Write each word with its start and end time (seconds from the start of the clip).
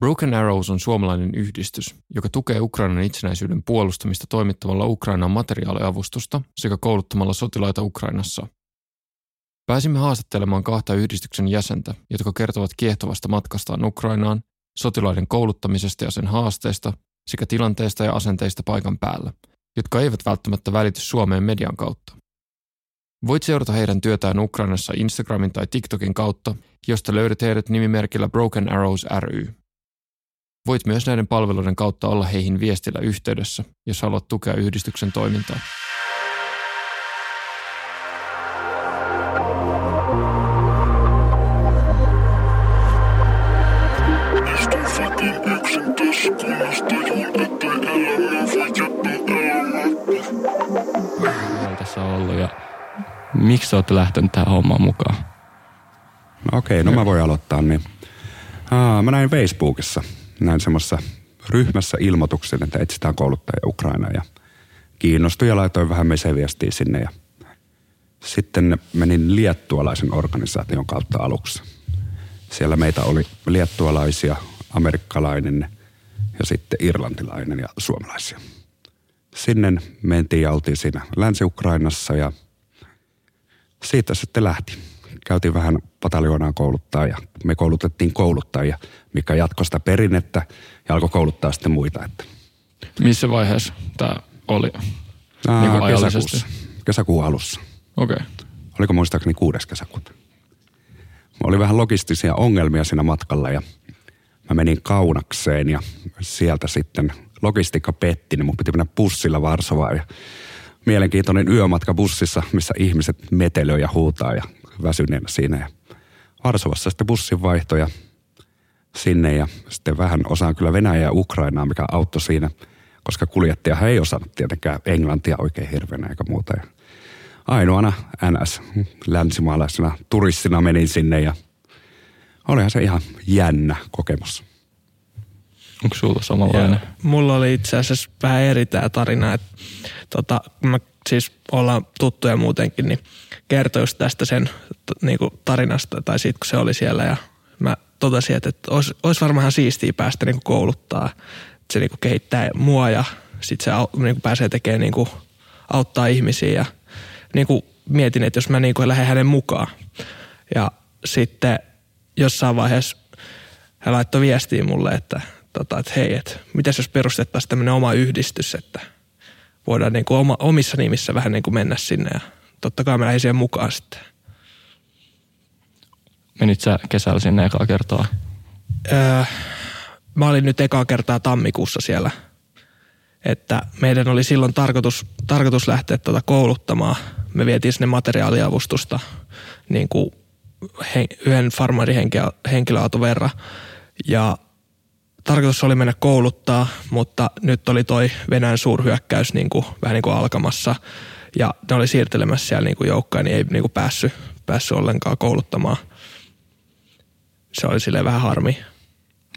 Broken 0.00 0.34
Arrows 0.34 0.70
on 0.70 0.80
suomalainen 0.80 1.34
yhdistys, 1.34 1.94
joka 2.14 2.28
tukee 2.28 2.60
Ukrainan 2.60 3.02
itsenäisyyden 3.02 3.62
puolustamista 3.62 4.26
toimittamalla 4.28 4.86
Ukrainaan 4.86 5.30
materiaaliavustusta 5.30 6.42
sekä 6.56 6.76
kouluttamalla 6.80 7.32
sotilaita 7.32 7.82
Ukrainassa. 7.82 8.46
Pääsimme 9.66 9.98
haastattelemaan 9.98 10.64
kahta 10.64 10.94
yhdistyksen 10.94 11.48
jäsentä, 11.48 11.94
jotka 12.10 12.32
kertovat 12.32 12.70
kiehtovasta 12.76 13.28
matkastaan 13.28 13.84
Ukrainaan, 13.84 14.40
sotilaiden 14.78 15.26
kouluttamisesta 15.28 16.04
ja 16.04 16.10
sen 16.10 16.26
haasteista 16.26 16.92
sekä 17.30 17.46
tilanteesta 17.46 18.04
ja 18.04 18.12
asenteista 18.12 18.62
paikan 18.66 18.98
päällä, 18.98 19.32
jotka 19.76 20.00
eivät 20.00 20.20
välttämättä 20.26 20.72
välity 20.72 21.00
Suomeen 21.00 21.42
median 21.42 21.76
kautta. 21.76 22.16
Voit 23.26 23.42
seurata 23.42 23.72
heidän 23.72 24.00
työtään 24.00 24.38
Ukrainassa 24.38 24.92
Instagramin 24.96 25.52
tai 25.52 25.66
TikTokin 25.66 26.14
kautta, 26.14 26.54
josta 26.88 27.14
löydät 27.14 27.42
heidät 27.42 27.68
nimimerkillä 27.68 28.28
Broken 28.28 28.72
Arrows 28.72 29.06
ry. 29.20 29.59
Voit 30.66 30.86
myös 30.86 31.06
näiden 31.06 31.26
palveluiden 31.26 31.76
kautta 31.76 32.08
olla 32.08 32.24
heihin 32.24 32.60
viestillä 32.60 33.00
yhteydessä, 33.00 33.64
jos 33.86 34.02
haluat 34.02 34.28
tukea 34.28 34.54
yhdistyksen 34.54 35.12
toimintaa. 35.12 35.56
tässä 51.78 52.02
on 52.02 52.14
ollut 52.14 52.34
ja 52.34 52.48
miksi 53.34 53.76
olette 53.76 53.94
lähtenyt 53.94 54.32
tähän 54.32 54.48
hommaan 54.48 54.82
mukaan? 54.82 55.16
No 56.52 56.58
okei, 56.58 56.84
no 56.84 56.92
mä 56.92 57.04
voin 57.04 57.22
aloittaa. 57.22 57.62
Niin. 57.62 57.80
Aa, 58.70 59.02
mä 59.02 59.10
näin 59.10 59.30
Facebookissa, 59.30 60.02
näin 60.40 60.60
semmoisessa 60.60 60.98
ryhmässä 61.48 61.96
ilmoituksen, 62.00 62.62
että 62.62 62.78
etsitään 62.78 63.14
kouluttajia 63.14 63.66
Ukraina 63.66 64.10
ja 64.10 64.22
kiinnostuin 64.98 65.48
ja 65.48 65.56
laitoin 65.56 65.88
vähän 65.88 66.06
meseviestiä 66.06 66.70
sinne 66.70 67.00
ja 67.00 67.10
sitten 68.24 68.78
menin 68.92 69.36
liettualaisen 69.36 70.14
organisaation 70.14 70.86
kautta 70.86 71.18
aluksi. 71.18 71.62
Siellä 72.50 72.76
meitä 72.76 73.02
oli 73.02 73.26
liettualaisia, 73.46 74.36
amerikkalainen 74.70 75.68
ja 76.38 76.46
sitten 76.46 76.78
irlantilainen 76.82 77.58
ja 77.58 77.68
suomalaisia. 77.78 78.40
Sinne 79.36 79.72
mentiin 80.02 80.42
ja 80.42 80.52
oltiin 80.52 80.76
siinä 80.76 81.06
Länsi-Ukrainassa 81.16 82.16
ja 82.16 82.32
siitä 83.84 84.14
sitten 84.14 84.44
lähti. 84.44 84.78
Käytiin 85.26 85.54
vähän 85.54 85.78
pataljoonaan 86.00 86.54
kouluttaa 86.54 87.06
ja 87.06 87.16
me 87.44 87.54
koulutettiin 87.54 88.12
kouluttajia, 88.12 88.78
mikä 89.12 89.34
jatkoi 89.34 89.64
sitä 89.64 89.80
perinnettä 89.80 90.42
ja 90.88 90.94
alkoi 90.94 91.08
kouluttaa 91.08 91.52
sitten 91.52 91.72
muita. 91.72 92.04
Että. 92.04 92.24
Missä 93.00 93.30
vaiheessa 93.30 93.72
tämä 93.96 94.16
oli? 94.48 94.72
Aa, 95.48 95.60
niin 95.60 95.96
kesäkuussa, 95.96 96.46
kesäkuun 96.84 97.24
alussa. 97.24 97.60
Okei. 97.96 98.16
Okay. 98.16 98.26
Oliko 98.78 98.92
muistaakseni 98.92 99.34
kuudes 99.34 99.66
kesäkuuta? 99.66 100.12
Oli 101.44 101.58
vähän 101.58 101.76
logistisia 101.76 102.34
ongelmia 102.34 102.84
siinä 102.84 103.02
matkalla 103.02 103.50
ja 103.50 103.62
mä 104.50 104.54
menin 104.54 104.82
Kaunakseen 104.82 105.68
ja 105.68 105.80
sieltä 106.20 106.68
sitten 106.68 107.12
logistiikka 107.42 107.92
petti, 107.92 108.36
niin 108.36 108.46
mun 108.46 108.56
piti 108.56 108.72
mennä 108.72 108.86
bussilla 108.96 109.42
Varsovaan 109.42 109.96
ja 109.96 110.02
mielenkiintoinen 110.86 111.48
yömatka 111.48 111.94
bussissa, 111.94 112.42
missä 112.52 112.74
ihmiset 112.78 113.16
metelöi 113.30 113.80
ja 113.80 113.88
huutaa 113.94 114.34
ja 114.34 114.42
väsyneenä 114.82 115.28
siinä. 115.28 115.58
Ja 115.58 115.68
Varsovassa 116.44 116.90
sitten 116.90 117.06
bussin 117.06 117.42
vaihtoja 117.42 117.88
sinne 118.96 119.34
ja 119.34 119.48
sitten 119.68 119.98
vähän 119.98 120.20
osaan 120.28 120.54
kyllä 120.54 120.72
Venäjää 120.72 121.02
ja 121.02 121.12
Ukrainaa, 121.12 121.66
mikä 121.66 121.84
auttoi 121.92 122.20
siinä, 122.20 122.50
koska 123.04 123.26
kuljettaja 123.26 123.80
ei 123.80 123.98
osannut 123.98 124.32
tietenkään 124.32 124.78
englantia 124.86 125.36
oikein 125.38 125.70
hirveänä 125.70 126.06
eikä 126.06 126.24
muuta. 126.28 126.52
Ja 126.56 126.62
ainoana 127.46 127.92
NS 128.30 128.62
länsimaalaisena 129.06 129.98
turistina 130.10 130.60
menin 130.60 130.88
sinne 130.88 131.20
ja 131.20 131.34
olihan 132.48 132.70
se 132.70 132.82
ihan 132.82 133.00
jännä 133.26 133.76
kokemus. 133.90 134.44
Onko 135.84 135.96
sulla 135.96 136.22
samanlainen? 136.22 136.70
Ja, 136.70 136.80
mulla 137.02 137.36
oli 137.36 137.54
itse 137.54 137.76
asiassa 137.76 138.10
vähän 138.22 138.42
eri 138.42 138.66
tämä 138.66 138.88
tarina, 138.88 139.34
että 139.34 139.46
tota, 140.10 140.40
mä 140.62 140.78
siis 141.08 141.32
ollaan 141.52 141.86
tuttuja 142.00 142.36
muutenkin, 142.36 142.88
niin 142.88 142.98
kertoi 143.48 143.82
just 143.82 143.98
tästä 143.98 144.24
sen 144.24 144.50
niin 145.02 145.18
kuin 145.18 145.30
tarinasta 145.44 146.02
tai 146.02 146.18
siitä, 146.18 146.38
kun 146.38 146.48
se 146.48 146.56
oli 146.56 146.74
siellä. 146.74 147.04
Ja 147.04 147.16
mä 147.58 147.76
totesin, 147.98 148.36
että, 148.36 148.48
että 148.48 148.74
olisi, 148.74 148.94
olisi 149.02 149.20
varmaan 149.20 149.52
siistiä 149.52 149.92
päästä 149.92 150.26
niin 150.26 150.34
kuin 150.34 150.56
kouluttaa, 150.56 151.10
että 151.52 151.72
se 151.72 151.80
niin 151.80 151.90
kuin 151.90 152.00
kehittää 152.00 152.50
mua 152.54 152.90
ja 152.90 153.04
sitten 153.40 153.64
se 153.64 153.70
niin 154.02 154.14
kuin 154.14 154.22
pääsee 154.22 154.48
tekemään, 154.48 154.80
niin 154.80 154.92
kuin, 154.92 155.08
auttaa 155.72 156.06
ihmisiä. 156.06 156.52
Ja 156.52 156.64
niin 157.34 157.46
kuin 157.46 157.62
mietin, 157.88 158.22
että 158.22 158.38
jos 158.38 158.48
mä 158.48 158.60
niin 158.60 158.74
kuin 158.74 158.88
lähden 158.88 159.06
hänen 159.06 159.26
mukaan. 159.26 159.66
Ja 160.54 160.70
sitten 161.04 161.58
jossain 162.16 162.56
vaiheessa 162.56 162.96
hän 163.78 163.94
laittoi 163.94 164.20
viestiä 164.20 164.64
mulle, 164.64 164.90
että, 164.90 165.20
tota, 165.52 165.78
että 165.78 165.92
hei, 165.96 166.14
että 166.14 166.32
mitäs 166.54 166.78
jos 166.78 166.88
perustettaisiin 166.88 167.48
tämmöinen 167.48 167.74
oma 167.74 167.92
yhdistys, 167.92 168.54
että 168.54 168.80
voidaan 169.70 169.92
niin 169.92 170.04
kuin 170.04 170.18
oma, 170.18 170.36
omissa 170.38 170.76
nimissä 170.76 171.14
vähän 171.14 171.32
niin 171.32 171.42
kuin 171.42 171.54
mennä 171.54 171.76
sinne 171.78 172.10
ja 172.14 172.20
totta 172.60 172.84
kai 172.84 172.98
mä 172.98 173.04
lähdin 173.04 173.20
siihen 173.20 173.36
mukaan 173.36 173.72
sitten. 173.72 174.00
Menit 176.40 176.60
sä 176.60 176.78
kesällä 176.88 177.20
sinne 177.20 177.44
ekaa 177.44 177.66
kertaa? 177.66 178.06
Öö, 178.92 179.24
mä 180.14 180.28
olin 180.28 180.44
nyt 180.44 180.60
ekaa 180.60 180.84
kertaa 180.84 181.20
tammikuussa 181.20 181.80
siellä. 181.82 182.10
Että 183.24 183.62
meidän 183.80 184.08
oli 184.08 184.24
silloin 184.24 184.54
tarkoitus, 184.54 185.06
tarkoitus 185.26 185.68
lähteä 185.68 185.98
tuota 185.98 186.22
kouluttamaan. 186.22 186.96
Me 187.34 187.46
vietiin 187.46 187.72
sinne 187.72 187.86
materiaaliavustusta 187.86 189.00
niin 189.68 189.88
kuin 189.88 190.10
he, 190.94 191.06
yhden 191.26 191.48
farmarin 191.48 192.10
henkilöauton 192.50 193.00
verran. 193.00 193.30
Ja 194.08 194.38
tarkoitus 195.30 195.64
oli 195.64 195.74
mennä 195.74 195.92
kouluttaa, 195.98 196.66
mutta 196.90 197.30
nyt 197.42 197.68
oli 197.68 197.84
toi 197.84 198.10
Venäjän 198.30 198.58
suurhyökkäys 198.58 199.34
niin 199.34 199.50
kuin, 199.50 199.64
vähän 199.82 199.94
niin 199.94 200.02
kuin 200.02 200.16
alkamassa 200.16 200.74
ja 201.38 201.54
ne 201.70 201.76
oli 201.76 201.86
siirtelemässä 201.86 202.46
siellä 202.46 202.64
niin 202.64 202.76
kuin 202.76 202.88
joukkoja, 202.88 203.22
niin 203.22 203.36
ei 203.36 203.44
niin 203.44 203.62
kuin 203.62 203.72
päässyt, 203.72 204.12
päässyt 204.46 204.78
ollenkaan 204.78 205.18
kouluttamaan. 205.18 205.76
Se 207.52 207.66
oli 207.66 207.80
sille 207.80 208.04
vähän 208.04 208.20
harmi. 208.20 208.58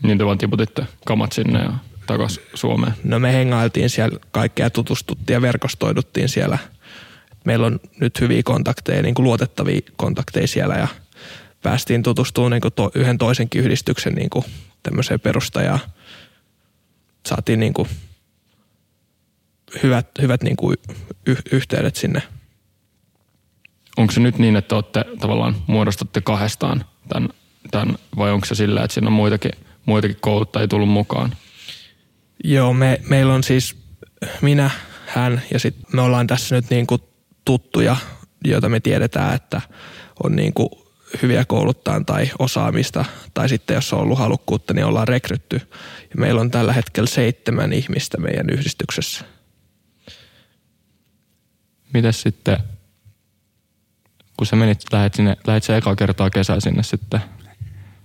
Niin 0.04 0.18
te 0.18 0.26
vaan 0.26 0.38
tiputitte 0.38 0.86
kamat 1.06 1.32
sinne 1.32 1.60
ja 1.60 1.74
takas 2.08 2.40
Suomeen? 2.54 2.94
No 3.04 3.20
me 3.20 3.34
hengailtiin 3.34 3.90
siellä 3.90 4.20
kaikkea 4.32 4.70
tutustuttiin 4.70 5.34
ja 5.34 5.42
verkostoiduttiin 5.42 6.30
siellä. 6.30 6.58
Meillä 7.46 7.68
on 7.68 7.80
nyt 8.00 8.22
hyviä 8.22 8.44
kontakteja, 8.44 9.02
niin 9.02 9.16
kuin 9.16 9.24
luotettavia 9.24 9.82
kontakteja 9.96 10.48
siellä 10.48 10.76
ja 10.76 10.88
päästiin 11.64 12.04
tutustumaan 12.04 12.52
niin 12.52 12.62
kuin 12.62 12.74
to, 12.74 12.92
yhden 12.96 13.18
toisenkin 13.18 13.62
yhdistyksen 13.62 14.14
niin 14.14 14.30
kuin 14.30 14.46
tämmöiseen 14.84 15.20
perustajaan. 15.20 15.80
Saatiin 17.26 17.60
niin 17.60 17.74
kuin 17.74 17.90
hyvät, 19.84 20.08
hyvät 20.22 20.44
niin 20.44 20.56
kuin 20.56 20.78
y- 21.26 21.36
yhteydet 21.52 21.96
sinne. 21.96 22.22
Onko 23.98 24.14
se 24.14 24.20
nyt 24.20 24.38
niin, 24.38 24.56
että 24.56 24.76
olette 24.76 25.06
tavallaan 25.20 25.56
muodostatte 25.68 26.22
kahdestaan 26.22 26.86
tämän, 27.10 27.30
tämän 27.72 27.98
vai 28.18 28.32
onko 28.32 28.46
se 28.46 28.56
sillä, 28.56 28.84
että 28.84 28.94
siinä 28.94 29.08
on 29.08 29.14
muitakin, 29.14 29.52
muitakin 29.86 30.18
kouluttajia 30.22 30.68
tullut 30.68 30.90
mukaan? 30.90 31.36
Joo, 32.44 32.74
me, 32.74 33.02
meillä 33.10 33.34
on 33.34 33.44
siis 33.44 33.78
minä, 34.42 34.70
hän 35.08 35.42
ja 35.52 35.60
sitten 35.60 35.86
me 35.94 36.02
ollaan 36.02 36.28
tässä 36.28 36.56
nyt 36.56 36.70
niin 36.70 36.88
kuin 36.88 37.02
tuttuja, 37.46 37.96
joita 38.46 38.70
me 38.70 38.80
tiedetään, 38.80 39.36
että 39.36 39.62
on 40.24 40.36
niin 40.36 40.54
kuin 40.54 40.70
hyviä 41.22 41.46
kouluttaa 41.46 42.02
tai 42.06 42.32
osaamista, 42.40 43.06
tai 43.34 43.50
sitten 43.50 43.76
jos 43.76 43.94
on 43.94 44.00
ollut 44.00 44.20
halukkuutta, 44.20 44.74
niin 44.74 44.86
ollaan 44.86 45.08
rekrytty. 45.08 45.62
Ja 46.02 46.16
meillä 46.18 46.42
on 46.42 46.52
tällä 46.52 46.74
hetkellä 46.74 47.08
seitsemän 47.08 47.74
ihmistä 47.74 48.18
meidän 48.18 48.50
yhdistyksessä. 48.50 49.26
Mitäs 51.94 52.22
sitten, 52.22 52.58
kun 54.38 54.48
sä 54.48 54.56
menit, 54.56 54.82
lähet, 54.92 55.14
sinne, 55.14 55.38
lähet 55.48 55.64
sä 55.64 55.78
ekaa 55.78 55.96
kertaa 55.96 56.30
kesää 56.30 56.60
sinne 56.60 56.84
sitten? 56.84 57.20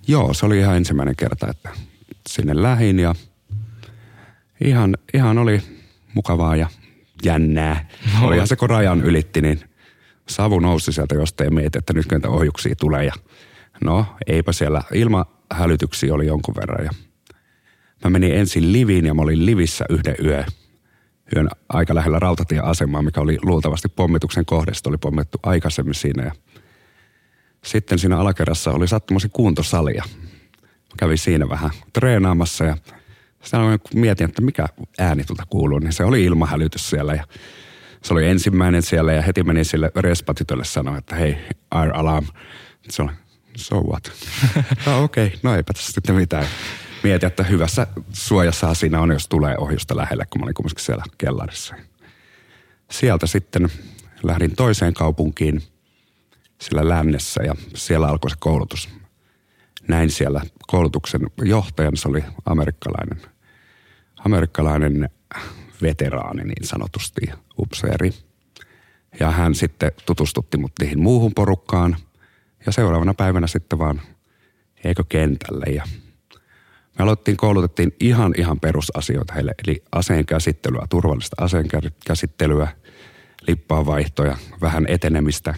Joo, 0.09 0.35
se 0.35 0.47
oli 0.47 0.59
ihan 0.59 0.77
ensimmäinen 0.77 1.17
kerta, 1.17 1.51
että 1.51 1.71
sinne 2.29 2.63
lähin 2.63 2.99
ja 2.99 3.15
ihan, 4.65 4.97
ihan 5.15 5.39
oli 5.39 5.63
mukavaa 6.15 6.57
ja 6.57 6.69
jännää. 7.25 7.89
No. 8.21 8.27
Olihan 8.27 8.49
se, 8.49 8.57
kun 8.57 8.71
rajan 8.71 9.03
ylitti, 9.03 9.41
niin 9.41 9.68
savu 10.29 10.61
nousi 10.61 10.93
sieltä 10.93 11.15
jostain 11.15 11.55
meitä, 11.55 11.79
että 11.79 11.93
nyt 11.93 12.11
niitä 12.11 12.29
ohjuksia 12.29 12.75
tulee 12.77 13.05
ja 13.05 13.13
no 13.85 14.07
eipä 14.27 14.53
siellä 14.53 14.83
ilmahälytyksiä 14.95 16.15
oli 16.15 16.27
jonkun 16.27 16.55
verran 16.55 16.85
ja 16.85 16.91
mä 18.05 18.11
menin 18.11 18.35
ensin 18.35 18.73
liviin 18.73 19.07
ja 19.07 19.15
mä 19.15 19.23
olin 19.23 19.47
livissä 19.47 19.85
yhden 19.91 20.17
yö, 20.25 20.45
yön 21.37 21.49
aika 21.69 21.95
lähellä 21.95 22.19
rautatieasemaa, 22.19 23.03
mikä 23.03 23.21
oli 23.21 23.39
luultavasti 23.43 23.89
pommituksen 23.89 24.45
kohdesta, 24.45 24.91
oli 24.91 24.99
pommittu 24.99 25.39
aikaisemmin 25.43 25.95
siinä 25.95 26.25
ja 26.25 26.33
sitten 27.65 27.99
siinä 27.99 28.19
alakerrassa 28.19 28.73
oli 28.73 28.89
sattumasi 28.89 29.29
kuuntosalia. 29.33 30.05
kävin 30.97 31.19
siinä 31.19 31.49
vähän 31.49 31.71
treenaamassa 31.93 32.65
ja 32.65 32.77
sitten 33.43 33.79
mietin, 33.95 34.29
että 34.29 34.43
mikä 34.43 34.69
ääni 34.99 35.25
tuolta 35.25 35.47
kuuluu, 35.51 35.79
niin 35.79 35.93
se 35.93 36.05
oli 36.05 36.25
ilmahälytys 36.25 36.91
siellä 36.91 37.15
ja 37.15 37.25
se 38.03 38.15
oli 38.15 38.27
ensimmäinen 38.27 38.83
siellä 38.83 39.13
ja 39.13 39.23
heti 39.23 39.43
meni 39.43 39.65
sille 39.65 39.93
respatytölle 39.97 40.65
sanoa, 40.65 40.99
että 40.99 41.17
hei, 41.17 41.39
air 41.71 41.91
alarm. 41.95 42.27
Se 42.89 43.03
oli, 43.03 43.13
so 43.57 43.81
what? 43.81 44.13
no 44.87 45.05
okei, 45.05 45.27
okay, 45.27 45.39
no 45.43 45.55
eipä 45.55 45.73
tässä 45.73 45.93
sitten 45.93 46.15
mitään. 46.15 46.47
Mietin, 47.03 47.27
että 47.27 47.43
hyvässä 47.43 47.87
suojassa 48.13 48.75
siinä 48.75 49.01
on, 49.01 49.11
jos 49.11 49.29
tulee 49.29 49.57
ohjusta 49.59 49.97
lähelle, 49.97 50.27
kun 50.31 50.41
mä 50.41 50.45
olin 50.45 50.55
kumminkin 50.55 50.85
siellä 50.85 51.05
kellarissa. 51.19 51.75
Sieltä 52.91 53.27
sitten 53.27 53.69
lähdin 54.23 54.57
toiseen 54.57 54.95
kaupunkiin 54.95 55.63
sillä 56.61 56.89
lännessä 56.89 57.43
ja 57.43 57.55
siellä 57.75 58.09
alkoi 58.09 58.31
se 58.31 58.37
koulutus. 58.39 58.89
Näin 59.89 60.11
siellä 60.11 60.41
koulutuksen 60.67 61.21
johtajan, 61.43 61.97
se 61.97 62.09
oli 62.09 62.25
amerikkalainen, 62.45 63.23
amerikkalainen 64.25 65.11
veteraani 65.83 66.45
niin 66.45 66.67
sanotusti, 66.67 67.21
upseeri. 67.59 68.11
Ja 69.21 69.31
hän 69.31 69.55
sitten 69.55 69.93
tutustutti 70.07 70.57
mut 70.57 70.73
niihin 70.81 71.01
muuhun 71.01 71.35
porukkaan 71.35 71.97
ja 72.67 72.73
seuraavana 72.73 73.15
päivänä 73.15 73.47
sitten 73.47 73.79
vaan 73.79 74.01
eikö 74.85 75.05
kentälle 75.09 75.67
ja 75.75 75.85
me 76.99 77.03
aloittiin, 77.03 77.37
koulutettiin 77.37 77.93
ihan 78.01 78.35
ihan 78.39 78.61
perusasioita 78.61 79.35
heille, 79.35 79.55
eli 79.67 79.83
aseen 79.93 80.27
käsittelyä, 80.27 80.87
turvallista 80.91 81.45
aseen 81.45 81.67
käsittelyä, 82.07 82.69
lippaanvaihtoja, 83.49 84.37
vähän 84.61 84.85
etenemistä. 84.89 85.55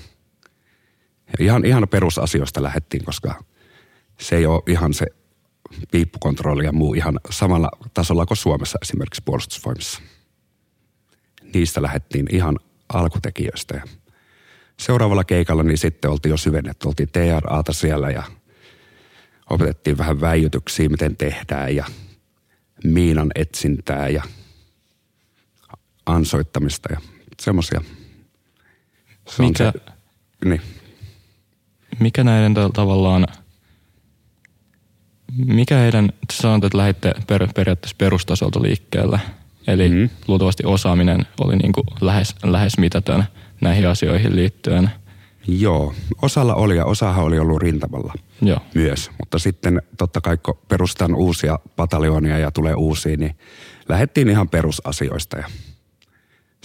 Ja 1.26 1.44
ihan, 1.44 1.64
ihan 1.64 1.88
perusasioista 1.88 2.62
lähettiin, 2.62 3.04
koska 3.04 3.44
se 4.20 4.36
ei 4.36 4.46
ole 4.46 4.62
ihan 4.66 4.94
se 4.94 5.06
piippukontrolli 5.90 6.64
ja 6.64 6.72
muu 6.72 6.94
ihan 6.94 7.20
samalla 7.30 7.70
tasolla 7.94 8.26
kuin 8.26 8.36
Suomessa 8.36 8.78
esimerkiksi 8.82 9.22
puolustusvoimissa. 9.24 10.00
Niistä 11.54 11.82
lähdettiin 11.82 12.26
ihan 12.30 12.58
alkutekijöistä 12.88 13.74
ja 13.76 13.82
seuraavalla 14.76 15.24
keikalla 15.24 15.62
niin 15.62 15.78
sitten 15.78 16.10
oltiin 16.10 16.30
jo 16.30 16.36
syvennetty. 16.36 16.88
Oltiin 16.88 17.08
TRAta 17.12 17.72
siellä 17.72 18.10
ja 18.10 18.22
opetettiin 19.50 19.98
vähän 19.98 20.20
väijytyksiä, 20.20 20.88
miten 20.88 21.16
tehdään 21.16 21.76
ja 21.76 21.84
miinan 22.84 23.30
etsintää 23.34 24.08
ja 24.08 24.22
ansoittamista 26.06 26.92
ja 26.92 27.00
semmoisia. 27.40 27.80
Se 29.28 29.42
mikä, 29.42 29.72
se, 29.72 29.92
niin. 30.44 30.60
mikä 32.00 32.24
näiden 32.24 32.54
tavallaan– 32.72 33.26
mikä 35.46 35.76
heidän, 35.76 36.12
sanotaan, 36.32 36.66
että 36.66 36.78
lähditte 36.78 37.14
per, 37.26 37.48
periaatteessa 37.54 37.96
perustasolta 37.98 38.62
liikkeelle, 38.62 39.20
eli 39.66 39.88
mm. 39.88 40.10
luultavasti 40.28 40.62
osaaminen 40.66 41.26
oli 41.40 41.56
niin 41.56 41.72
kuin 41.72 41.86
lähes, 42.00 42.34
lähes 42.42 42.78
mitätön 42.78 43.24
näihin 43.60 43.88
asioihin 43.88 44.36
liittyen. 44.36 44.90
Joo, 45.46 45.94
osalla 46.22 46.54
oli 46.54 46.76
ja 46.76 46.84
osahan 46.84 47.24
oli 47.24 47.38
ollut 47.38 47.62
rintamalla 47.62 48.14
Joo. 48.42 48.58
myös, 48.74 49.10
mutta 49.18 49.38
sitten 49.38 49.82
totta 49.98 50.20
kai 50.20 50.36
kun 50.36 50.58
perustan 50.68 51.14
uusia 51.14 51.58
pataljonia 51.76 52.38
ja 52.38 52.50
tulee 52.50 52.74
uusia, 52.74 53.16
niin 53.16 53.36
lähdettiin 53.88 54.28
ihan 54.28 54.48
perusasioista 54.48 55.38
ja 55.38 55.46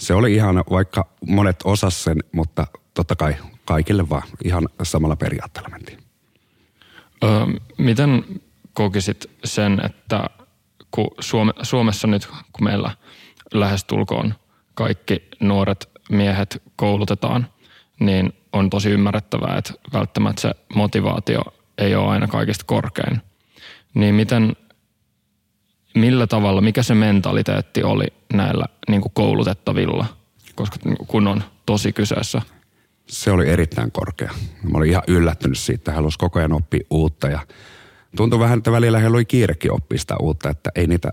se 0.00 0.14
oli 0.14 0.34
ihan, 0.34 0.64
vaikka 0.70 1.08
monet 1.26 1.56
osas 1.64 2.04
sen, 2.04 2.18
mutta 2.32 2.66
totta 2.94 3.16
kai 3.16 3.36
kaikille 3.64 4.08
vaan 4.08 4.22
ihan 4.44 4.68
samalla 4.82 5.16
periaatteella 5.16 5.68
mentiin. 5.68 5.98
Öö, 7.24 7.30
miten 7.78 8.24
kokisit 8.76 9.30
sen, 9.44 9.80
että 9.84 10.24
kun 10.90 11.10
Suome, 11.20 11.52
Suomessa 11.62 12.06
nyt, 12.06 12.26
kun 12.26 12.64
meillä 12.64 12.90
lähestulkoon 13.54 14.34
kaikki 14.74 15.28
nuoret 15.40 15.90
miehet 16.10 16.62
koulutetaan, 16.76 17.46
niin 18.00 18.32
on 18.52 18.70
tosi 18.70 18.90
ymmärrettävää, 18.90 19.58
että 19.58 19.72
välttämättä 19.92 20.42
se 20.42 20.50
motivaatio 20.74 21.42
ei 21.78 21.94
ole 21.94 22.08
aina 22.08 22.26
kaikista 22.26 22.64
korkein. 22.66 23.20
Niin 23.94 24.14
miten, 24.14 24.56
millä 25.94 26.26
tavalla, 26.26 26.60
mikä 26.60 26.82
se 26.82 26.94
mentaliteetti 26.94 27.82
oli 27.82 28.06
näillä 28.32 28.64
niin 28.88 29.00
kuin 29.00 29.12
koulutettavilla, 29.14 30.06
koska 30.54 30.76
kun 31.06 31.28
on 31.28 31.42
tosi 31.66 31.92
kyseessä? 31.92 32.42
Se 33.06 33.30
oli 33.30 33.48
erittäin 33.48 33.92
korkea. 33.92 34.30
Mä 34.62 34.78
olin 34.78 34.90
ihan 34.90 35.02
yllättynyt 35.08 35.58
siitä, 35.58 35.92
halusi 35.92 36.18
koko 36.18 36.38
ajan 36.38 36.52
oppia 36.52 36.86
uutta 36.90 37.28
ja 37.28 37.40
tuntui 38.16 38.40
vähän, 38.40 38.58
että 38.58 38.72
välillä 38.72 38.98
heillä 38.98 39.14
oli 39.14 39.24
kiirekin 39.24 39.72
oppia 39.72 39.98
sitä 39.98 40.16
uutta, 40.20 40.50
että 40.50 40.70
ei 40.74 40.86
niitä 40.86 41.12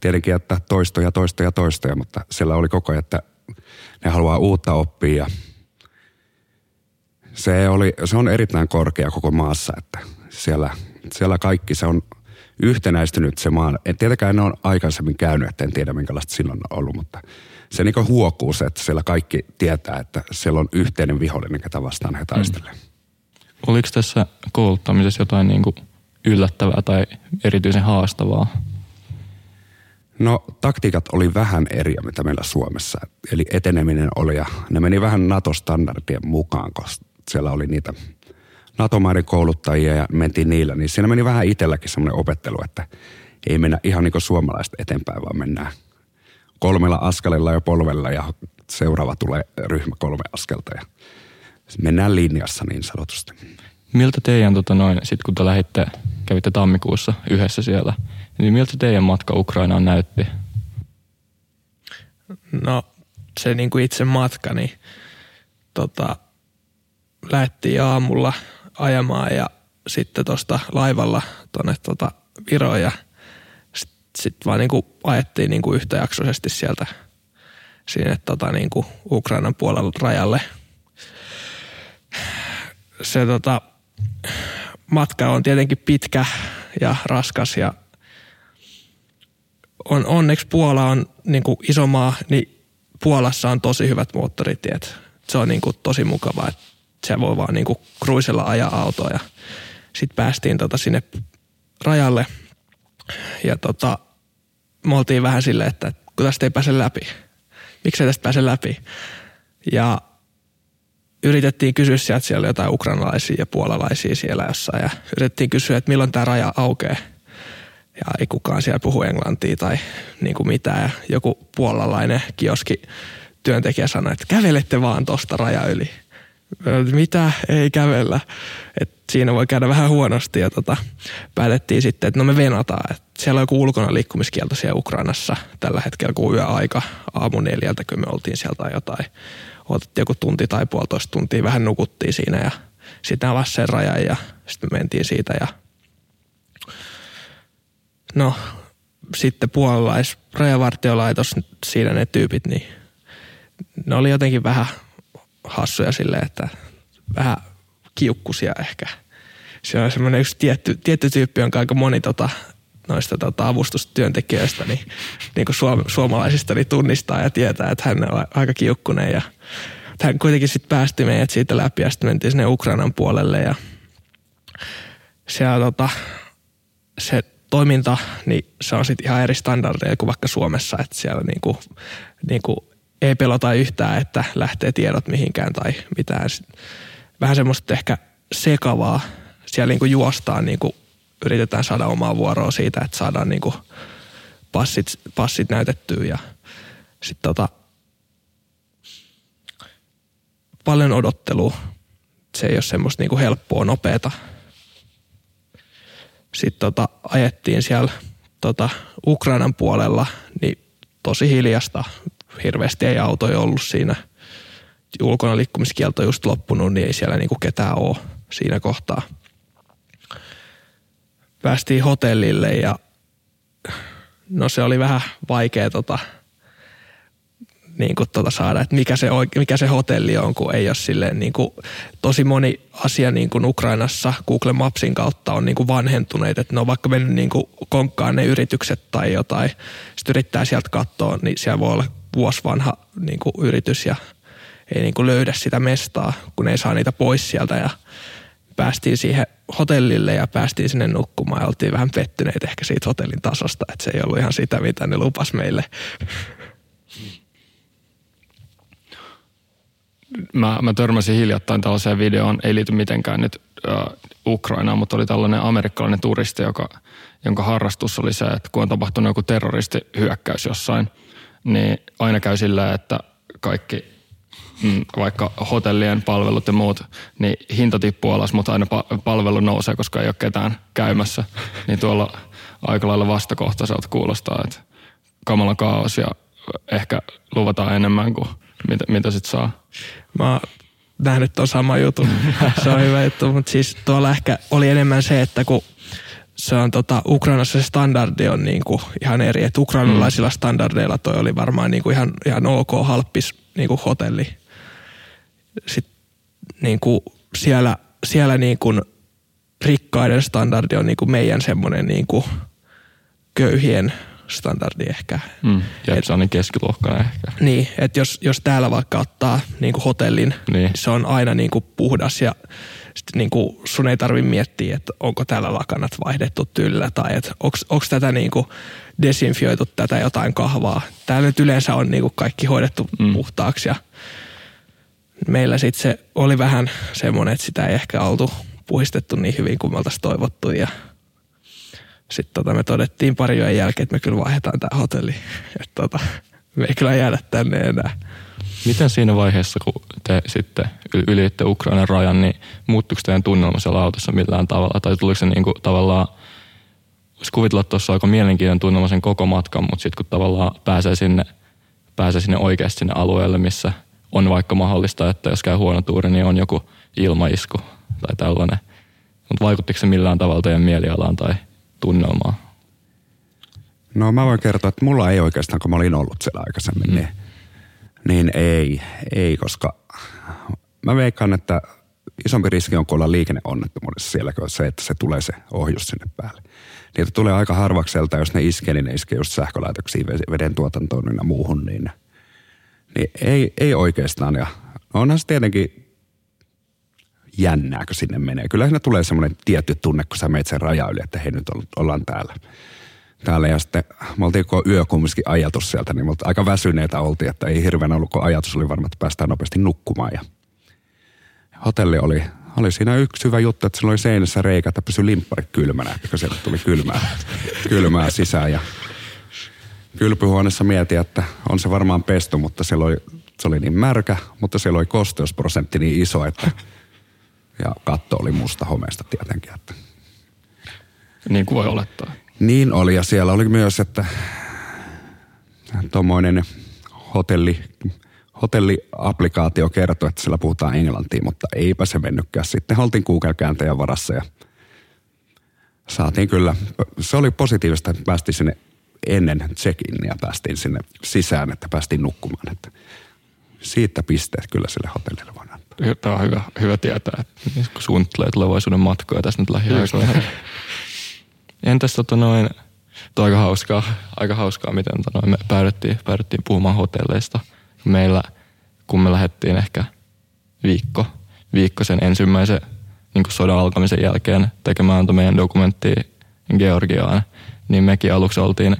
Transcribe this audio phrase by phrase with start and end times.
[0.00, 3.22] tietenkin jättää toistoja, toistoja, toistoja, mutta siellä oli koko ajan, että
[4.04, 5.26] ne haluaa uutta oppia ja
[7.32, 9.98] se, oli, se on erittäin korkea koko maassa, että
[10.28, 10.70] siellä,
[11.12, 12.02] siellä kaikki se on
[12.62, 13.78] yhtenäistynyt se maa.
[13.84, 17.22] En tietenkään ne on aikaisemmin käynyt, että en tiedä minkälaista silloin on ollut, mutta
[17.70, 22.14] se niin huokuu se, että siellä kaikki tietää, että siellä on yhteinen vihollinen, ketä vastaan
[22.14, 22.76] he taistelevat.
[22.76, 22.90] Mm.
[23.66, 25.74] Oliko tässä kouluttamisessa jotain niin kuin
[26.24, 27.06] yllättävää tai
[27.44, 28.46] erityisen haastavaa?
[30.18, 33.00] No taktiikat oli vähän eri, mitä meillä Suomessa.
[33.32, 37.92] Eli eteneminen oli ja ne meni vähän NATO-standardien mukaan, koska siellä oli niitä
[38.78, 40.74] NATO-maiden kouluttajia ja mentiin niillä.
[40.74, 42.86] Niin siinä meni vähän itselläkin semmoinen opettelu, että
[43.46, 45.72] ei mennä ihan niin kuin suomalaiset eteenpäin, vaan mennään
[46.58, 48.24] kolmella askelella ja polvella ja
[48.70, 50.82] seuraava tulee ryhmä kolme askelta ja
[51.82, 53.32] mennään linjassa niin sanotusti.
[53.92, 55.86] Miltä teidän, tota noin, sit kun te lähditte,
[56.26, 57.94] kävitte tammikuussa yhdessä siellä,
[58.38, 60.26] niin miltä teidän matka Ukrainaan näytti?
[62.52, 62.82] No
[63.40, 64.70] se niin kuin itse matka, niin
[65.74, 66.16] tota,
[67.32, 68.32] lähdettiin aamulla
[68.78, 69.50] ajamaan ja
[69.86, 71.22] sitten tuosta laivalla
[71.52, 72.10] tuonne tota
[72.50, 72.90] Viroon ja
[73.74, 76.86] sitten sit vaan niin kuin ajettiin niin kuin yhtäjaksoisesti sieltä
[77.88, 80.40] sinne tota niin kuin Ukrainan puolella rajalle.
[83.02, 83.62] Se tota,
[84.90, 86.24] matka on tietenkin pitkä
[86.80, 87.74] ja raskas ja
[89.84, 92.64] on, onneksi Puola on niin kuin iso maa, niin
[93.02, 94.96] Puolassa on tosi hyvät moottoritiet.
[95.28, 96.62] Se on niin kuin tosi mukavaa, että
[97.06, 99.18] se voi vaan niin kuin kruisella ajaa autoa ja
[99.96, 101.02] sitten päästiin tota sinne
[101.84, 102.26] rajalle
[103.44, 103.98] ja tota,
[104.86, 107.00] me oltiin vähän silleen, että kun tästä ei pääse läpi,
[107.84, 108.80] miksei tästä pääse läpi.
[109.72, 110.00] Ja
[111.22, 116.12] yritettiin kysyä sieltä siellä jotain ukrainalaisia ja puolalaisia siellä jossain ja yritettiin kysyä, että milloin
[116.12, 116.96] tämä raja aukeaa.
[117.94, 119.78] Ja ei kukaan siellä puhu englantia tai
[120.20, 120.82] niin kuin mitään.
[120.82, 122.82] Ja joku puolalainen kioski
[123.42, 125.90] työntekijä sanoi, että kävelette vaan tosta raja yli.
[126.92, 127.32] Mitä?
[127.48, 128.20] Ei kävellä.
[128.80, 130.76] Et siinä voi käydä vähän huonosti ja tota,
[131.34, 132.94] päätettiin sitten, että no me venataan.
[132.94, 136.82] Et siellä on joku ulkona liikkumiskielto siellä Ukrainassa tällä hetkellä, kun yöaika
[137.14, 139.06] aamu neljältä, kun me oltiin sieltä jotain
[139.76, 142.50] otettiin joku tunti tai puolitoista tuntia, vähän nukuttiin siinä ja
[143.02, 145.46] sitten avasi sen rajan ja sitten me mentiin siitä ja
[148.14, 148.34] no
[149.16, 151.34] sitten puolalais rajavartiolaitos,
[151.66, 152.62] siinä ne tyypit, niin
[153.86, 154.66] ne oli jotenkin vähän
[155.44, 156.48] hassuja silleen, että
[157.16, 157.36] vähän
[157.94, 158.86] kiukkusia ehkä.
[159.62, 162.28] Se on semmoinen yksi tietty, tietty tyyppi, jonka aika moni tota,
[162.90, 164.80] noista tota, avustustyöntekijöistä, niin,
[165.36, 169.22] niin kuin suom- suomalaisista niin tunnistaa ja tietää, että hän on aika kiukkunen ja
[170.02, 173.54] hän kuitenkin sitten päästi meidät siitä läpi ja sitten mentiin sinne Ukrainan puolelle ja
[175.28, 175.88] siellä tota,
[176.98, 181.58] se toiminta, niin se on sitten ihan eri standardeja kuin vaikka Suomessa, että siellä niinku,
[182.30, 182.70] niinku
[183.02, 186.28] ei pelota yhtään, että lähtee tiedot mihinkään tai mitään.
[187.20, 187.98] Vähän semmoista ehkä
[188.32, 189.00] sekavaa.
[189.46, 190.74] Siellä niinku juostaan, niinku
[191.24, 193.54] yritetään saada omaa vuoroa siitä, että saadaan niinku
[194.52, 196.18] passit, passit näytettyä ja
[197.02, 197.48] sitten tota,
[200.64, 201.56] paljon odottelua.
[202.36, 204.10] Se ei ole semmoista niinku helppoa, nopeata.
[206.34, 207.92] Sitten tota, ajettiin siellä
[208.40, 208.68] tota,
[209.06, 210.06] Ukrainan puolella,
[210.40, 210.58] niin
[211.02, 211.84] tosi hiljasta.
[212.44, 213.94] Hirveästi ei autoja ollut siinä.
[215.02, 217.96] Ulkona liikkumiskielto just loppunut, niin ei siellä niinku ketään ole
[218.32, 219.02] siinä kohtaa.
[221.42, 222.78] Päästiin hotellille ja
[224.30, 225.98] no se oli vähän vaikea tota,
[227.78, 230.74] niin kuin tuota saada, että mikä se, oike- mikä se hotelli on, kun ei ole
[230.74, 231.50] silleen niin kuin,
[232.02, 236.60] tosi moni asia niin kuin Ukrainassa Google Mapsin kautta on niin kuin vanhentuneet, että ne
[236.60, 239.50] on vaikka mennyt niin kuin konkkaan ne yritykset tai jotain,
[239.96, 241.84] sitten yrittää sieltä katsoa, niin siellä voi olla
[242.16, 243.96] vuosi vanha niin kuin yritys ja
[244.74, 247.70] ei niin kuin löydä sitä mestaa, kun ei saa niitä pois sieltä ja
[248.60, 249.26] päästiin siihen
[249.58, 253.90] hotellille ja päästiin sinne nukkumaan ja oltiin vähän pettyneet ehkä siitä hotellin tasosta, että se
[253.94, 255.64] ei ollut ihan sitä, mitä ne lupas meille.
[260.34, 263.84] mä, mä törmäsin hiljattain tällaiseen videoon, ei liity mitenkään nyt äh,
[264.26, 266.68] Ukrainaan, mutta oli tällainen amerikkalainen turisti, joka,
[267.24, 270.88] jonka harrastus oli se, että kun on tapahtunut joku terroristihyökkäys jossain,
[271.44, 272.98] niin aina käy sillä, että
[273.40, 273.84] kaikki
[274.62, 276.82] mm, vaikka hotellien palvelut ja muut,
[277.18, 281.24] niin hinta tippuu alas, mutta aina pa- palvelu nousee, koska ei ole ketään käymässä.
[281.66, 282.18] Niin tuolla
[282.62, 284.60] aika lailla vastakohtaiselta kuulostaa, että
[285.26, 286.06] kamala kaos ja
[286.72, 287.02] ehkä
[287.34, 288.28] luvataan enemmän kuin
[288.68, 289.50] mitä, mitä sit saa.
[290.18, 290.40] Mä oon
[290.98, 292.08] nähnyt ton sama jutun.
[292.64, 295.62] se on hyvä juttu, mutta siis tuolla ehkä oli enemmän se, että kun
[296.36, 300.32] se on tota, Ukrainassa se standardi on niinku ihan eri, että ukrainalaisilla mm.
[300.32, 304.26] standardeilla toi oli varmaan niinku ihan, ihan ok halppis niinku hotelli.
[305.66, 305.94] Sitten
[306.62, 307.02] niinku
[307.34, 307.76] siellä,
[308.06, 308.72] siellä niinku
[309.64, 312.24] rikkaiden standardi on niinku meidän semmoinen niinku
[313.34, 313.92] köyhien
[314.28, 315.20] standardi ehkä.
[315.42, 315.62] Mm.
[315.86, 317.32] Ja et, se on niin keskiluokkainen ehkä.
[317.40, 320.70] Niin, että jos, jos täällä vaikka ottaa niin kuin hotellin, niin.
[320.74, 322.34] se on aina niin kuin puhdas ja
[322.94, 327.32] sit niin kuin sun ei tarvi miettiä, että onko täällä lakanat vaihdettu tyllä tai että
[327.40, 328.46] onko tätä niin kuin
[329.02, 330.82] desinfioitu tätä jotain kahvaa.
[331.06, 333.12] Täällä nyt yleensä on niin kuin kaikki hoidettu mm.
[333.12, 333.74] puhtaaksi ja
[335.28, 338.30] meillä sitten se oli vähän semmoinen, että sitä ei ehkä oltu
[338.66, 340.68] puhistettu niin hyvin kuin me oltaisiin toivottu ja–
[342.10, 345.14] sitten tota, me todettiin pari yön jälkeen, että me kyllä vaihdetaan tämä hotelli.
[345.60, 345.98] Että tota,
[346.56, 348.00] me ei kyllä jäädä tänne enää.
[348.66, 350.64] Miten siinä vaiheessa, kun te sitten
[351.06, 352.34] ylitte Ukrainan rajan, niin
[352.66, 354.80] muuttuiko teidän tunnelma siellä autossa millään tavalla?
[354.80, 356.08] Tai tuliko se niin kuin tavallaan,
[357.16, 361.24] voisi kuvitella, tuossa aika mielenkiintoinen tunnelma sen koko matkan, mutta sitten kun tavallaan pääsee sinne,
[361.96, 363.72] pääsee sinne oikeasti sinne alueelle, missä
[364.12, 366.62] on vaikka mahdollista, että jos käy huono tuuri, niin on joku
[366.96, 367.58] ilmaisku
[368.00, 368.58] tai tällainen.
[369.28, 371.34] Mutta vaikuttiko se millään tavalla teidän mielialaan tai–
[371.80, 372.34] tunnelmaa?
[373.94, 376.94] No mä voin kertoa, että mulla ei oikeastaan, kun mä olin ollut siellä aikaisemmin, mm.
[376.94, 377.08] niin,
[378.08, 378.80] niin ei,
[379.14, 379.74] ei, koska
[380.86, 381.62] mä veikkaan, että
[382.24, 386.42] isompi riski on kuolla liikenneonnettomuudessa siellä kuin se, että se tulee se ohjus sinne päälle.
[386.96, 391.24] Niitä tulee aika harvakselta, jos ne iskee, niin ne iskee just sähkölaitoksiin, veden tuotantoon ja
[391.24, 391.90] muuhun, niin,
[392.98, 394.34] niin ei, ei oikeastaan.
[394.34, 394.46] Ja
[394.94, 395.80] onhan se tietenkin
[397.38, 398.48] jännää, kun sinne menee.
[398.50, 401.44] Kyllä siinä tulee semmoinen tietty tunne, kun sä meet sen raja yli, että hei nyt
[401.76, 402.34] ollaan täällä.
[403.24, 403.84] Täällä ja sitten
[404.16, 407.92] me oltiin koko yö kumminkin ajatus sieltä, niin me aika väsyneitä oltiin, että ei hirveän
[407.92, 410.10] ollut, kun ajatus oli varma, että päästään nopeasti nukkumaan.
[410.14, 410.20] Ja
[411.64, 412.22] hotelli oli,
[412.56, 416.18] oli siinä yksi hyvä juttu, että sillä oli seinässä reikä, että pysyi limppari kylmänä, kun
[416.18, 417.10] sieltä tuli kylmää,
[417.68, 418.52] kylmää sisään.
[418.52, 418.60] Ja
[419.98, 422.96] kylpyhuoneessa mietin, että on se varmaan pestu, mutta siellä oli,
[423.40, 426.50] se oli niin märkä, mutta siellä oli kosteusprosentti niin iso, että
[427.64, 429.54] ja katto oli musta homeesta tietenkin.
[429.54, 429.74] Että.
[431.28, 432.12] Niin kuin voi olettaa.
[432.40, 434.04] Niin oli ja siellä oli myös, että
[435.92, 436.42] tuommoinen
[437.14, 437.60] hotelli,
[438.42, 442.44] hotelliaplikaatio kertoi, että siellä puhutaan englantia, mutta eipä se mennytkään.
[442.44, 444.22] Sitten oltiin Google-kääntäjän varassa ja
[445.90, 446.56] Saatiin kyllä.
[447.00, 448.56] Se oli positiivista, että päästiin sinne
[449.06, 452.52] ennen check-inia päästiin sinne sisään, että päästiin nukkumaan.
[452.52, 452.70] Että
[453.60, 455.94] siitä pisteet kyllä sille hotellille voin antaa.
[456.00, 460.12] Tämä on hyvä, hyvä tietää, että kun suunnittelee tulevaisuuden matkoja tässä nyt lähiaikoina.
[461.62, 462.48] Entäs tota noin,
[463.14, 463.82] Tuo aika hauskaa,
[464.16, 467.40] aika hauskaa miten tota noin, me päädyttiin, päädyttiin puhumaan hotelleista.
[467.84, 468.22] Meillä,
[468.86, 469.84] kun me lähdettiin ehkä
[470.62, 471.06] viikko,
[471.54, 472.60] viikko sen ensimmäisen
[473.14, 476.02] niin sodan alkamisen jälkeen tekemään meidän dokumenttia
[476.58, 477.22] Georgiaan,
[477.70, 478.76] niin mekin aluksi oltiin,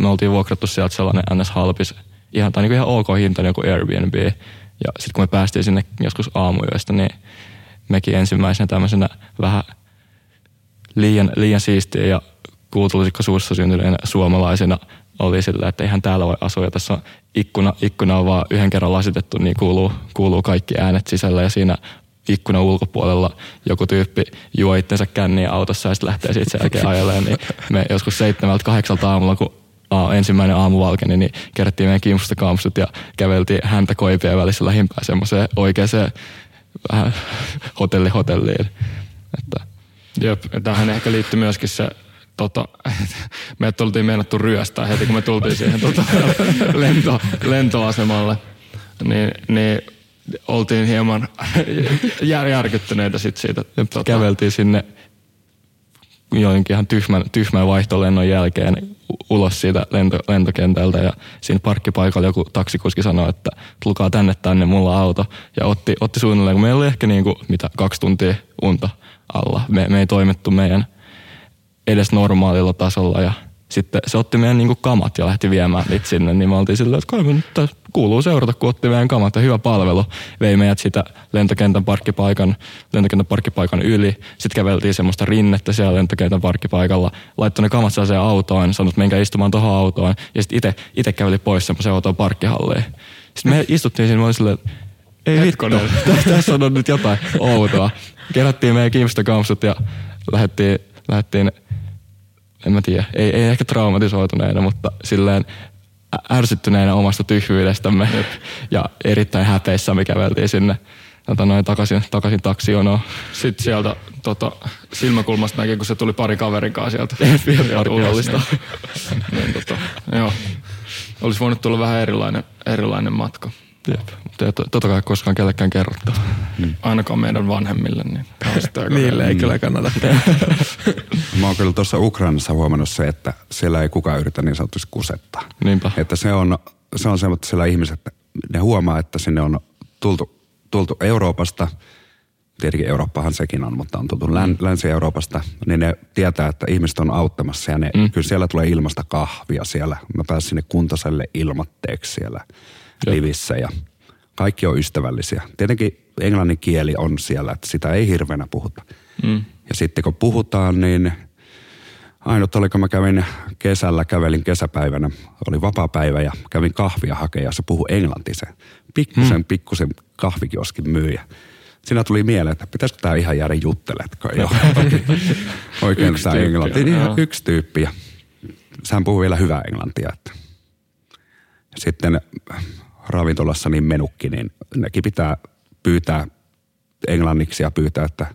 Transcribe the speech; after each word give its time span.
me 0.00 0.08
oltiin 0.08 0.30
vuokrattu 0.30 0.66
sieltä 0.66 0.94
sellainen 0.94 1.24
NS 1.34 1.50
Halpis, 1.50 1.94
ihan, 2.32 2.52
tai 2.52 2.62
niin 2.62 2.72
ihan 2.72 2.88
ok 2.88 3.06
hinta, 3.18 3.42
niin 3.42 3.54
kuin 3.54 3.72
Airbnb. 3.72 4.14
Ja 4.84 4.92
sitten 4.98 5.12
kun 5.14 5.22
me 5.22 5.26
päästiin 5.26 5.64
sinne 5.64 5.84
joskus 6.00 6.30
aamuyöstä, 6.34 6.92
niin 6.92 7.10
mekin 7.88 8.14
ensimmäisenä 8.14 8.66
tämmöisenä 8.66 9.08
vähän 9.40 9.62
liian, 10.94 11.32
liian 11.36 11.60
siistiä 11.60 12.06
ja 12.06 12.22
kuutulusikko 12.70 13.22
suussa 13.22 13.54
syntyneenä 13.54 13.96
suomalaisena 14.04 14.78
oli 15.18 15.42
sillä, 15.42 15.68
että 15.68 15.84
eihän 15.84 16.02
täällä 16.02 16.26
voi 16.26 16.36
asua. 16.40 16.64
Ja 16.64 16.70
tässä 16.70 16.94
on 16.94 17.02
ikkuna, 17.34 17.72
ikkuna 17.82 18.18
on 18.18 18.26
vaan 18.26 18.44
yhden 18.50 18.70
kerran 18.70 18.92
lasitettu, 18.92 19.38
niin 19.38 19.54
kuuluu, 19.58 19.92
kuuluu 20.14 20.42
kaikki 20.42 20.74
äänet 20.78 21.06
sisällä 21.06 21.42
ja 21.42 21.50
siinä 21.50 21.76
ikkunan 22.28 22.62
ulkopuolella 22.62 23.36
joku 23.66 23.86
tyyppi 23.86 24.22
juo 24.58 24.74
itsensä 24.74 25.06
känniä 25.06 25.50
autossa 25.50 25.88
ja 25.88 25.94
sitten 25.94 26.08
lähtee 26.08 26.32
siitä 26.32 26.50
sen 26.50 26.60
jälkeen 26.62 26.86
ajelemaan. 26.86 27.24
Niin 27.24 27.38
me 27.70 27.86
joskus 27.90 28.18
seitsemältä 28.18 28.64
kahdeksalta 28.64 29.10
aamulla, 29.10 29.36
kun 29.36 29.54
ensimmäinen 30.14 30.56
aamu 30.56 30.80
valkeni, 30.80 31.16
niin 31.16 31.32
kerättiin 31.54 31.88
meidän 31.88 32.00
kimpsusta 32.00 32.34
kampsut 32.34 32.78
ja 32.78 32.86
käveltiin 33.16 33.60
häntä 33.64 33.94
koipien 33.94 34.36
välissä 34.36 34.64
lähimpään 34.64 35.04
semmoiseen 35.04 35.48
oikeaan 35.56 35.88
vähän 36.92 37.14
hotelli 37.80 38.08
hotelliin. 38.08 38.66
Että. 39.38 39.66
Jep, 40.20 40.42
tähän 40.62 40.90
ehkä 40.90 41.12
liittyy 41.12 41.38
myöskin 41.38 41.68
se 41.68 41.90
tota, 42.36 42.68
me 43.58 43.72
oltiin 43.80 44.06
meinattu 44.06 44.38
ryöstää 44.38 44.86
heti, 44.86 45.06
kun 45.06 45.14
me 45.14 45.22
tultiin 45.22 45.56
siihen 45.56 45.80
tota, 45.80 46.04
lento, 46.74 47.20
lentoasemalle. 47.44 48.36
Niin, 49.04 49.30
niin 49.48 49.80
oltiin 50.48 50.86
hieman 50.86 51.28
jär, 52.22 52.46
järkyttyneitä 52.46 53.18
sit 53.18 53.36
siitä. 53.36 53.64
Tota. 53.76 54.04
Käveltiin 54.04 54.50
sinne 54.50 54.84
joinkin 56.32 56.74
ihan 56.74 56.86
tyhmän, 56.86 57.24
tyhmän 57.32 57.66
vaihtolennon 57.66 58.28
jälkeen 58.28 58.96
ulos 59.30 59.60
siitä 59.60 59.86
lento, 59.90 60.18
lentokentältä 60.28 60.98
ja 60.98 61.12
siinä 61.40 61.60
parkkipaikalla 61.62 62.28
joku 62.28 62.44
taksikuski 62.52 63.02
sanoi, 63.02 63.28
että 63.28 63.50
tulkaa 63.82 64.10
tänne 64.10 64.34
tänne, 64.42 64.66
mulla 64.66 65.00
auto. 65.00 65.26
Ja 65.60 65.66
otti, 65.66 65.94
otti 66.00 66.20
suunnilleen, 66.20 66.54
kun 66.54 66.62
meillä 66.62 66.78
oli 66.78 66.86
ehkä 66.86 67.06
niinku, 67.06 67.38
mitä, 67.48 67.70
kaksi 67.76 68.00
tuntia 68.00 68.34
unta 68.62 68.88
alla. 69.34 69.60
Me, 69.68 69.86
me 69.88 69.98
ei 69.98 70.06
toimittu 70.06 70.50
meidän– 70.50 70.86
edes 71.86 72.12
normaalilla 72.12 72.72
tasolla 72.72 73.20
ja 73.20 73.32
sitten 73.70 74.00
se 74.06 74.18
otti 74.18 74.38
meidän 74.38 74.58
niinku 74.58 74.74
kamat 74.74 75.18
ja 75.18 75.26
lähti 75.26 75.50
viemään 75.50 75.84
niitä 75.88 76.08
sinne, 76.08 76.34
niin 76.34 76.48
me 76.48 76.56
oltiin 76.56 76.76
silleen, 76.76 76.98
että 76.98 77.16
kai 77.16 77.22
nyt 77.22 77.70
kuuluu 77.92 78.22
seurata, 78.22 78.52
kun 78.52 78.68
otti 78.68 78.88
meidän 78.88 79.08
kamat 79.08 79.36
ja 79.36 79.42
hyvä 79.42 79.58
palvelu. 79.58 80.04
Vei 80.40 80.56
meidät 80.56 80.78
sitä 80.78 81.04
lentokentän 81.32 81.84
parkkipaikan, 81.84 82.56
lentokentän 82.92 83.26
parkkipaikan 83.26 83.82
yli. 83.82 84.16
Sitten 84.38 84.54
käveltiin 84.54 84.94
semmoista 84.94 85.24
rinnettä 85.24 85.72
siellä 85.72 85.94
lentokentän 85.94 86.40
parkkipaikalla. 86.40 87.10
Laittoi 87.36 87.62
ne 87.62 87.68
kamat 87.68 87.94
sellaiseen 87.94 88.20
autoon, 88.20 88.74
sanoi, 88.74 88.88
että 88.88 88.98
menkää 88.98 89.18
istumaan 89.18 89.50
tuohon 89.50 89.74
autoon. 89.74 90.14
Ja 90.34 90.42
sitten 90.42 90.74
itse 90.96 91.12
käveli 91.12 91.38
pois 91.38 91.66
semmoiseen 91.66 91.94
autoon 91.94 92.16
parkkihalliin. 92.16 92.84
Sitten 93.34 93.52
me 93.52 93.64
istuttiin 93.68 94.08
siinä, 94.08 94.22
mä 94.22 94.32
silleen, 94.32 94.54
että 94.54 94.70
ei 95.26 95.40
vitko, 95.40 95.70
tässä 96.24 96.54
on 96.54 96.74
nyt 96.74 96.88
jotain 96.88 97.18
outoa. 97.38 97.90
Kerättiin 98.32 98.74
meidän 98.74 98.90
kimstokamsut 98.90 99.62
ja 99.62 99.76
lähdettiin, 100.32 100.78
lähdettiin 101.08 101.52
en 102.66 102.72
mä 102.72 102.82
tiedä, 102.82 103.04
ei, 103.14 103.30
ei 103.30 103.42
ehkä 103.42 103.64
traumatisoituneena, 103.64 104.60
mutta 104.60 104.92
silleen 105.04 105.44
ärsyttyneenä 106.32 106.94
omasta 106.94 107.24
tyhmyydestämme 107.24 108.08
ja 108.70 108.84
erittäin 109.04 109.46
häpeissä 109.46 109.94
me 109.94 110.04
käveltiin 110.04 110.48
sinne 110.48 110.76
tota 111.26 111.46
noin 111.46 111.64
takaisin, 111.64 112.04
takaisin 112.10 112.42
taksionoon. 112.42 113.00
Sitten 113.32 113.64
sieltä 113.64 113.96
tota, 114.22 114.52
silmäkulmasta 114.92 115.62
näki, 115.62 115.76
kun 115.76 115.86
se 115.86 115.94
tuli 115.94 116.12
pari 116.12 116.36
kaverin 116.36 116.72
kanssa 116.72 116.90
sieltä. 116.90 117.16
Arkeolista. 117.80 118.40
niin, 119.32 119.52
tota, 119.52 119.76
joo. 120.12 120.32
Olisi 121.20 121.40
voinut 121.40 121.60
tulla 121.60 121.78
vähän 121.78 122.00
erilainen, 122.00 122.44
erilainen 122.66 123.12
matka. 123.12 123.50
Jep, 123.88 124.08
mutta 124.24 124.46
ei 124.46 124.52
totta 124.52 124.88
kai 124.88 125.02
koskaan 125.04 125.34
kellekään 125.34 125.70
kerrottu. 125.70 126.12
Mm. 126.58 126.74
Ainakaan 126.82 127.18
meidän 127.18 127.48
vanhemmille. 127.48 128.02
Niin 128.02 128.26
Niille 128.94 129.28
ei 129.28 129.34
kyllä 129.34 129.58
kannata 129.58 129.90
Mä 131.40 131.46
oon 131.46 131.56
kyllä 131.56 131.72
tuossa 131.72 131.98
Ukrainassa 131.98 132.52
huomannut 132.52 132.88
se, 132.88 133.08
että 133.08 133.34
siellä 133.50 133.82
ei 133.82 133.88
kukaan 133.88 134.20
yritä 134.20 134.42
niin 134.42 134.56
sanotusti 134.56 134.88
kusettaa. 134.90 135.42
Niinpä. 135.64 135.90
Että 135.96 136.16
se 136.16 136.32
on, 136.32 136.58
se 136.96 137.08
on 137.08 137.18
se, 137.18 137.26
että 137.26 137.46
siellä 137.46 137.64
ihmiset, 137.64 138.00
ne 138.52 138.58
huomaa, 138.58 138.98
että 138.98 139.18
sinne 139.18 139.40
on 139.40 139.60
tultu, 140.00 140.40
tultu 140.70 140.96
Euroopasta, 141.00 141.68
tietenkin 142.60 142.88
Eurooppahan 142.88 143.34
sekin 143.34 143.64
on, 143.64 143.76
mutta 143.76 143.98
on 143.98 144.08
tultu 144.08 144.34
län, 144.34 144.56
Länsi-Euroopasta, 144.60 145.40
niin 145.66 145.80
ne 145.80 145.94
tietää, 146.14 146.48
että 146.48 146.66
ihmiset 146.68 146.98
on 146.98 147.10
auttamassa 147.10 147.70
ja 147.70 147.78
ne, 147.78 147.90
mm. 147.96 148.10
kyllä 148.10 148.28
siellä 148.28 148.48
tulee 148.48 148.68
ilmasta 148.68 149.04
kahvia 149.08 149.64
siellä. 149.64 149.96
Mä 150.16 150.22
pääsin 150.26 150.48
sinne 150.48 150.62
kuntoselle 150.68 151.24
ilmatteeksi 151.34 152.12
siellä 152.12 152.40
livissä 153.06 153.56
ja 153.56 153.68
kaikki 154.34 154.66
on 154.66 154.78
ystävällisiä. 154.78 155.42
Tietenkin 155.56 156.06
englannin 156.20 156.58
kieli 156.58 156.94
on 156.98 157.18
siellä, 157.18 157.52
että 157.52 157.68
sitä 157.68 157.92
ei 157.92 158.08
hirveänä 158.08 158.46
puhuta. 158.50 158.82
Mm. 159.22 159.44
Ja 159.68 159.74
sitten 159.74 160.04
kun 160.04 160.14
puhutaan, 160.14 160.80
niin 160.80 161.12
ainut 162.20 162.56
oli, 162.56 162.68
kun 162.68 162.80
mä 162.80 162.88
kävin 162.88 163.24
kesällä, 163.58 164.04
kävelin 164.04 164.44
kesäpäivänä, 164.44 165.10
oli 165.48 165.60
vapaa-päivä 165.60 166.22
ja 166.22 166.32
kävin 166.50 166.74
kahvia 166.74 167.14
hakea 167.14 167.42
ja 167.42 167.52
se 167.52 167.62
puhui 167.66 167.86
englantia 167.88 168.34
se 168.34 168.46
pikkusen, 168.94 169.36
mm. 169.36 169.44
pikkusen 169.44 169.88
kahvikioskin 170.16 170.90
myyjä. 170.90 171.24
Siinä 171.82 172.04
tuli 172.04 172.22
mieleen, 172.22 172.52
että 172.52 172.66
pitäisikö 172.66 173.02
tämä 173.02 173.14
ihan 173.14 173.38
jäädä 173.38 173.54
jutteletko 173.54 174.28
jo. 174.36 174.50
Oikein 175.82 176.14
tämä 176.22 176.36
englanti. 176.36 176.84
Niin, 176.84 176.96
yksi 177.16 177.44
tyyppi. 177.44 177.82
Ja 177.82 177.90
sehän 178.82 179.04
puhuu 179.04 179.20
vielä 179.20 179.36
hyvää 179.36 179.62
englantia. 179.68 180.10
Että. 180.12 180.32
Sitten 181.76 182.20
ravintolassa 183.10 183.68
niin 183.68 183.84
menukki, 183.84 184.28
niin 184.28 184.52
nekin 184.76 185.02
pitää 185.02 185.36
pyytää 185.82 186.26
englanniksi 187.08 187.62
ja 187.62 187.70
pyytää, 187.70 188.04
että 188.04 188.26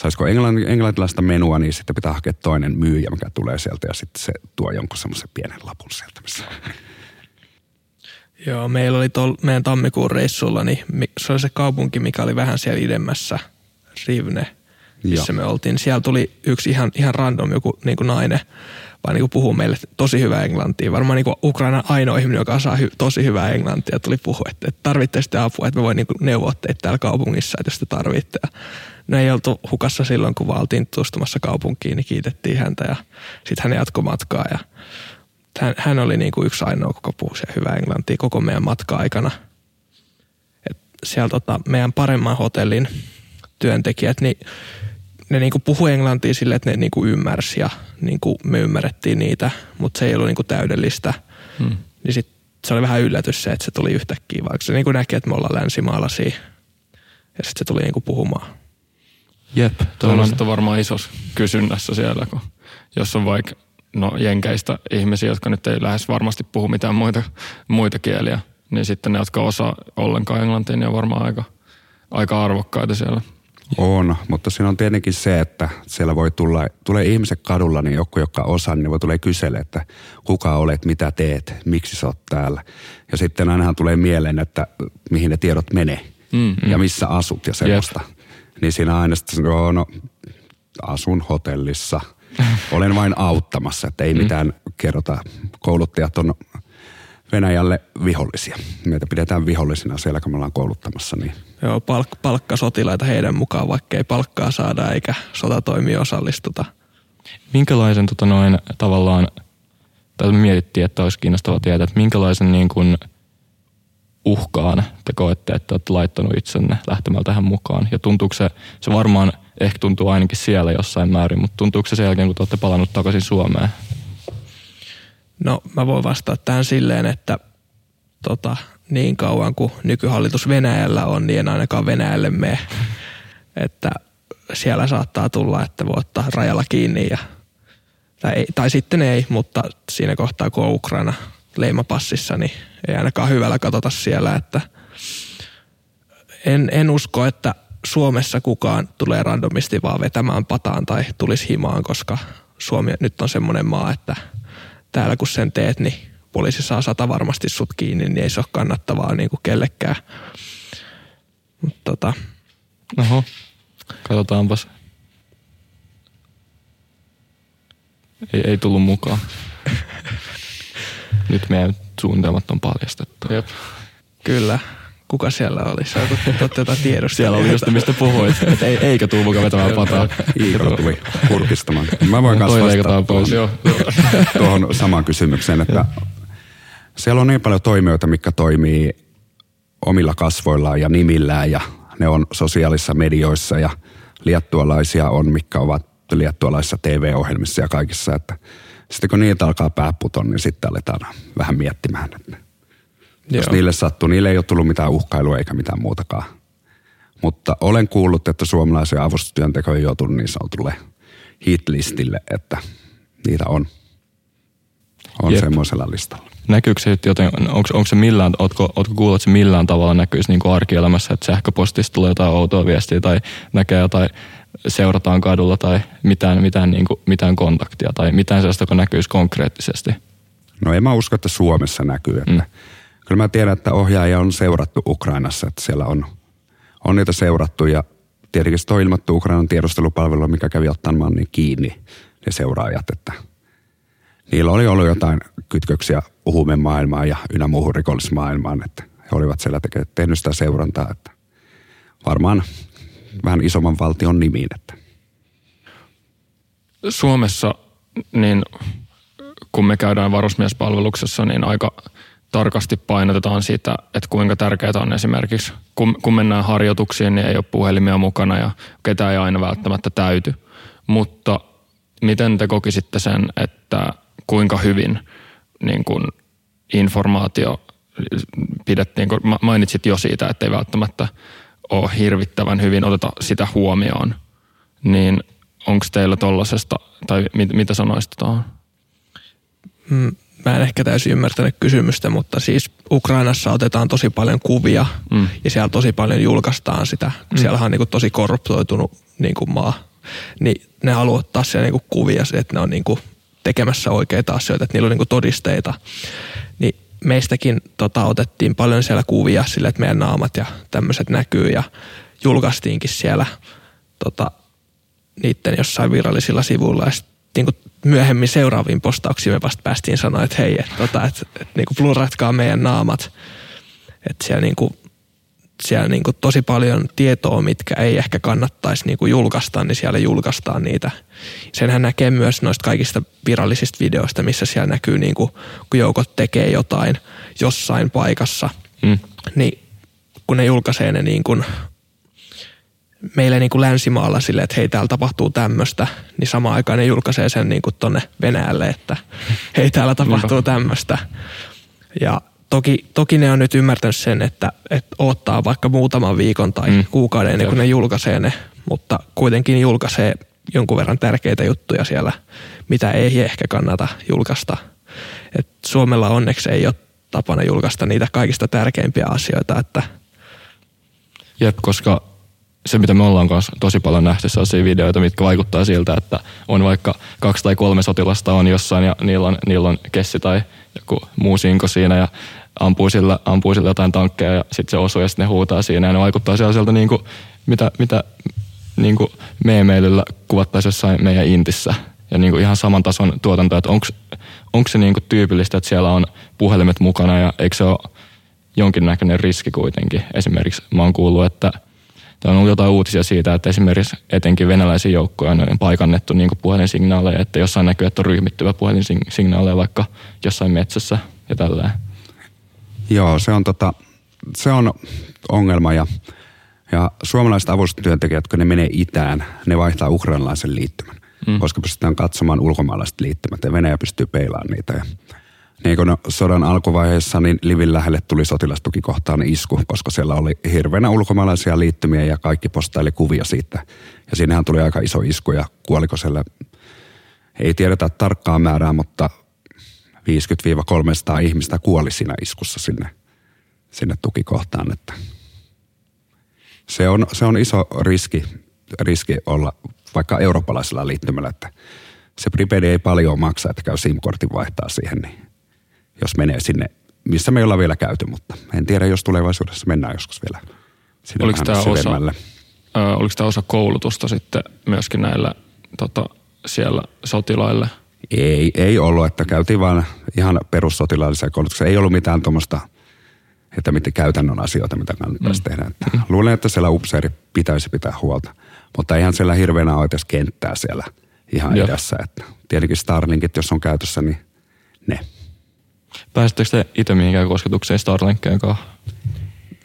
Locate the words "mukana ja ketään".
267.98-269.12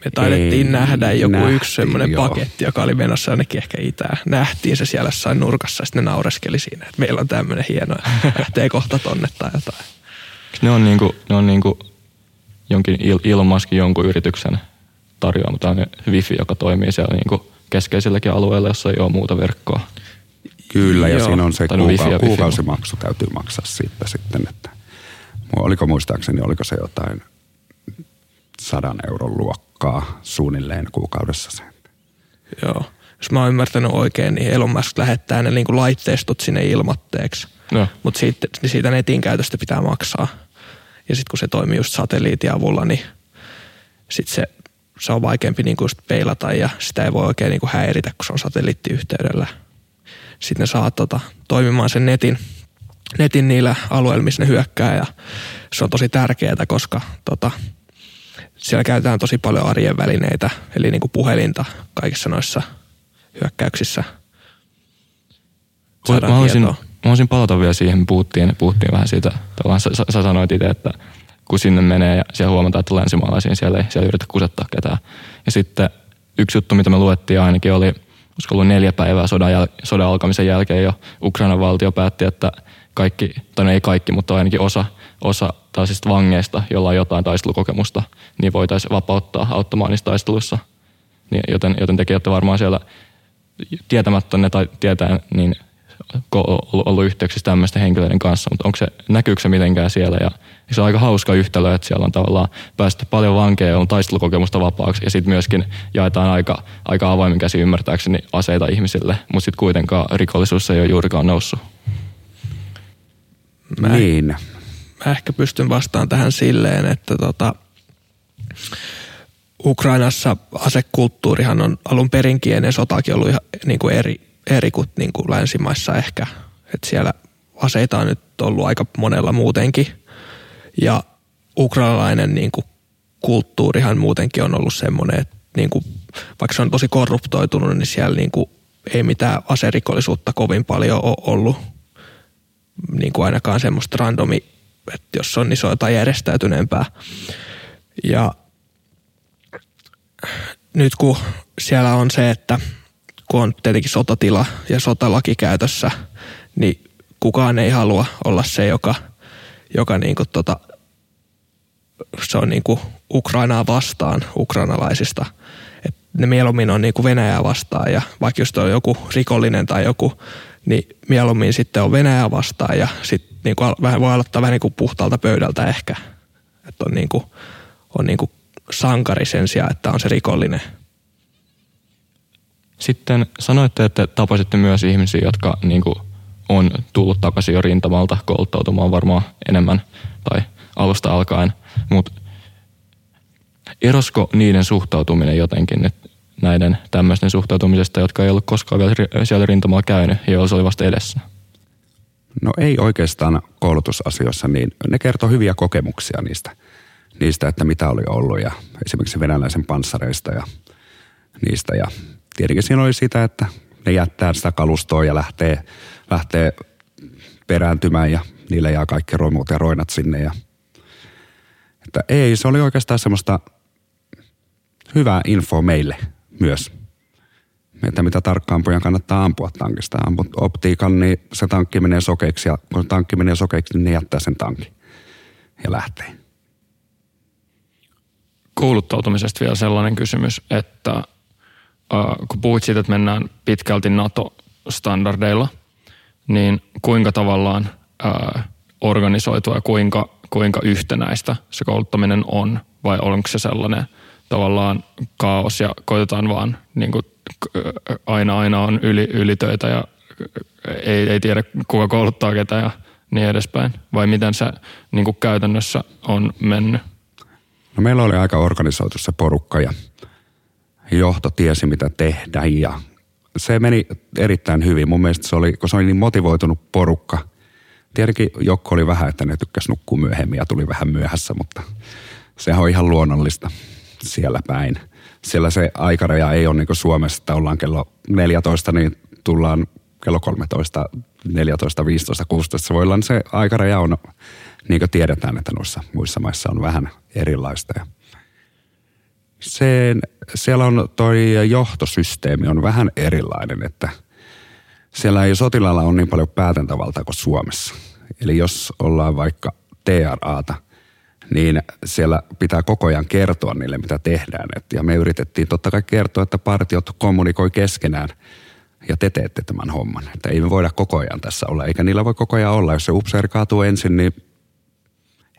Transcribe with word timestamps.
Me 0.04 0.10
taidettiin 0.14 0.66
Ei, 0.66 0.72
nähdä 0.72 1.12
joku 1.12 1.32
nähtiin, 1.32 1.56
yksi 1.56 1.74
semmoinen 1.74 2.10
joo. 2.10 2.28
paketti, 2.28 2.64
joka 2.64 2.82
oli 2.82 2.94
menossa 2.94 3.30
ainakin 3.30 3.58
ehkä 3.58 3.78
itään. 3.80 4.18
Nähtiin 4.26 4.76
se 4.76 4.86
siellä 4.86 5.08
jossain 5.08 5.40
nurkassa 5.40 5.82
ja 5.82 5.86
sitten 5.86 6.04
ne 6.04 6.10
naureskeli 6.10 6.58
siinä, 6.58 6.86
että 6.86 7.00
meillä 7.00 7.20
on 7.20 7.28
tämmöinen 7.28 7.64
hieno 7.68 7.94
ja 8.24 8.32
lähtee 8.38 8.68
kohta 8.68 8.98
tonne 8.98 9.28
tai 9.38 9.50
jotain. 9.54 9.84
Ne 10.62 10.70
on 10.70 10.84
niinku, 10.84 11.14
ne 11.28 11.36
on 11.36 11.46
niinku 11.46 11.78
jonkin 12.70 12.96
il, 13.00 13.18
ilmaskin 13.24 13.78
jonkun 13.78 14.06
yrityksen 14.06 14.58
tarjoama 15.20 15.58
tämmöinen 15.58 15.90
wifi, 16.10 16.34
joka 16.38 16.54
toimii 16.54 16.92
siellä 16.92 17.16
niinku 17.16 17.52
keskeisilläkin 17.70 18.32
alueilla, 18.32 18.68
jossa 18.68 18.90
ei 18.90 18.96
ole 18.98 19.12
muuta 19.12 19.36
verkkoa. 19.36 19.80
Kyllä, 20.68 21.08
ja 21.08 21.18
Joo. 21.18 21.26
siinä 21.26 21.44
on 21.44 21.52
se 21.52 21.68
kuuka- 21.68 22.18
kuukausimaksu 22.18 22.96
täytyy 22.96 23.28
maksaa 23.34 23.64
siitä 23.66 24.04
sitten, 24.06 24.46
että 24.50 24.70
oliko 25.56 25.86
muistaakseni, 25.86 26.40
oliko 26.40 26.64
se 26.64 26.76
jotain 26.80 27.22
sadan 28.60 28.96
euron 29.10 29.38
luokkaa 29.38 30.20
suunnilleen 30.22 30.86
kuukaudessa 30.92 31.50
se. 31.50 31.62
Joo. 32.62 32.84
Jos 33.18 33.30
mä 33.30 33.40
oon 33.40 33.48
ymmärtänyt 33.48 33.90
oikein, 33.92 34.34
niin 34.34 34.50
Elon 34.50 34.70
Musk 34.70 34.98
lähettää 34.98 35.42
ne 35.42 35.50
niin 35.50 35.66
kuin 35.66 35.76
laitteistot 35.76 36.40
sinne 36.40 36.64
ilmoitteeksi. 36.64 37.48
No. 37.72 37.88
Mutta 38.02 38.20
siitä, 38.20 38.46
niin 38.62 38.70
siitä 38.70 38.90
netin 38.90 39.20
käytöstä 39.20 39.58
pitää 39.58 39.80
maksaa. 39.80 40.26
Ja 41.08 41.16
sitten 41.16 41.30
kun 41.30 41.38
se 41.38 41.48
toimii 41.48 41.76
just 41.76 41.92
satelliitin 41.92 42.52
avulla, 42.52 42.84
niin 42.84 43.00
sitten 44.10 44.34
se, 44.34 44.44
se 45.00 45.12
on 45.12 45.22
vaikeampi 45.22 45.62
niin 45.62 45.76
kuin 45.76 45.84
just 45.84 45.98
peilata 46.08 46.52
ja 46.52 46.68
sitä 46.78 47.04
ei 47.04 47.12
voi 47.12 47.26
oikein 47.26 47.50
niin 47.50 47.60
kuin 47.60 47.70
häiritä, 47.72 48.10
kun 48.18 48.26
se 48.26 48.32
on 48.32 48.38
satelliittiyhteydellä. 48.38 49.46
Sitten 50.38 50.62
ne 50.62 50.66
saa 50.66 50.90
tota, 50.90 51.20
toimimaan 51.48 51.90
sen 51.90 52.06
netin– 52.06 52.38
netin 53.18 53.48
niillä 53.48 53.74
alueilla, 53.90 54.24
missä 54.24 54.42
ne 54.42 54.48
hyökkää 54.48 54.96
ja 54.96 55.04
se 55.72 55.84
on 55.84 55.90
tosi 55.90 56.08
tärkeää, 56.08 56.66
koska 56.68 57.00
tota, 57.24 57.50
siellä 58.56 58.84
käytetään 58.84 59.18
tosi 59.18 59.38
paljon 59.38 59.66
arjen 59.66 59.96
välineitä, 59.96 60.50
eli 60.76 60.90
niin 60.90 61.00
kuin 61.00 61.10
puhelinta 61.10 61.64
kaikissa 61.94 62.28
noissa 62.28 62.62
hyökkäyksissä. 63.40 64.04
Mä 66.08 66.28
haluaisin, 66.28 66.62
mä 66.62 66.74
haluaisin 67.04 67.28
palata 67.28 67.58
vielä 67.58 67.72
siihen, 67.72 68.06
puhuttiin, 68.06 68.56
puhuttiin 68.58 68.92
vähän 68.92 69.08
siitä, 69.08 69.30
sä, 69.78 69.90
sä 70.10 70.22
sanoit 70.22 70.52
itse, 70.52 70.66
että 70.66 70.90
kun 71.44 71.58
sinne 71.58 71.82
menee 71.82 72.16
ja 72.16 72.24
siellä 72.32 72.52
huomataan, 72.52 72.80
että 72.80 72.94
länsimaalaisiin 72.94 73.56
siellä 73.56 73.78
ei 73.78 73.84
siellä 73.88 74.08
yritä 74.08 74.24
kusettaa 74.28 74.66
ketään. 74.70 74.98
Ja 75.46 75.52
sitten 75.52 75.90
yksi 76.38 76.58
juttu, 76.58 76.74
mitä 76.74 76.90
me 76.90 76.96
luettiin 76.96 77.40
ainakin 77.40 77.72
oli, 77.72 77.86
olisiko 77.86 78.54
ollut 78.54 78.66
neljä 78.66 78.92
päivää 78.92 79.26
sodan, 79.26 79.52
jäl- 79.52 79.72
sodan 79.82 80.06
alkamisen 80.06 80.46
jälkeen 80.46 80.82
jo 80.82 80.92
Ukrainan 81.22 81.60
valtio 81.60 81.92
päätti, 81.92 82.24
että 82.24 82.52
kaikki, 82.94 83.34
tai 83.54 83.64
no 83.64 83.70
ei 83.70 83.80
kaikki, 83.80 84.12
mutta 84.12 84.36
ainakin 84.36 84.60
osa, 84.60 84.84
osa 85.24 85.54
tällaisista 85.72 86.08
vangeista, 86.08 86.62
joilla 86.70 86.88
on 86.88 86.96
jotain 86.96 87.24
taistelukokemusta, 87.24 88.02
niin 88.42 88.52
voitaisiin 88.52 88.90
vapauttaa 88.90 89.46
auttamaan 89.50 89.90
niissä 89.90 90.04
taisteluissa. 90.04 90.58
Niin, 91.30 91.42
joten, 91.48 91.76
joten 91.80 91.96
tekin 91.96 92.14
olette 92.14 92.30
varmaan 92.30 92.58
siellä 92.58 92.80
tietämättä 93.88 94.38
ne 94.38 94.50
tai 94.50 94.68
tietäen, 94.80 95.20
niin 95.34 95.54
ollut, 96.34 96.86
ollut 96.86 97.04
yhteyksissä 97.04 97.44
tämmöisten 97.44 97.82
henkilöiden 97.82 98.18
kanssa, 98.18 98.50
mutta 98.50 98.68
onko 98.68 98.76
se, 98.76 98.86
näkyykö 99.08 99.42
se 99.42 99.48
mitenkään 99.48 99.90
siellä 99.90 100.18
ja 100.20 100.30
se 100.70 100.80
on 100.80 100.86
aika 100.86 100.98
hauska 100.98 101.34
yhtälö, 101.34 101.74
että 101.74 101.86
siellä 101.86 102.04
on 102.04 102.12
tavallaan 102.12 102.48
päästy 102.76 103.06
paljon 103.10 103.34
vankeja, 103.34 103.78
on 103.78 103.88
taistelukokemusta 103.88 104.60
vapaaksi 104.60 105.04
ja 105.04 105.10
sitten 105.10 105.32
myöskin 105.32 105.64
jaetaan 105.94 106.30
aika, 106.30 106.62
aika 106.84 107.12
avoimin 107.12 107.38
käsi 107.38 107.60
ymmärtääkseni 107.60 108.18
aseita 108.32 108.66
ihmisille, 108.66 109.18
mutta 109.32 109.44
sitten 109.44 109.58
kuitenkaan 109.58 110.06
rikollisuus 110.12 110.70
ei 110.70 110.80
ole 110.80 110.88
juurikaan 110.88 111.26
noussut. 111.26 111.73
Mä, 113.80 113.88
niin. 113.88 114.36
Mä 115.04 115.12
ehkä 115.12 115.32
pystyn 115.32 115.68
vastaan 115.68 116.08
tähän 116.08 116.32
silleen, 116.32 116.86
että 116.86 117.16
tota, 117.16 117.54
Ukrainassa 119.64 120.36
asekulttuurihan 120.54 121.62
on 121.62 121.78
alun 121.84 122.10
perinkin 122.10 122.56
ennen 122.56 122.72
sotaakin 122.72 123.14
ollut 123.14 123.28
ihan 123.28 123.40
niin 123.66 123.78
kuin 123.78 123.94
eri, 123.94 124.20
eri 124.50 124.70
kuin, 124.70 124.88
niin 124.98 125.12
kuin 125.12 125.30
länsimaissa 125.30 125.94
ehkä. 125.94 126.26
Että 126.74 126.90
siellä 126.90 127.12
aseita 127.56 127.98
on 127.98 128.06
nyt 128.06 128.40
ollut 128.42 128.66
aika 128.66 128.86
monella 128.98 129.32
muutenkin. 129.32 129.86
Ja 130.82 131.02
ukrainalainen 131.58 132.34
niin 132.34 132.50
kuin 132.50 132.64
kulttuurihan 133.20 133.98
muutenkin 133.98 134.42
on 134.42 134.54
ollut 134.54 134.74
semmoinen, 134.74 135.20
että 135.20 135.36
niin 135.56 135.70
kuin, 135.70 135.84
vaikka 136.40 136.54
se 136.54 136.62
on 136.62 136.70
tosi 136.70 136.88
korruptoitunut, 136.88 137.76
niin 137.76 137.86
siellä 137.86 138.16
niin 138.16 138.30
kuin 138.30 138.50
ei 138.94 139.02
mitään 139.02 139.42
aserikollisuutta 139.48 140.32
kovin 140.32 140.64
paljon 140.64 141.04
ole 141.04 141.14
ollut 141.20 141.56
niin 142.92 143.12
kuin 143.12 143.26
ainakaan 143.26 143.60
semmoista 143.60 143.96
randomi, 143.96 144.44
että 144.94 145.18
jos 145.18 145.38
on, 145.38 145.48
niin 145.48 145.56
se 145.56 145.66
on 145.66 145.72
jotain 145.72 145.94
järjestäytyneempää. 145.94 146.84
Ja 148.04 148.34
nyt 150.74 150.96
kun 150.96 151.16
siellä 151.60 151.94
on 151.94 152.10
se, 152.10 152.30
että 152.30 152.60
kun 153.30 153.42
on 153.42 153.54
tietenkin 153.62 153.90
sotatila 153.90 154.46
ja 154.68 154.80
sotalaki 154.80 155.34
käytössä, 155.34 155.90
niin 156.56 156.84
kukaan 157.20 157.58
ei 157.58 157.70
halua 157.70 158.04
olla 158.24 158.42
se, 158.42 158.66
joka, 158.66 158.94
joka 159.76 159.98
niin 159.98 160.14
kuin 160.14 160.28
tota, 160.28 160.60
se 162.22 162.38
on 162.38 162.48
niin 162.48 162.62
kuin 162.62 162.80
Ukrainaa 163.14 163.66
vastaan 163.66 164.24
ukrainalaisista. 164.36 165.26
Et 165.86 165.94
ne 166.18 166.26
mieluummin 166.26 166.70
on 166.70 166.80
niin 166.80 166.94
kuin 166.94 167.04
Venäjää 167.04 167.42
vastaan 167.42 167.92
ja 167.92 168.02
vaikka 168.20 168.42
just 168.42 168.58
on 168.58 168.70
joku 168.70 168.96
rikollinen 169.14 169.66
tai 169.66 169.84
joku 169.84 170.12
niin 170.66 170.88
mieluummin 171.08 171.52
sitten 171.52 171.82
on 171.82 171.92
Venäjä 171.92 172.30
vastaan 172.30 172.78
ja 172.78 172.88
sitten 173.02 173.38
niin 173.44 173.56
kuin 173.56 173.74
vähän, 173.82 174.00
voi 174.00 174.12
aloittaa 174.12 174.42
vähän 174.42 174.52
niin 174.52 174.60
kuin 174.60 174.74
puhtaalta 174.74 175.18
pöydältä 175.18 175.66
ehkä. 175.66 175.96
Että 176.68 176.84
on, 176.88 176.94
niin 176.94 177.08
kuin, 177.08 177.24
on 177.98 178.06
niin 178.06 178.16
kuin 178.16 178.30
sankari 178.70 179.26
sen 179.26 179.48
sijaan, 179.48 179.72
että 179.72 179.90
on 179.90 180.00
se 180.00 180.08
rikollinen. 180.08 180.62
Sitten 182.78 183.26
sanoitte, 183.40 183.84
että 183.84 184.06
tapasitte 184.06 184.56
myös 184.56 184.82
ihmisiä, 184.82 185.20
jotka 185.24 185.58
niin 185.62 185.80
kuin, 185.80 185.94
on 186.48 186.70
tullut 186.92 187.20
takaisin 187.20 187.54
jo 187.54 187.62
rintamalta 187.62 188.16
kouluttautumaan 188.24 188.90
varmaan 188.90 189.22
enemmän 189.48 189.82
tai 190.30 190.42
alusta 190.76 191.12
alkaen, 191.12 191.52
mutta 191.90 192.12
erosko 193.82 194.30
niiden 194.32 194.64
suhtautuminen 194.64 195.36
jotenkin 195.36 195.82
nyt 195.82 195.94
näiden 196.42 196.78
tämmöisten 196.90 197.30
suhtautumisesta, 197.30 198.00
jotka 198.00 198.24
ei 198.24 198.30
ollut 198.30 198.46
koskaan 198.46 198.78
vielä 198.78 199.24
siellä 199.24 199.46
rintamalla 199.46 199.82
käynyt 199.82 200.18
ja 200.26 200.46
se 200.46 200.54
oli 200.54 200.64
vasta 200.64 200.84
edessä? 200.84 201.20
No 202.42 202.52
ei 202.58 202.76
oikeastaan 202.78 203.42
koulutusasioissa, 203.60 204.48
niin 204.48 204.70
ne 204.88 204.98
kertoo 204.98 205.28
hyviä 205.28 205.54
kokemuksia 205.56 206.22
niistä, 206.22 206.56
niistä, 207.20 207.48
että 207.48 207.64
mitä 207.64 207.88
oli 207.88 208.02
ollut 208.08 208.40
ja 208.40 208.50
esimerkiksi 208.86 209.20
venäläisen 209.20 209.66
panssareista 209.66 210.32
ja 210.32 210.44
niistä. 211.48 211.76
Ja 211.76 211.84
tietenkin 212.36 212.62
siinä 212.62 212.82
oli 212.82 212.92
sitä, 212.92 213.24
että 213.24 213.46
ne 213.86 213.92
jättää 213.92 214.32
sitä 214.32 214.52
kalustoa 214.52 215.04
ja 215.04 215.14
lähtee, 215.14 215.64
lähtee 216.10 216.52
perääntymään 217.46 218.12
ja 218.12 218.20
niille 218.50 218.72
jää 218.72 218.86
kaikki 218.86 219.16
romut 219.16 219.50
ja 219.50 219.58
roinat 219.58 219.90
sinne. 219.90 220.22
Ja, 220.22 220.32
että 221.86 222.00
ei, 222.08 222.36
se 222.36 222.48
oli 222.48 222.60
oikeastaan 222.60 222.98
semmoista 222.98 223.40
hyvää 224.94 225.20
info 225.24 225.62
meille 225.62 225.96
myös. 226.40 226.72
Että 227.82 228.02
mitä 228.02 228.20
tarkkaan 228.20 228.62
pojan 228.62 228.80
kannattaa 228.80 229.24
ampua 229.24 229.50
tankista. 229.58 229.98
Amput 230.06 230.28
optiikan, 230.36 231.00
niin 231.00 231.20
se 231.32 231.46
tankki 231.46 231.80
menee 231.80 232.00
sokeiksi 232.00 232.48
ja 232.48 232.58
kun 232.72 232.88
tankki 232.88 233.16
menee 233.16 233.36
sokeiksi, 233.36 233.74
niin 233.74 233.84
ne 233.84 233.90
jättää 233.90 234.20
sen 234.20 234.36
tankin 234.36 234.74
ja 235.64 235.72
lähtee. 235.72 236.16
Kouluttautumisesta 238.54 239.40
vielä 239.40 239.54
sellainen 239.54 239.94
kysymys, 239.94 240.42
että 240.50 240.90
äh, 241.94 242.04
kun 242.28 242.40
puhuit 242.40 242.62
siitä, 242.62 242.80
että 242.80 242.92
mennään 242.92 243.30
pitkälti 243.44 243.90
NATO-standardeilla, 243.90 245.48
niin 246.26 246.62
kuinka 246.82 247.12
tavallaan 247.12 247.68
äh, 248.04 248.48
organisoitua 248.80 249.54
ja 249.54 249.60
kuinka, 249.60 250.08
kuinka 250.30 250.60
yhtenäistä 250.62 251.36
se 251.50 251.64
kouluttaminen 251.64 252.24
on 252.26 252.60
vai 252.84 252.98
onko 253.02 253.28
se 253.28 253.38
sellainen– 253.38 253.84
tavallaan 254.34 254.84
kaos 255.16 255.60
ja 255.60 255.74
koitetaan 255.84 256.28
vaan 256.28 256.58
niin 256.74 256.92
kuin, 256.92 257.02
aina 258.06 258.38
aina 258.38 258.60
on 258.60 258.80
yli, 258.82 259.08
ylitöitä 259.12 259.68
ja 259.68 259.84
ei, 260.82 261.10
ei 261.10 261.20
tiedä 261.20 261.42
kuka 261.68 261.88
kouluttaa 261.88 262.34
ketä 262.34 262.54
ja 262.54 262.70
niin 263.10 263.26
edespäin. 263.26 263.72
Vai 263.92 264.06
miten 264.06 264.34
se 264.34 264.52
niin 264.90 265.04
kuin 265.04 265.16
käytännössä 265.20 265.84
on 266.08 266.32
mennyt? 266.40 266.82
No 267.76 267.82
meillä 267.82 268.02
oli 268.02 268.16
aika 268.16 268.38
organisoitu 268.38 268.98
se 268.98 269.12
porukka 269.12 269.60
ja 269.60 269.72
johto 270.90 271.30
tiesi 271.30 271.66
mitä 271.66 271.90
tehdä 271.96 272.44
ja 272.44 272.80
se 273.36 273.58
meni 273.58 273.86
erittäin 274.18 274.64
hyvin. 274.64 274.88
Mun 274.88 275.02
mielestä 275.02 275.28
se 275.28 275.36
oli, 275.36 275.52
kun 275.52 275.68
se 275.68 275.76
oli 275.76 275.84
niin 275.84 275.96
motivoitunut 275.96 276.72
porukka. 276.72 277.18
Tietenkin 277.94 278.30
Jokko 278.40 278.74
oli 278.74 278.86
vähän, 278.86 279.08
että 279.08 279.24
ne 279.26 279.36
tykkäs 279.36 279.68
nukkua 279.68 279.98
myöhemmin 279.98 280.36
ja 280.36 280.46
tuli 280.46 280.68
vähän 280.68 280.88
myöhässä, 280.88 281.34
mutta 281.34 281.62
sehän 282.38 282.62
on 282.62 282.68
ihan 282.68 282.90
luonnollista 282.90 283.50
siellä 284.04 284.40
päin. 284.46 284.78
Siellä 285.22 285.50
se 285.50 285.70
aikaraja 285.74 286.32
ei 286.32 286.46
ole 286.46 286.56
niin 286.56 286.66
kuin 286.66 286.76
Suomessa, 286.76 287.22
että 287.22 287.34
ollaan 287.34 287.58
kello 287.58 287.92
14, 288.08 288.72
niin 288.72 288.96
tullaan 289.24 289.66
kello 290.04 290.20
13, 290.20 290.88
14, 291.24 291.86
15, 291.86 292.24
16. 292.28 292.68
Se 292.68 292.74
voi 292.74 292.82
olla 292.82 292.98
se 293.02 293.20
aikaraja 293.32 293.80
on, 293.80 293.96
niin 294.68 294.78
kuin 294.78 294.90
tiedetään, 294.90 295.38
että 295.38 295.52
noissa 295.56 295.80
muissa 295.94 296.20
maissa 296.20 296.50
on 296.50 296.60
vähän 296.60 296.90
erilaista. 297.14 297.86
Sen, 299.40 300.00
siellä 300.34 300.64
on 300.64 300.88
toi 300.96 301.50
johtosysteemi 301.50 302.48
on 302.48 302.62
vähän 302.62 302.90
erilainen, 302.96 303.62
että 303.62 303.88
siellä 304.94 305.24
ei 305.24 305.36
sotilaalla 305.36 305.82
on 305.82 305.96
niin 305.96 306.08
paljon 306.08 306.28
päätäntävaltaa 306.28 307.04
kuin 307.04 307.14
Suomessa. 307.14 307.74
Eli 308.20 308.36
jos 308.36 308.72
ollaan 308.78 309.16
vaikka 309.16 309.52
TRAta, 309.84 310.54
niin 311.30 311.62
siellä 311.84 312.22
pitää 312.38 312.62
koko 312.62 312.86
ajan 312.86 313.06
kertoa 313.06 313.54
niille, 313.54 313.78
mitä 313.78 313.98
tehdään. 313.98 314.48
Et, 314.56 314.64
ja 314.72 314.82
me 314.82 314.94
yritettiin 314.94 315.48
totta 315.48 315.70
kai 315.70 315.82
kertoa, 315.82 316.22
että 316.22 316.38
partiot 316.38 316.90
kommunikoi 316.98 317.50
keskenään 317.50 318.08
ja 318.88 318.96
te 318.96 319.10
teette 319.10 319.42
tämän 319.42 319.70
homman. 319.70 320.04
Että 320.14 320.28
ei 320.28 320.40
me 320.40 320.50
voida 320.50 320.70
koko 320.70 320.98
ajan 320.98 321.20
tässä 321.20 321.46
olla, 321.48 321.64
eikä 321.64 321.84
niillä 321.84 322.04
voi 322.04 322.14
koko 322.14 322.36
ajan 322.36 322.52
olla. 322.52 322.72
Jos 322.72 322.84
se 322.84 322.92
upseeri 322.92 323.28
kaatuu 323.28 323.62
ensin, 323.62 323.96
niin 323.96 324.12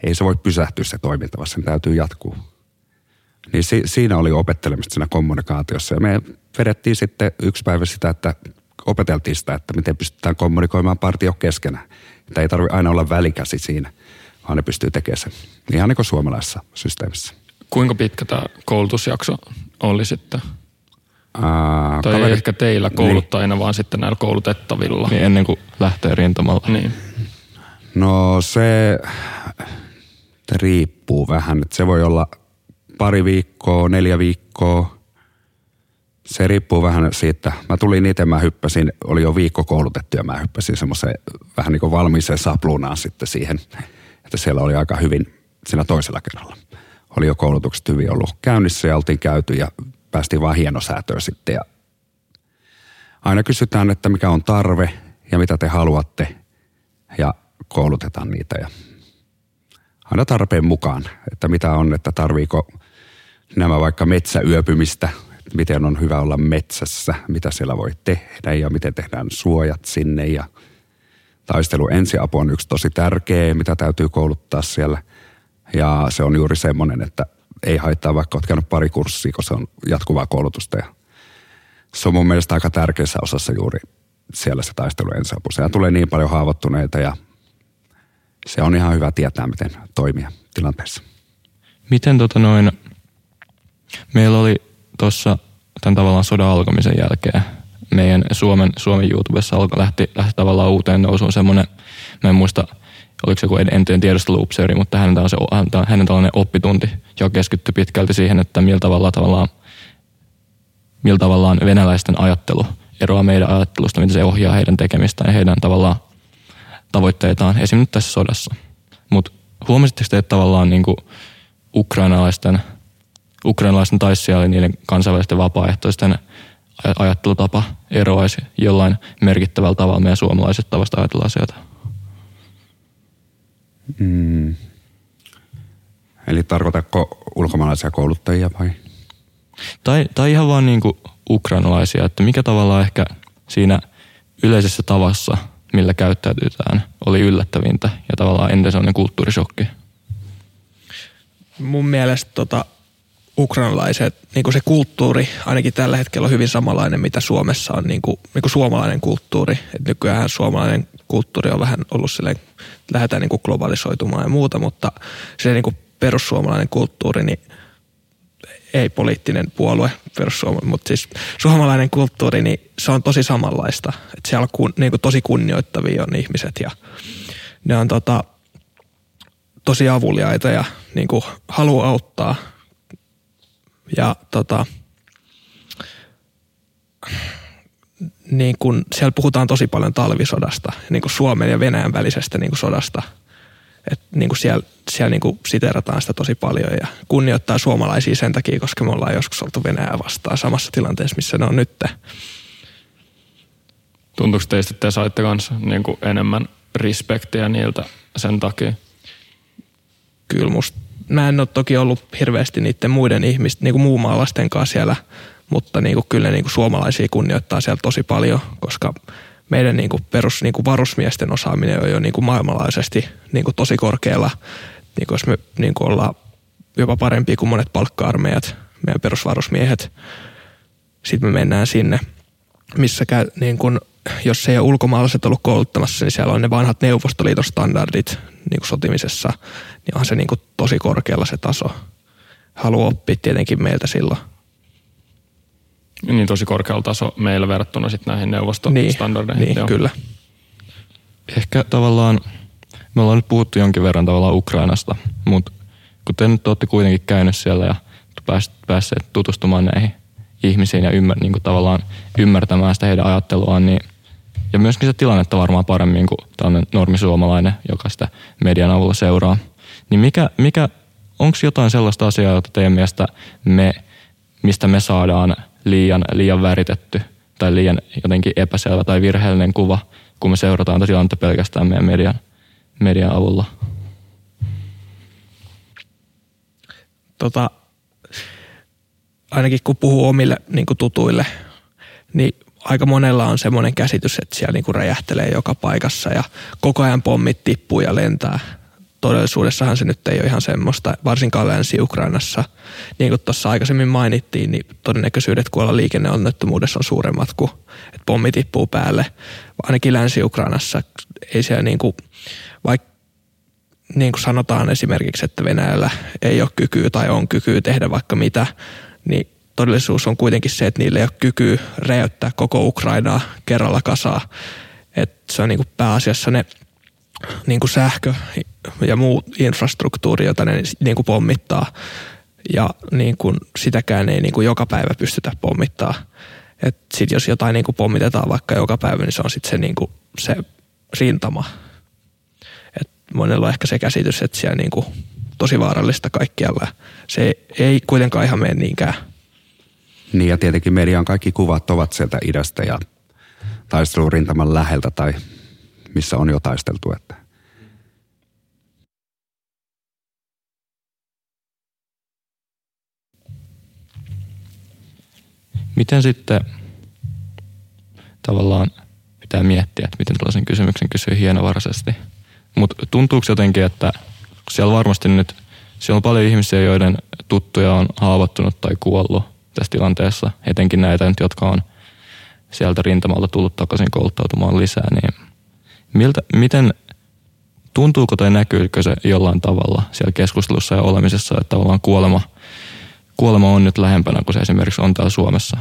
ei 0.03 0.15
se 0.15 0.25
voi 0.25 0.35
pysähtyä 0.35 0.83
se 0.83 0.97
toiminta, 0.97 1.37
vaan 1.37 1.47
sen 1.47 1.63
täytyy 1.63 1.95
jatkuu. 1.95 2.35
Niin 3.53 3.63
si, 3.63 3.81
siinä 3.85 4.17
oli 4.17 4.31
opettelemista 4.31 4.93
siinä 4.93 5.07
kommunikaatiossa. 5.09 5.95
Ja 5.95 6.01
me 6.01 6.21
vedettiin 6.57 6.95
sitten 6.95 7.31
yksi 7.41 7.63
päivä 7.65 7.85
sitä, 7.85 8.09
että 8.09 8.35
opeteltiin 8.85 9.35
sitä, 9.35 9.53
että 9.53 9.73
miten 9.75 9.97
pystytään 9.97 10.35
kommunikoimaan 10.35 10.99
partio 10.99 11.33
keskenään. 11.33 11.85
Että 12.27 12.41
ei 12.41 12.47
tarvitse 12.47 12.75
aina 12.75 12.89
olla 12.89 13.09
välikäsi 13.09 13.59
siinä– 13.59 13.91
vaan 14.47 14.57
ne 14.57 14.61
pystyy 14.61 14.91
tekemään 14.91 15.17
sen. 15.17 15.31
Ihan 15.73 15.89
niin 15.89 15.95
kuin 15.95 16.05
suomalaisessa 16.05 16.63
systeemissä. 16.73 17.33
Kuinka 17.69 17.95
pitkä 17.95 18.25
tämä 18.25 18.43
koulutusjakso 18.65 19.35
oli 19.83 20.05
sitten? 20.05 20.41
Ää, 21.33 21.99
tai 22.03 22.13
kaveri... 22.13 22.31
ehkä 22.31 22.53
teillä 22.53 22.89
kouluttajina, 22.89 23.55
niin. 23.55 23.59
vaan 23.59 23.73
sitten 23.73 23.99
näillä 23.99 24.17
koulutettavilla. 24.19 25.07
Niin 25.07 25.23
ennen 25.23 25.45
kuin 25.45 25.59
lähtee 25.79 26.15
rintamalla. 26.15 26.67
Niin. 26.67 26.93
No 27.95 28.41
se 28.41 28.99
riippuu 30.51 31.27
vähän. 31.27 31.61
Että 31.61 31.75
se 31.75 31.87
voi 31.87 32.03
olla 32.03 32.27
pari 32.97 33.25
viikkoa, 33.25 33.89
neljä 33.89 34.17
viikkoa. 34.17 34.97
Se 36.25 36.47
riippuu 36.47 36.81
vähän 36.83 37.13
siitä. 37.13 37.51
Mä 37.69 37.77
tulin 37.77 38.05
itse, 38.05 38.25
mä 38.25 38.39
hyppäsin, 38.39 38.93
oli 39.03 39.21
jo 39.21 39.35
viikko 39.35 39.63
koulutettu 39.63 40.17
ja 40.17 40.23
mä 40.23 40.37
hyppäsin 40.37 40.77
semmoiseen 40.77 41.15
vähän 41.57 41.71
niin 41.71 41.79
kuin 41.79 41.91
valmiiseen 41.91 42.39
sapluunaan 42.39 42.97
sitten 42.97 43.27
siihen 43.27 43.59
että 44.35 44.43
siellä 44.43 44.61
oli 44.61 44.75
aika 44.75 44.95
hyvin 44.95 45.33
siinä 45.67 45.83
toisella 45.83 46.21
kerralla. 46.21 46.57
Oli 47.17 47.27
jo 47.27 47.35
koulutukset 47.35 47.89
hyvin 47.89 48.11
ollut 48.11 48.37
käynnissä 48.41 48.87
ja 48.87 48.95
oltiin 48.95 49.19
käyty 49.19 49.53
ja 49.53 49.71
päästiin 50.11 50.41
vaan 50.41 50.55
hienosäätöön 50.55 51.21
sitten 51.21 51.53
ja 51.53 51.61
aina 53.21 53.43
kysytään, 53.43 53.89
että 53.89 54.09
mikä 54.09 54.29
on 54.29 54.43
tarve 54.43 54.93
ja 55.31 55.37
mitä 55.37 55.57
te 55.57 55.67
haluatte 55.67 56.35
ja 57.17 57.33
koulutetaan 57.67 58.29
niitä 58.31 58.55
ja 58.61 58.67
aina 60.05 60.25
tarpeen 60.25 60.65
mukaan, 60.65 61.03
että 61.31 61.47
mitä 61.47 61.71
on, 61.71 61.93
että 61.93 62.11
tarviiko 62.11 62.67
nämä 63.55 63.79
vaikka 63.79 64.05
metsäyöpymistä, 64.05 65.09
miten 65.53 65.85
on 65.85 65.99
hyvä 65.99 66.21
olla 66.21 66.37
metsässä, 66.37 67.15
mitä 67.27 67.51
siellä 67.51 67.77
voi 67.77 67.91
tehdä 68.03 68.53
ja 68.53 68.69
miten 68.69 68.93
tehdään 68.93 69.27
suojat 69.31 69.85
sinne 69.85 70.25
ja 70.25 70.43
taistelu 71.45 71.87
ensiapu 71.87 72.37
on 72.37 72.49
yksi 72.49 72.67
tosi 72.67 72.89
tärkeä, 72.89 73.53
mitä 73.53 73.75
täytyy 73.75 74.09
kouluttaa 74.09 74.61
siellä. 74.61 75.01
Ja 75.73 76.07
se 76.09 76.23
on 76.23 76.35
juuri 76.35 76.55
semmoinen, 76.55 77.01
että 77.01 77.25
ei 77.63 77.77
haittaa 77.77 78.15
vaikka 78.15 78.37
olet 78.37 78.45
käynyt 78.45 78.69
pari 78.69 78.89
kurssia, 78.89 79.31
kun 79.35 79.43
se 79.43 79.53
on 79.53 79.67
jatkuvaa 79.87 80.25
koulutusta. 80.25 80.77
Ja 80.77 80.85
se 81.95 82.09
on 82.09 82.15
mun 82.15 82.27
mielestä 82.27 82.55
aika 82.55 82.69
tärkeässä 82.69 83.19
osassa 83.21 83.53
juuri 83.53 83.79
siellä 84.33 84.63
se 84.63 84.71
taistelu 84.75 85.09
ensiapu. 85.17 85.51
Siellä 85.51 85.69
tulee 85.69 85.91
niin 85.91 86.09
paljon 86.09 86.29
haavoittuneita 86.29 86.99
ja 86.99 87.17
se 88.47 88.61
on 88.61 88.75
ihan 88.75 88.93
hyvä 88.93 89.11
tietää, 89.11 89.47
miten 89.47 89.71
toimia 89.95 90.31
tilanteessa. 90.53 91.01
Miten 91.89 92.17
tota 92.17 92.39
noin, 92.39 92.71
meillä 94.13 94.39
oli 94.39 94.55
tuossa 94.99 95.37
tämän 95.81 95.95
tavallaan 95.95 96.23
sodan 96.23 96.47
alkamisen 96.47 96.95
jälkeen 96.97 97.43
meidän 97.95 98.23
Suomen, 98.31 98.69
Suomen 98.77 99.11
YouTubessa 99.11 99.55
alkoi, 99.55 99.79
lähti, 99.79 100.11
lähti 100.15 100.33
tavallaan 100.35 100.69
uuteen 100.69 101.01
nousuun 101.01 101.31
semmoinen, 101.31 101.67
mä 102.23 102.29
en 102.29 102.35
muista, 102.35 102.67
oliko 103.27 103.39
se 103.39 103.45
joku 103.45 103.57
entinen 103.57 104.01
tiedusteluupseeri, 104.01 104.75
mutta 104.75 104.97
hänen, 104.97 105.17
on 105.17 105.29
se, 105.29 105.37
hänen 105.87 106.05
tällainen 106.05 106.31
oppitunti, 106.35 106.89
joka 107.19 107.33
keskittyi 107.33 107.71
pitkälti 107.71 108.13
siihen, 108.13 108.39
että 108.39 108.61
millä 108.61 108.79
tavalla, 108.79 109.11
tavallaan, 109.11 109.47
millä 111.03 111.17
tavallaan 111.17 111.57
venäläisten 111.65 112.21
ajattelu 112.21 112.65
eroaa 113.01 113.23
meidän 113.23 113.49
ajattelusta, 113.49 114.01
miten 114.01 114.13
se 114.13 114.23
ohjaa 114.23 114.53
heidän 114.53 114.77
tekemistään 114.77 115.27
ja 115.29 115.33
heidän 115.33 115.55
tavallaan 115.61 115.95
tavoitteitaan, 116.91 117.57
esimerkiksi 117.57 117.91
tässä 117.91 118.11
sodassa. 118.11 118.55
Mutta 119.09 119.31
huomasitteko 119.67 120.07
te, 120.09 120.17
että 120.17 120.29
tavallaan 120.29 120.69
niin 120.69 120.83
kuin 120.83 120.97
ukrainalaisten, 121.75 122.59
ukrainalaisten 123.45 123.99
taistelijoiden 123.99 124.51
niiden 124.51 124.73
kansainvälisten 124.85 125.37
vapaaehtoisten 125.37 126.19
ajattelutapa 126.99 127.63
eroaisi 127.91 128.41
jollain 128.57 128.95
merkittävällä 129.21 129.75
tavalla 129.75 129.99
meidän 129.99 130.17
suomalaiset 130.17 130.69
tavasta 130.69 130.97
ajatella 130.97 131.25
asioita. 131.25 131.53
Mm. 133.99 134.55
Eli 136.27 136.43
tarkoitatko 136.43 137.17
ulkomaalaisia 137.35 137.91
kouluttajia 137.91 138.49
vai? 138.59 138.71
Tai, 139.83 140.05
tai 140.15 140.31
ihan 140.31 140.47
vaan 140.47 140.65
niin 140.65 140.79
kuin 140.79 140.97
ukrainalaisia, 141.29 142.05
että 142.05 142.23
mikä 142.23 142.43
tavalla 142.43 142.81
ehkä 142.81 143.05
siinä 143.49 143.79
yleisessä 144.43 144.83
tavassa, 144.83 145.37
millä 145.73 145.93
käyttäytytään, 145.93 146.83
oli 147.05 147.19
yllättävintä 147.19 147.87
ja 147.87 148.13
tavallaan 148.17 148.51
entä 148.51 148.71
sellainen 148.71 148.93
kulttuurisokki? 148.93 149.67
Mun 151.59 151.87
mielestä 151.87 152.31
tota, 152.35 152.65
ukrainalaiset, 153.37 154.15
niin 154.35 154.43
kuin 154.43 154.53
se 154.53 154.59
kulttuuri 154.65 155.29
ainakin 155.45 155.73
tällä 155.73 155.97
hetkellä 155.97 156.25
on 156.25 156.31
hyvin 156.31 156.47
samanlainen, 156.47 156.99
mitä 156.99 157.19
Suomessa 157.19 157.73
on 157.73 157.83
niin 157.83 158.01
kuin, 158.01 158.19
niin 158.33 158.41
kuin 158.41 158.51
suomalainen 158.51 159.01
kulttuuri. 159.01 159.59
Et 159.75 159.87
nykyään 159.87 160.29
suomalainen 160.29 160.87
kulttuuri 161.07 161.51
on 161.51 161.59
vähän 161.59 161.79
ollut 161.91 162.11
silleen, 162.11 162.35
lähdetään 162.93 163.21
niin 163.21 163.29
kuin 163.29 163.41
globalisoitumaan 163.45 164.23
ja 164.23 164.29
muuta, 164.29 164.59
mutta 164.59 164.91
se 165.39 165.53
niin 165.53 165.63
kuin 165.63 165.77
perussuomalainen 165.99 166.69
kulttuuri, 166.69 167.23
niin 167.23 167.39
ei 168.73 168.89
poliittinen 168.89 169.51
puolue 169.51 169.91
perussuomalainen, 170.17 170.69
mutta 170.69 170.87
siis 170.87 171.09
suomalainen 171.41 171.89
kulttuuri, 171.89 172.41
niin 172.41 172.59
se 172.79 172.91
on 172.91 173.03
tosi 173.03 173.23
samanlaista. 173.23 173.93
Että 174.17 174.29
siellä 174.29 174.47
on 174.59 174.73
niin 174.77 174.91
kuin 174.91 175.01
tosi 175.01 175.21
kunnioittavia 175.21 176.03
on 176.03 176.15
ihmiset 176.15 176.55
ja 176.59 176.71
ne 177.63 177.77
on 177.77 177.87
tota, 177.87 178.23
tosi 179.65 179.89
avuliaita 179.89 180.49
ja 180.49 180.63
niin 180.93 181.07
kuin 181.07 181.23
haluaa 181.47 181.89
auttaa. 181.89 182.35
Ja 183.97 184.15
tota, 184.31 184.65
niin 188.31 188.55
kuin 188.59 188.85
siellä 188.95 189.11
puhutaan 189.11 189.47
tosi 189.47 189.67
paljon 189.67 189.93
talvisodasta, 189.93 190.71
niin 190.89 191.01
kuin 191.01 191.11
Suomen 191.11 191.49
ja 191.49 191.59
Venäjän 191.59 191.93
välisestä 191.93 192.37
niin 192.37 192.49
kuin 192.49 192.59
sodasta. 192.59 193.01
Et 193.91 194.01
niin 194.11 194.29
kuin 194.29 194.37
siellä 194.37 194.63
siellä 194.89 195.09
niin 195.09 195.21
kuin 195.21 195.39
siterataan 195.47 196.01
sitä 196.01 196.13
tosi 196.13 196.35
paljon 196.35 196.71
ja 196.81 196.87
kunnioittaa 197.07 197.57
suomalaisia 197.57 198.15
sen 198.15 198.31
takia, 198.33 198.59
koska 198.59 198.83
me 198.83 198.91
ollaan 198.91 199.13
joskus 199.13 199.41
oltu 199.41 199.63
Venäjää 199.63 199.99
vastaan 200.03 200.37
samassa 200.37 200.71
tilanteessa, 200.71 201.15
missä 201.15 201.37
ne 201.37 201.45
on 201.45 201.55
nyt. 201.55 201.83
Tuntuuko 204.17 204.45
teistä, 204.49 204.73
että 204.73 204.87
te 204.87 204.91
saitte 204.91 205.21
kanssa 205.21 205.53
niin 205.59 205.83
kuin 205.83 205.97
enemmän 206.01 206.49
respektiä 206.75 207.49
niiltä 207.49 207.83
sen 208.17 208.39
takia? 208.39 208.73
Kyllä 210.27 210.49
musta, 210.49 210.79
mä 211.09 211.29
en 211.29 211.39
ole 211.39 211.47
toki 211.47 211.77
ollut 211.77 212.05
hirveästi 212.19 212.61
niiden 212.61 212.91
muiden 212.91 213.23
ihmisten, 213.23 213.63
niin 213.63 213.73
kuin 213.73 213.81
muumaalaisten 213.81 214.49
kanssa 214.49 214.73
siellä, 214.73 214.95
mutta 215.49 215.81
niin 215.81 215.95
kuin 215.95 216.05
kyllä 216.09 216.27
ne 216.27 216.33
niin 216.33 216.43
kuin 216.43 216.51
suomalaisia 216.51 217.07
kunnioittaa 217.11 217.61
siellä 217.61 217.79
tosi 217.81 218.03
paljon, 218.03 218.39
koska 218.59 218.93
meidän 219.49 219.77
niin 219.77 219.89
kuin 219.89 220.03
perus 220.11 220.43
niin 220.43 220.53
kuin 220.53 220.65
varusmiesten 220.65 221.33
osaaminen 221.33 221.83
on 221.83 221.91
jo 221.91 221.99
niin 221.99 222.13
kuin 222.13 222.25
maailmanlaajuisesti 222.25 223.09
niin 223.31 223.43
kuin 223.43 223.55
tosi 223.55 223.77
korkealla. 223.77 224.31
Niin 224.99 225.07
kuin 225.07 225.15
jos 225.15 225.27
me 225.27 225.37
niin 225.59 225.73
kuin 225.73 225.91
ollaan 225.91 226.15
jopa 226.77 226.97
parempia 226.97 227.35
kuin 227.35 227.49
monet 227.49 227.73
palkka-armeijat, 227.73 228.55
meidän 228.85 229.01
perusvarusmiehet. 229.01 229.91
Sitten 231.03 231.29
me 231.29 231.33
mennään 231.39 231.67
sinne, 231.67 231.99
missä 232.77 233.05
käy, 233.05 233.27
niin 233.39 233.57
kuin, 233.57 233.79
jos 234.25 234.49
ei 234.49 234.57
ole 234.57 234.67
ulkomaalaiset 234.67 235.25
ollut 235.25 235.39
kouluttamassa, 235.43 236.05
niin 236.05 236.11
siellä 236.11 236.33
on 236.33 236.41
ne 236.41 236.49
vanhat 236.49 236.81
Neuvostoliiton 236.81 237.43
standardit 237.43 238.19
niin 238.51 238.59
kuin 238.59 238.67
sotimisessa, 238.67 239.29
niin 239.85 239.97
on 239.97 240.05
se 240.05 240.15
niin 240.15 240.27
kuin 240.27 240.41
tosi 240.57 240.79
korkealla 240.79 241.25
se 241.25 241.37
taso. 241.37 241.65
Haluaa 242.53 242.87
oppia 242.87 243.15
tietenkin 243.21 243.63
meiltä 243.63 243.87
silloin. 243.87 244.19
Niin 246.05 246.27
tosi 246.27 246.45
korkealla 246.45 246.81
taso 246.81 247.13
meillä 247.17 247.47
verrattuna 247.47 247.89
sitten 247.89 248.11
näihin 248.11 248.31
neuvostostandardeihin. 248.31 249.45
Niin, 249.45 249.55
niin 249.55 249.67
kyllä. 249.67 249.89
Ehkä 251.37 251.63
tavallaan, 251.63 252.19
me 252.95 253.01
ollaan 253.01 253.17
nyt 253.17 253.27
puhuttu 253.27 253.59
jonkin 253.59 253.83
verran 253.83 254.05
tavallaan 254.05 254.35
Ukrainasta, 254.35 254.95
mutta 255.25 255.51
kun 256.05 256.15
te 256.15 256.27
nyt 256.27 256.47
olette 256.47 256.67
kuitenkin 256.67 257.01
käynyt 257.01 257.35
siellä 257.35 257.65
ja 257.65 257.75
päässeet 258.67 259.13
tutustumaan 259.13 259.65
näihin 259.65 259.91
ihmisiin 260.43 260.83
ja 260.83 260.91
ymmär, 260.91 261.19
niin 261.19 261.31
kuin 261.31 261.43
tavallaan 261.43 261.83
ymmärtämään 262.17 262.75
sitä 262.75 262.85
heidän 262.85 263.05
ajatteluaan, 263.05 263.65
niin, 263.65 263.79
ja 264.53 264.59
myöskin 264.59 264.89
se 264.89 264.93
tilannetta 264.93 265.37
varmaan 265.37 265.65
paremmin 265.65 266.05
kuin 266.05 266.29
tällainen 266.37 266.67
normisuomalainen, 266.73 267.53
joka 267.69 267.89
sitä 267.89 268.07
median 268.43 268.71
avulla 268.71 268.93
seuraa. 268.93 269.37
Niin 269.89 269.99
mikä, 269.99 270.29
mikä 270.37 270.69
onko 271.19 271.37
jotain 271.43 271.71
sellaista 271.71 272.07
asiaa, 272.07 272.33
jota 272.33 272.49
teidän 272.53 272.73
mielestä 272.73 273.07
me, 273.45 273.73
mistä 274.43 274.67
me 274.67 274.79
saadaan 274.79 275.35
liian, 275.65 276.03
liian 276.13 276.41
väritetty 276.41 277.01
tai 277.39 277.55
liian 277.55 277.81
jotenkin 278.03 278.33
epäselvä 278.35 278.83
tai 278.83 279.01
virheellinen 279.01 279.53
kuva, 279.53 279.79
kun 280.19 280.31
me 280.31 280.37
seurataan 280.37 280.79
tätä 280.79 280.87
tilannetta 280.87 281.17
pelkästään 281.17 281.67
meidän 281.67 281.85
median, 281.85 282.15
median 282.79 283.11
avulla? 283.11 283.45
Tota, 287.17 287.49
ainakin 289.31 289.59
kun 289.63 289.77
puhuu 289.77 290.07
omille 290.07 290.37
niin 290.49 290.65
tutuille, 290.77 291.25
niin 292.13 292.33
aika 292.65 292.85
monella 292.85 293.25
on 293.25 293.37
semmoinen 293.37 293.75
käsitys, 293.75 294.19
että 294.21 294.35
siellä 294.35 294.53
niin 294.53 294.63
kuin 294.63 294.75
räjähtelee 294.75 295.29
joka 295.29 295.55
paikassa 295.55 296.09
ja 296.09 296.23
koko 296.59 296.83
ajan 296.83 297.01
pommit 297.01 297.43
tippuu 297.43 297.81
ja 297.81 297.95
lentää 297.95 298.39
todellisuudessahan 299.01 299.77
se 299.77 299.85
nyt 299.85 300.07
ei 300.07 300.19
ole 300.19 300.27
ihan 300.27 300.41
semmoista, 300.41 300.97
varsinkaan 301.03 301.47
Länsi-Ukrainassa. 301.47 302.43
Niin 302.99 303.09
kuin 303.09 303.21
tuossa 303.21 303.49
aikaisemmin 303.49 303.87
mainittiin, 303.87 304.51
niin 304.51 304.65
todennäköisyydet 304.83 305.49
kuolla 305.49 305.75
liikenneonnettomuudessa 305.75 306.79
on 306.79 306.83
suuremmat 306.83 307.33
kuin, 307.33 307.51
että 307.85 308.01
pommi 308.05 308.31
tippuu 308.31 308.67
päälle. 308.67 309.05
Ainakin 309.63 309.93
Länsi-Ukrainassa 309.93 310.81
ei 311.33 311.43
siellä 311.43 311.63
niin 311.63 311.77
kuin, 311.77 311.95
vaikka 312.63 312.87
niin 313.95 314.11
kuin 314.11 314.21
sanotaan 314.21 314.69
esimerkiksi, 314.69 315.25
että 315.25 315.43
Venäjällä 315.43 315.89
ei 316.21 316.41
ole 316.41 316.49
kykyä 316.55 316.89
tai 316.89 317.09
on 317.09 317.27
kykyä 317.27 317.61
tehdä 317.61 317.89
vaikka 317.89 318.15
mitä, 318.15 318.47
niin 319.09 319.34
todellisuus 319.55 320.07
on 320.07 320.17
kuitenkin 320.17 320.51
se, 320.51 320.65
että 320.67 320.81
niillä 320.81 320.99
ei 320.99 321.03
ole 321.03 321.11
kykyä 321.19 321.57
räjäyttää 321.77 322.31
koko 322.35 322.67
Ukrainaa 322.67 323.21
kerralla 323.45 323.81
kasaa. 323.81 324.21
Että 324.95 325.33
se 325.33 325.41
on 325.41 325.49
niin 325.49 325.57
kuin 325.57 325.67
pääasiassa 325.77 326.31
ne 326.31 326.45
niin 327.47 327.59
kuin 327.59 327.69
sähkö 327.69 328.13
ja 328.87 328.95
muu 328.95 329.23
infrastruktuuri, 329.39 330.25
jota 330.25 330.45
ne 330.45 330.63
niin 330.79 330.95
kuin 330.95 331.05
pommittaa. 331.05 331.73
Ja 332.53 332.69
niin 332.91 333.17
kuin 333.17 333.37
sitäkään 333.57 334.09
ei 334.09 334.21
niin 334.21 334.33
kuin 334.33 334.45
joka 334.45 334.65
päivä 334.65 334.93
pystytä 334.97 335.31
pommittaa. 335.41 335.93
Et 336.63 336.77
sit 336.93 337.11
jos 337.11 337.27
jotain 337.27 337.53
niin 337.53 337.63
kuin 337.63 337.75
pommitetaan 337.75 338.29
vaikka 338.29 338.55
joka 338.55 338.77
päivä, 338.77 339.03
niin 339.03 339.11
se 339.11 339.21
on 339.23 339.29
sitten 339.29 339.49
se, 339.49 339.57
niin 339.57 339.75
kuin 339.75 339.91
se 340.19 340.35
rintama. 340.99 341.43
Et 342.81 342.89
monella 343.13 343.45
on 343.45 343.51
ehkä 343.51 343.67
se 343.67 343.79
käsitys, 343.79 344.21
että 344.21 344.37
siellä 344.37 344.55
niin 344.55 344.69
kuin 344.69 344.85
tosi 345.37 345.59
vaarallista 345.59 346.09
kaikkialla. 346.09 346.67
Se 347.07 347.33
ei 347.59 347.81
kuitenkaan 347.87 348.25
ihan 348.25 348.39
mene 348.39 348.53
niinkään. 348.53 348.93
Niin 350.13 350.29
ja 350.29 350.37
tietenkin 350.37 350.73
median 350.73 351.05
kaikki 351.05 351.31
kuvat 351.31 351.69
ovat 351.69 351.93
sieltä 351.93 352.17
idästä 352.25 352.63
ja 352.63 352.79
taistelurintaman 353.69 354.53
läheltä 354.53 354.91
tai 354.91 355.13
missä 355.95 356.17
on 356.17 356.29
jo 356.29 356.39
taisteltu. 356.39 356.93
Että. 356.95 357.15
Miten 365.75 366.03
sitten 366.03 366.41
tavallaan 368.21 368.71
pitää 369.19 369.43
miettiä, 369.43 369.85
että 369.85 369.97
miten 369.99 370.17
tällaisen 370.17 370.45
kysymyksen 370.45 370.89
kysyy 370.89 371.19
hienovaraisesti. 371.19 371.95
Mutta 372.55 372.85
tuntuuko 372.91 373.25
jotenkin, 373.29 373.63
että 373.63 373.93
siellä 374.51 374.73
varmasti 374.73 375.09
nyt, 375.09 375.35
siellä 375.79 375.97
on 375.97 376.01
paljon 376.01 376.25
ihmisiä, 376.25 376.61
joiden 376.61 376.97
tuttuja 377.27 377.73
on 377.73 377.87
haavoittunut 377.97 378.61
tai 378.61 378.75
kuollut 378.79 379.34
tässä 379.55 379.71
tilanteessa, 379.71 380.31
etenkin 380.47 380.81
näitä 380.81 381.07
nyt, 381.07 381.19
jotka 381.19 381.49
on 381.49 381.61
sieltä 382.51 382.81
rintamalta 382.81 383.27
tullut 383.27 383.55
takaisin 383.55 383.91
kouluttautumaan 383.91 384.57
lisää, 384.57 384.87
niin 384.91 385.25
Miltä, 385.95 386.21
miten, 386.35 386.73
tuntuuko 387.73 388.15
tai 388.15 388.31
näkyykö 388.31 388.83
se 388.83 388.93
jollain 389.03 389.41
tavalla 389.41 389.83
siellä 389.91 390.11
keskustelussa 390.11 390.75
ja 390.75 390.81
olemisessa, 390.81 391.35
että 391.41 391.49
tavallaan 391.49 391.81
kuolema, 391.81 392.21
kuolema 393.17 393.51
on 393.51 393.63
nyt 393.63 393.77
lähempänä 393.77 394.21
kuin 394.25 394.33
se 394.33 394.39
esimerkiksi 394.39 394.81
on 394.81 394.93
täällä 394.93 395.09
Suomessa? 395.09 395.57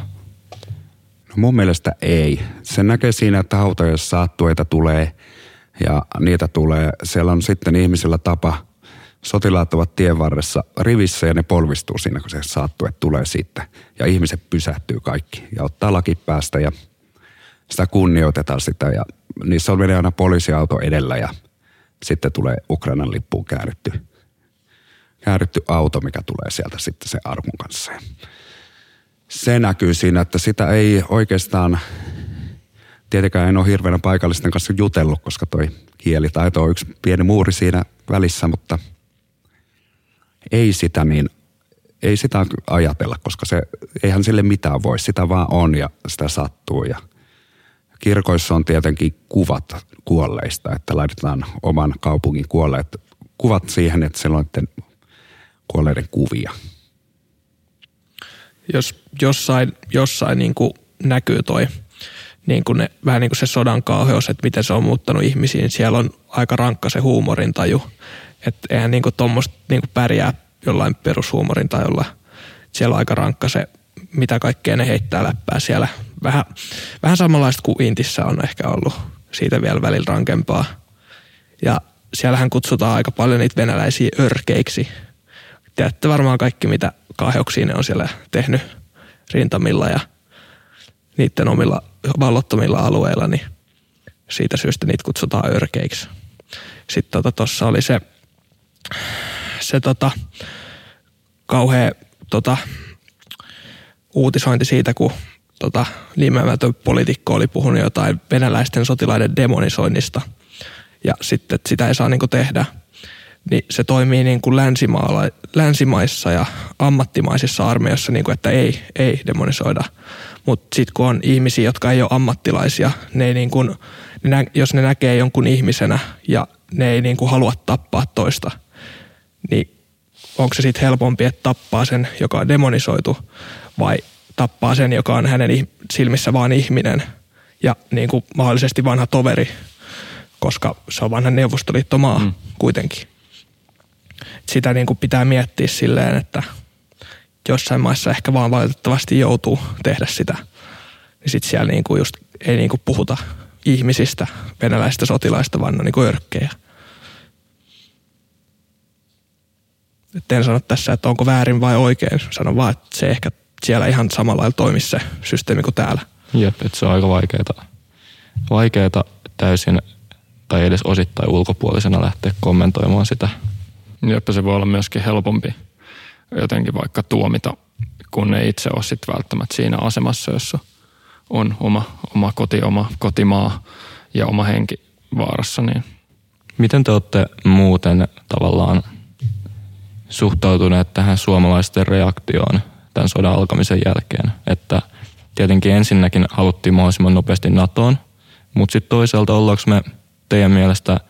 No 1.29 1.35
mun 1.37 1.57
mielestä 1.57 1.93
ei. 2.03 2.41
Se 2.63 2.83
näkee 2.83 3.13
siinä, 3.13 3.39
että 3.39 3.57
hautajassa 3.57 4.09
saattueita 4.09 4.65
tulee 4.65 5.13
ja 5.85 6.03
niitä 6.21 6.49
tulee. 6.49 6.91
Siellä 7.03 7.33
on 7.33 7.43
sitten 7.43 7.77
ihmisillä 7.77 8.19
tapa, 8.19 8.57
sotilaat 9.25 9.75
ovat 9.75 9.97
tien 9.97 10.19
varressa 10.19 10.65
rivissä 10.81 11.27
ja 11.27 11.35
ne 11.35 11.43
polvistuu 11.43 11.99
siinä, 11.99 12.21
kun 12.21 12.31
se 12.31 12.39
saattue 12.43 12.93
tulee 13.01 13.27
siitä. 13.27 13.69
Ja 13.99 14.07
ihmiset 14.07 14.51
pysähtyy 14.51 15.01
kaikki 15.01 15.45
ja 15.57 15.65
ottaa 15.65 15.93
laki 15.93 16.15
päästä 16.15 16.61
ja 16.61 16.73
sitä 17.71 17.87
kunnioitetaan 17.87 18.61
sitä 18.61 18.87
ja 18.87 19.05
niissä 19.45 19.73
on 19.73 19.91
aina 19.91 20.11
poliisiauto 20.11 20.81
edellä 20.81 21.17
ja 21.17 21.29
sitten 22.05 22.33
tulee 22.33 22.57
Ukrainan 22.71 23.11
lippuun 23.11 23.45
kääritty, 23.45 23.93
kääritty 25.21 25.61
auto, 25.69 26.01
mikä 26.01 26.23
tulee 26.27 26.51
sieltä 26.51 26.79
sitten 26.79 27.09
se 27.09 27.19
arkun 27.25 27.59
kanssa. 27.63 27.93
Se 29.29 29.59
näkyy 29.59 29.95
siinä, 29.95 30.21
että 30.21 30.39
sitä 30.39 30.71
ei 30.71 31.03
oikeastaan, 31.09 31.79
tietenkään 33.11 33.49
en 33.49 33.57
ole 33.57 33.67
hirveänä 33.67 33.99
paikallisten 33.99 34.51
kanssa 34.51 34.75
jutellut, 34.77 35.23
koska 35.23 35.47
toi 35.47 35.71
kielitaito 35.99 36.63
on 36.63 36.71
yksi 36.71 36.87
pieni 37.03 37.23
muuri 37.23 37.53
siinä 37.53 37.83
välissä, 38.11 38.49
mutta 38.49 38.79
ei 40.53 40.73
sitä 40.73 41.05
niin 41.05 41.31
ei 42.03 42.17
sitä 42.17 42.47
ajatella, 42.71 43.17
koska 43.23 43.47
se, 43.47 43.63
eihän 44.03 44.25
sille 44.25 44.43
mitään 44.43 44.83
voi, 44.83 44.99
sitä 44.99 45.29
vaan 45.29 45.47
on 45.51 45.75
ja 45.75 45.91
sitä 46.09 46.29
sattuu 46.29 46.85
ja– 46.85 46.99
kirkoissa 48.05 48.55
on 48.55 48.65
tietenkin 48.65 49.15
kuvat 49.29 49.87
kuolleista, 50.05 50.73
että 50.77 50.97
laitetaan 50.97 51.45
oman 51.63 51.95
kaupungin 52.01 52.49
kuolleet 52.49 53.01
kuvat 53.39 53.69
siihen, 53.69 54.03
että 54.03 54.19
siellä 54.19 54.39
on 54.39 54.47
kuolleiden 55.69 56.09
kuvia. 56.11 56.53
jos 58.73 59.05
jossain, 59.23 59.73
jossain 59.93 60.39
niin 60.39 60.55
kuin 60.55 60.73
näkyy 61.05 61.43
toi 61.43 61.67
niin 62.47 62.65
kuin 62.65 62.79
ne, 62.79 62.91
vähän 63.05 63.21
niin 63.21 63.31
kuin 63.31 63.39
se 63.39 63.47
sodan 63.47 63.83
kauheus, 63.83 64.29
että 64.29 64.47
miten 64.47 64.65
se 64.65 64.73
on 64.73 64.85
muuttanut 64.85 65.23
ihmisiin. 65.23 65.71
Siellä 65.71 65.99
on 65.99 66.11
aika 66.29 66.57
rankka 66.57 66.91
se 66.91 66.99
huumorintaju. 66.99 67.83
Että 68.47 68.69
eihän 68.71 68.91
niin 68.91 69.03
kuin 69.03 69.15
tuommoista 69.17 69.55
niin 69.69 69.81
kuin 69.81 69.91
pärjää 69.95 70.35
jollain 70.67 70.95
perushuumorintajulla. 70.95 72.05
Siellä 72.73 72.95
on 72.95 72.99
aika 72.99 73.15
rankka 73.15 73.49
se, 73.49 73.69
mitä 74.17 74.39
kaikkea 74.39 74.77
ne 74.77 74.87
heittää 74.87 75.25
läppää 75.25 75.61
siellä. 75.61 75.89
Vähän, 76.23 76.45
vähän 77.03 77.17
samanlaista 77.17 77.63
kuin 77.63 77.83
Intissä 77.83 78.25
on 78.25 78.45
ehkä 78.45 78.69
ollut. 78.69 78.95
Siitä 79.33 79.63
vielä 79.63 79.83
välillä 79.83 80.05
rankempaa. 80.09 80.65
Ja 81.63 81.81
siellähän 82.15 82.51
kutsutaan 82.51 82.97
aika 82.97 83.11
paljon 83.11 83.41
niitä 83.41 83.61
venäläisiä 83.61 84.09
örkeiksi. 84.21 84.89
Tiedätte 85.75 86.09
varmaan 86.09 86.39
kaikki, 86.39 86.67
mitä 86.67 86.93
kahjoksia 87.17 87.67
ne 87.67 87.75
on 87.75 87.85
siellä 87.85 88.09
tehnyt 88.31 88.63
rintamilla 89.35 89.89
ja 89.89 90.01
niiden 91.17 91.49
omilla 91.49 91.83
vallottomilla 92.21 92.79
alueilla, 92.79 93.27
niin 93.27 93.41
siitä 94.31 94.57
syystä 94.57 94.87
niitä 94.87 95.05
kutsutaan 95.05 95.57
örkeiksi. 95.57 96.09
Sitten 96.91 97.23
tuossa 97.37 97.59
tota, 97.59 97.69
oli 97.69 97.83
se, 97.83 98.01
se 99.61 99.81
tota, 99.81 100.11
kauhea 101.47 101.91
tota, 102.31 102.57
uutisointi 104.15 104.65
siitä, 104.65 104.95
kun 104.95 105.13
tota, 105.59 105.87
nimeämätön 106.17 106.75
poliitikko 106.75 107.35
oli 107.35 107.47
puhunut 107.47 107.83
jotain 107.83 108.21
venäläisten 108.31 108.85
sotilaiden 108.85 109.37
demonisoinnista 109.37 110.21
ja 111.05 111.15
sitten, 111.21 111.55
että 111.55 111.69
sitä 111.69 111.89
ei 111.89 111.95
saa 111.95 112.09
niin 112.09 112.21
tehdä, 112.31 112.65
niin 113.51 113.65
se 113.71 113.85
toimii 113.85 114.25
niin 114.25 114.41
kuin 114.41 114.57
länsimaala, 114.57 115.29
länsimaissa 115.55 116.33
ja 116.33 116.47
ammattimaisissa 116.79 117.69
armeijoissa, 117.69 118.13
niin 118.13 118.25
kuin, 118.25 118.33
että 118.33 118.51
ei, 118.51 118.83
ei 118.97 119.23
demonisoida. 119.27 119.85
Mutta 120.47 120.77
sitten 120.77 120.95
kun 120.95 121.07
on 121.07 121.21
ihmisiä, 121.23 121.65
jotka 121.65 121.93
ei 121.93 122.03
ole 122.03 122.09
ammattilaisia, 122.13 122.91
ne 123.15 123.27
ei 123.27 123.35
niin 123.35 123.51
kuin, 123.51 123.75
ne 124.23 124.31
nä, 124.31 124.45
jos 124.55 124.75
ne 124.75 124.83
näkee 124.83 125.17
jonkun 125.17 125.47
ihmisenä 125.47 125.99
ja 126.29 126.49
ne 126.73 126.91
ei 126.91 127.01
niin 127.01 127.17
kuin 127.17 127.31
halua 127.31 127.53
tappaa 127.67 128.07
toista, 128.07 128.51
niin 129.51 129.79
onko 130.39 130.55
se 130.55 130.63
sitten 130.63 130.83
helpompi, 130.83 131.25
että 131.25 131.43
tappaa 131.43 131.85
sen, 131.85 132.09
joka 132.21 132.39
on 132.39 132.49
demonisoitu, 132.49 133.17
vai 133.79 133.99
tappaa 134.37 134.75
sen, 134.75 134.93
joka 134.93 135.15
on 135.15 135.27
hänen 135.27 135.69
silmissä 135.93 136.33
vaan 136.33 136.53
ihminen 136.53 137.03
ja 137.63 137.77
niin 137.91 138.09
kuin 138.09 138.25
mahdollisesti 138.37 138.85
vanha 138.85 139.07
toveri, 139.07 139.49
koska 140.41 140.77
se 140.91 141.05
on 141.05 141.11
vanha 141.11 141.31
neuvostoliittomaa 141.31 142.19
mm. 142.19 142.35
kuitenkin. 142.59 143.09
Sitä 144.47 144.75
niin 144.75 144.87
kuin 144.87 144.97
pitää 144.97 145.25
miettiä 145.25 145.67
silleen, 145.67 146.17
että 146.17 146.43
jossain 147.49 147.81
maissa 147.81 148.11
ehkä 148.11 148.33
vaan 148.33 148.51
valitettavasti 148.51 149.19
joutuu 149.19 149.59
tehdä 149.83 150.07
sitä. 150.09 150.35
Niin 151.21 151.31
sitten 151.31 151.51
siellä 151.51 151.73
niin 151.73 151.85
kuin 151.85 151.99
just 151.99 152.17
ei 152.41 152.57
niin 152.57 152.69
kuin 152.69 152.83
puhuta 152.85 153.17
ihmisistä, 153.65 154.27
venäläistä 154.63 155.07
sotilaista, 155.07 155.61
vaan 155.61 155.79
on 155.79 155.85
niin 155.85 155.93
kuin 155.93 156.07
örkkejä. 156.07 156.51
Et 160.15 160.33
en 160.33 160.45
sano 160.45 160.61
tässä, 160.61 160.93
että 160.93 161.09
onko 161.09 161.27
väärin 161.27 161.61
vai 161.61 161.77
oikein. 161.77 162.21
Sanon 162.31 162.57
vaan, 162.57 162.71
että 162.71 162.87
se 162.93 163.07
ehkä 163.07 163.31
siellä 163.65 163.87
ihan 163.87 164.11
samalla 164.11 164.41
lailla 164.41 164.55
toimisi 164.57 164.89
se 164.89 164.99
systeemi 165.23 165.63
kuin 165.63 165.75
täällä. 165.75 166.01
Jep, 166.35 166.63
että 166.63 166.79
se 166.79 166.87
on 166.87 166.93
aika 166.93 167.09
vaikeaa, 167.09 167.65
vaikeaa 168.51 168.91
täysin 169.37 169.83
tai 170.49 170.65
edes 170.65 170.83
osittain 170.83 171.31
ulkopuolisena 171.31 172.03
lähteä 172.03 172.33
kommentoimaan 172.41 173.07
sitä. 173.07 173.29
Jep, 174.07 174.29
se 174.31 174.45
voi 174.45 174.55
olla 174.55 174.67
myöskin 174.67 175.03
helpompi 175.03 175.55
jotenkin 176.41 176.75
vaikka 176.75 177.03
tuomita, 177.03 177.57
kun 178.11 178.35
ei 178.35 178.49
itse 178.49 178.71
ole 178.75 178.83
sitten 178.83 179.15
välttämättä 179.15 179.57
siinä 179.57 179.77
asemassa, 179.81 180.33
jossa 180.33 180.59
on 181.31 181.57
oma, 181.61 181.99
oma 182.15 182.33
koti, 182.35 182.63
oma 182.63 182.89
kotimaa 182.99 183.63
ja 184.15 184.27
oma 184.27 184.45
henki 184.45 184.81
vaarassa. 185.17 185.63
Niin. 185.63 185.85
Miten 186.59 186.85
te 186.85 186.93
olette 186.93 187.27
muuten 187.45 188.09
tavallaan 188.29 188.83
suhtautuneet 190.15 190.95
tähän 190.95 191.19
suomalaisten 191.19 191.87
reaktioon 191.87 192.61
tämän 192.95 193.09
sodan 193.09 193.33
alkamisen 193.33 193.81
jälkeen? 193.85 194.33
Että 194.47 194.83
tietenkin 195.35 195.73
ensinnäkin 195.73 196.27
haluttiin 196.31 196.75
mahdollisimman 196.75 197.15
nopeasti 197.15 197.51
NATOon, 197.51 197.99
mutta 198.55 198.73
sitten 198.73 198.89
toisaalta 198.89 199.35
ollaanko 199.35 199.63
me 199.67 199.83
teidän 200.29 200.51
mielestä 200.51 201.01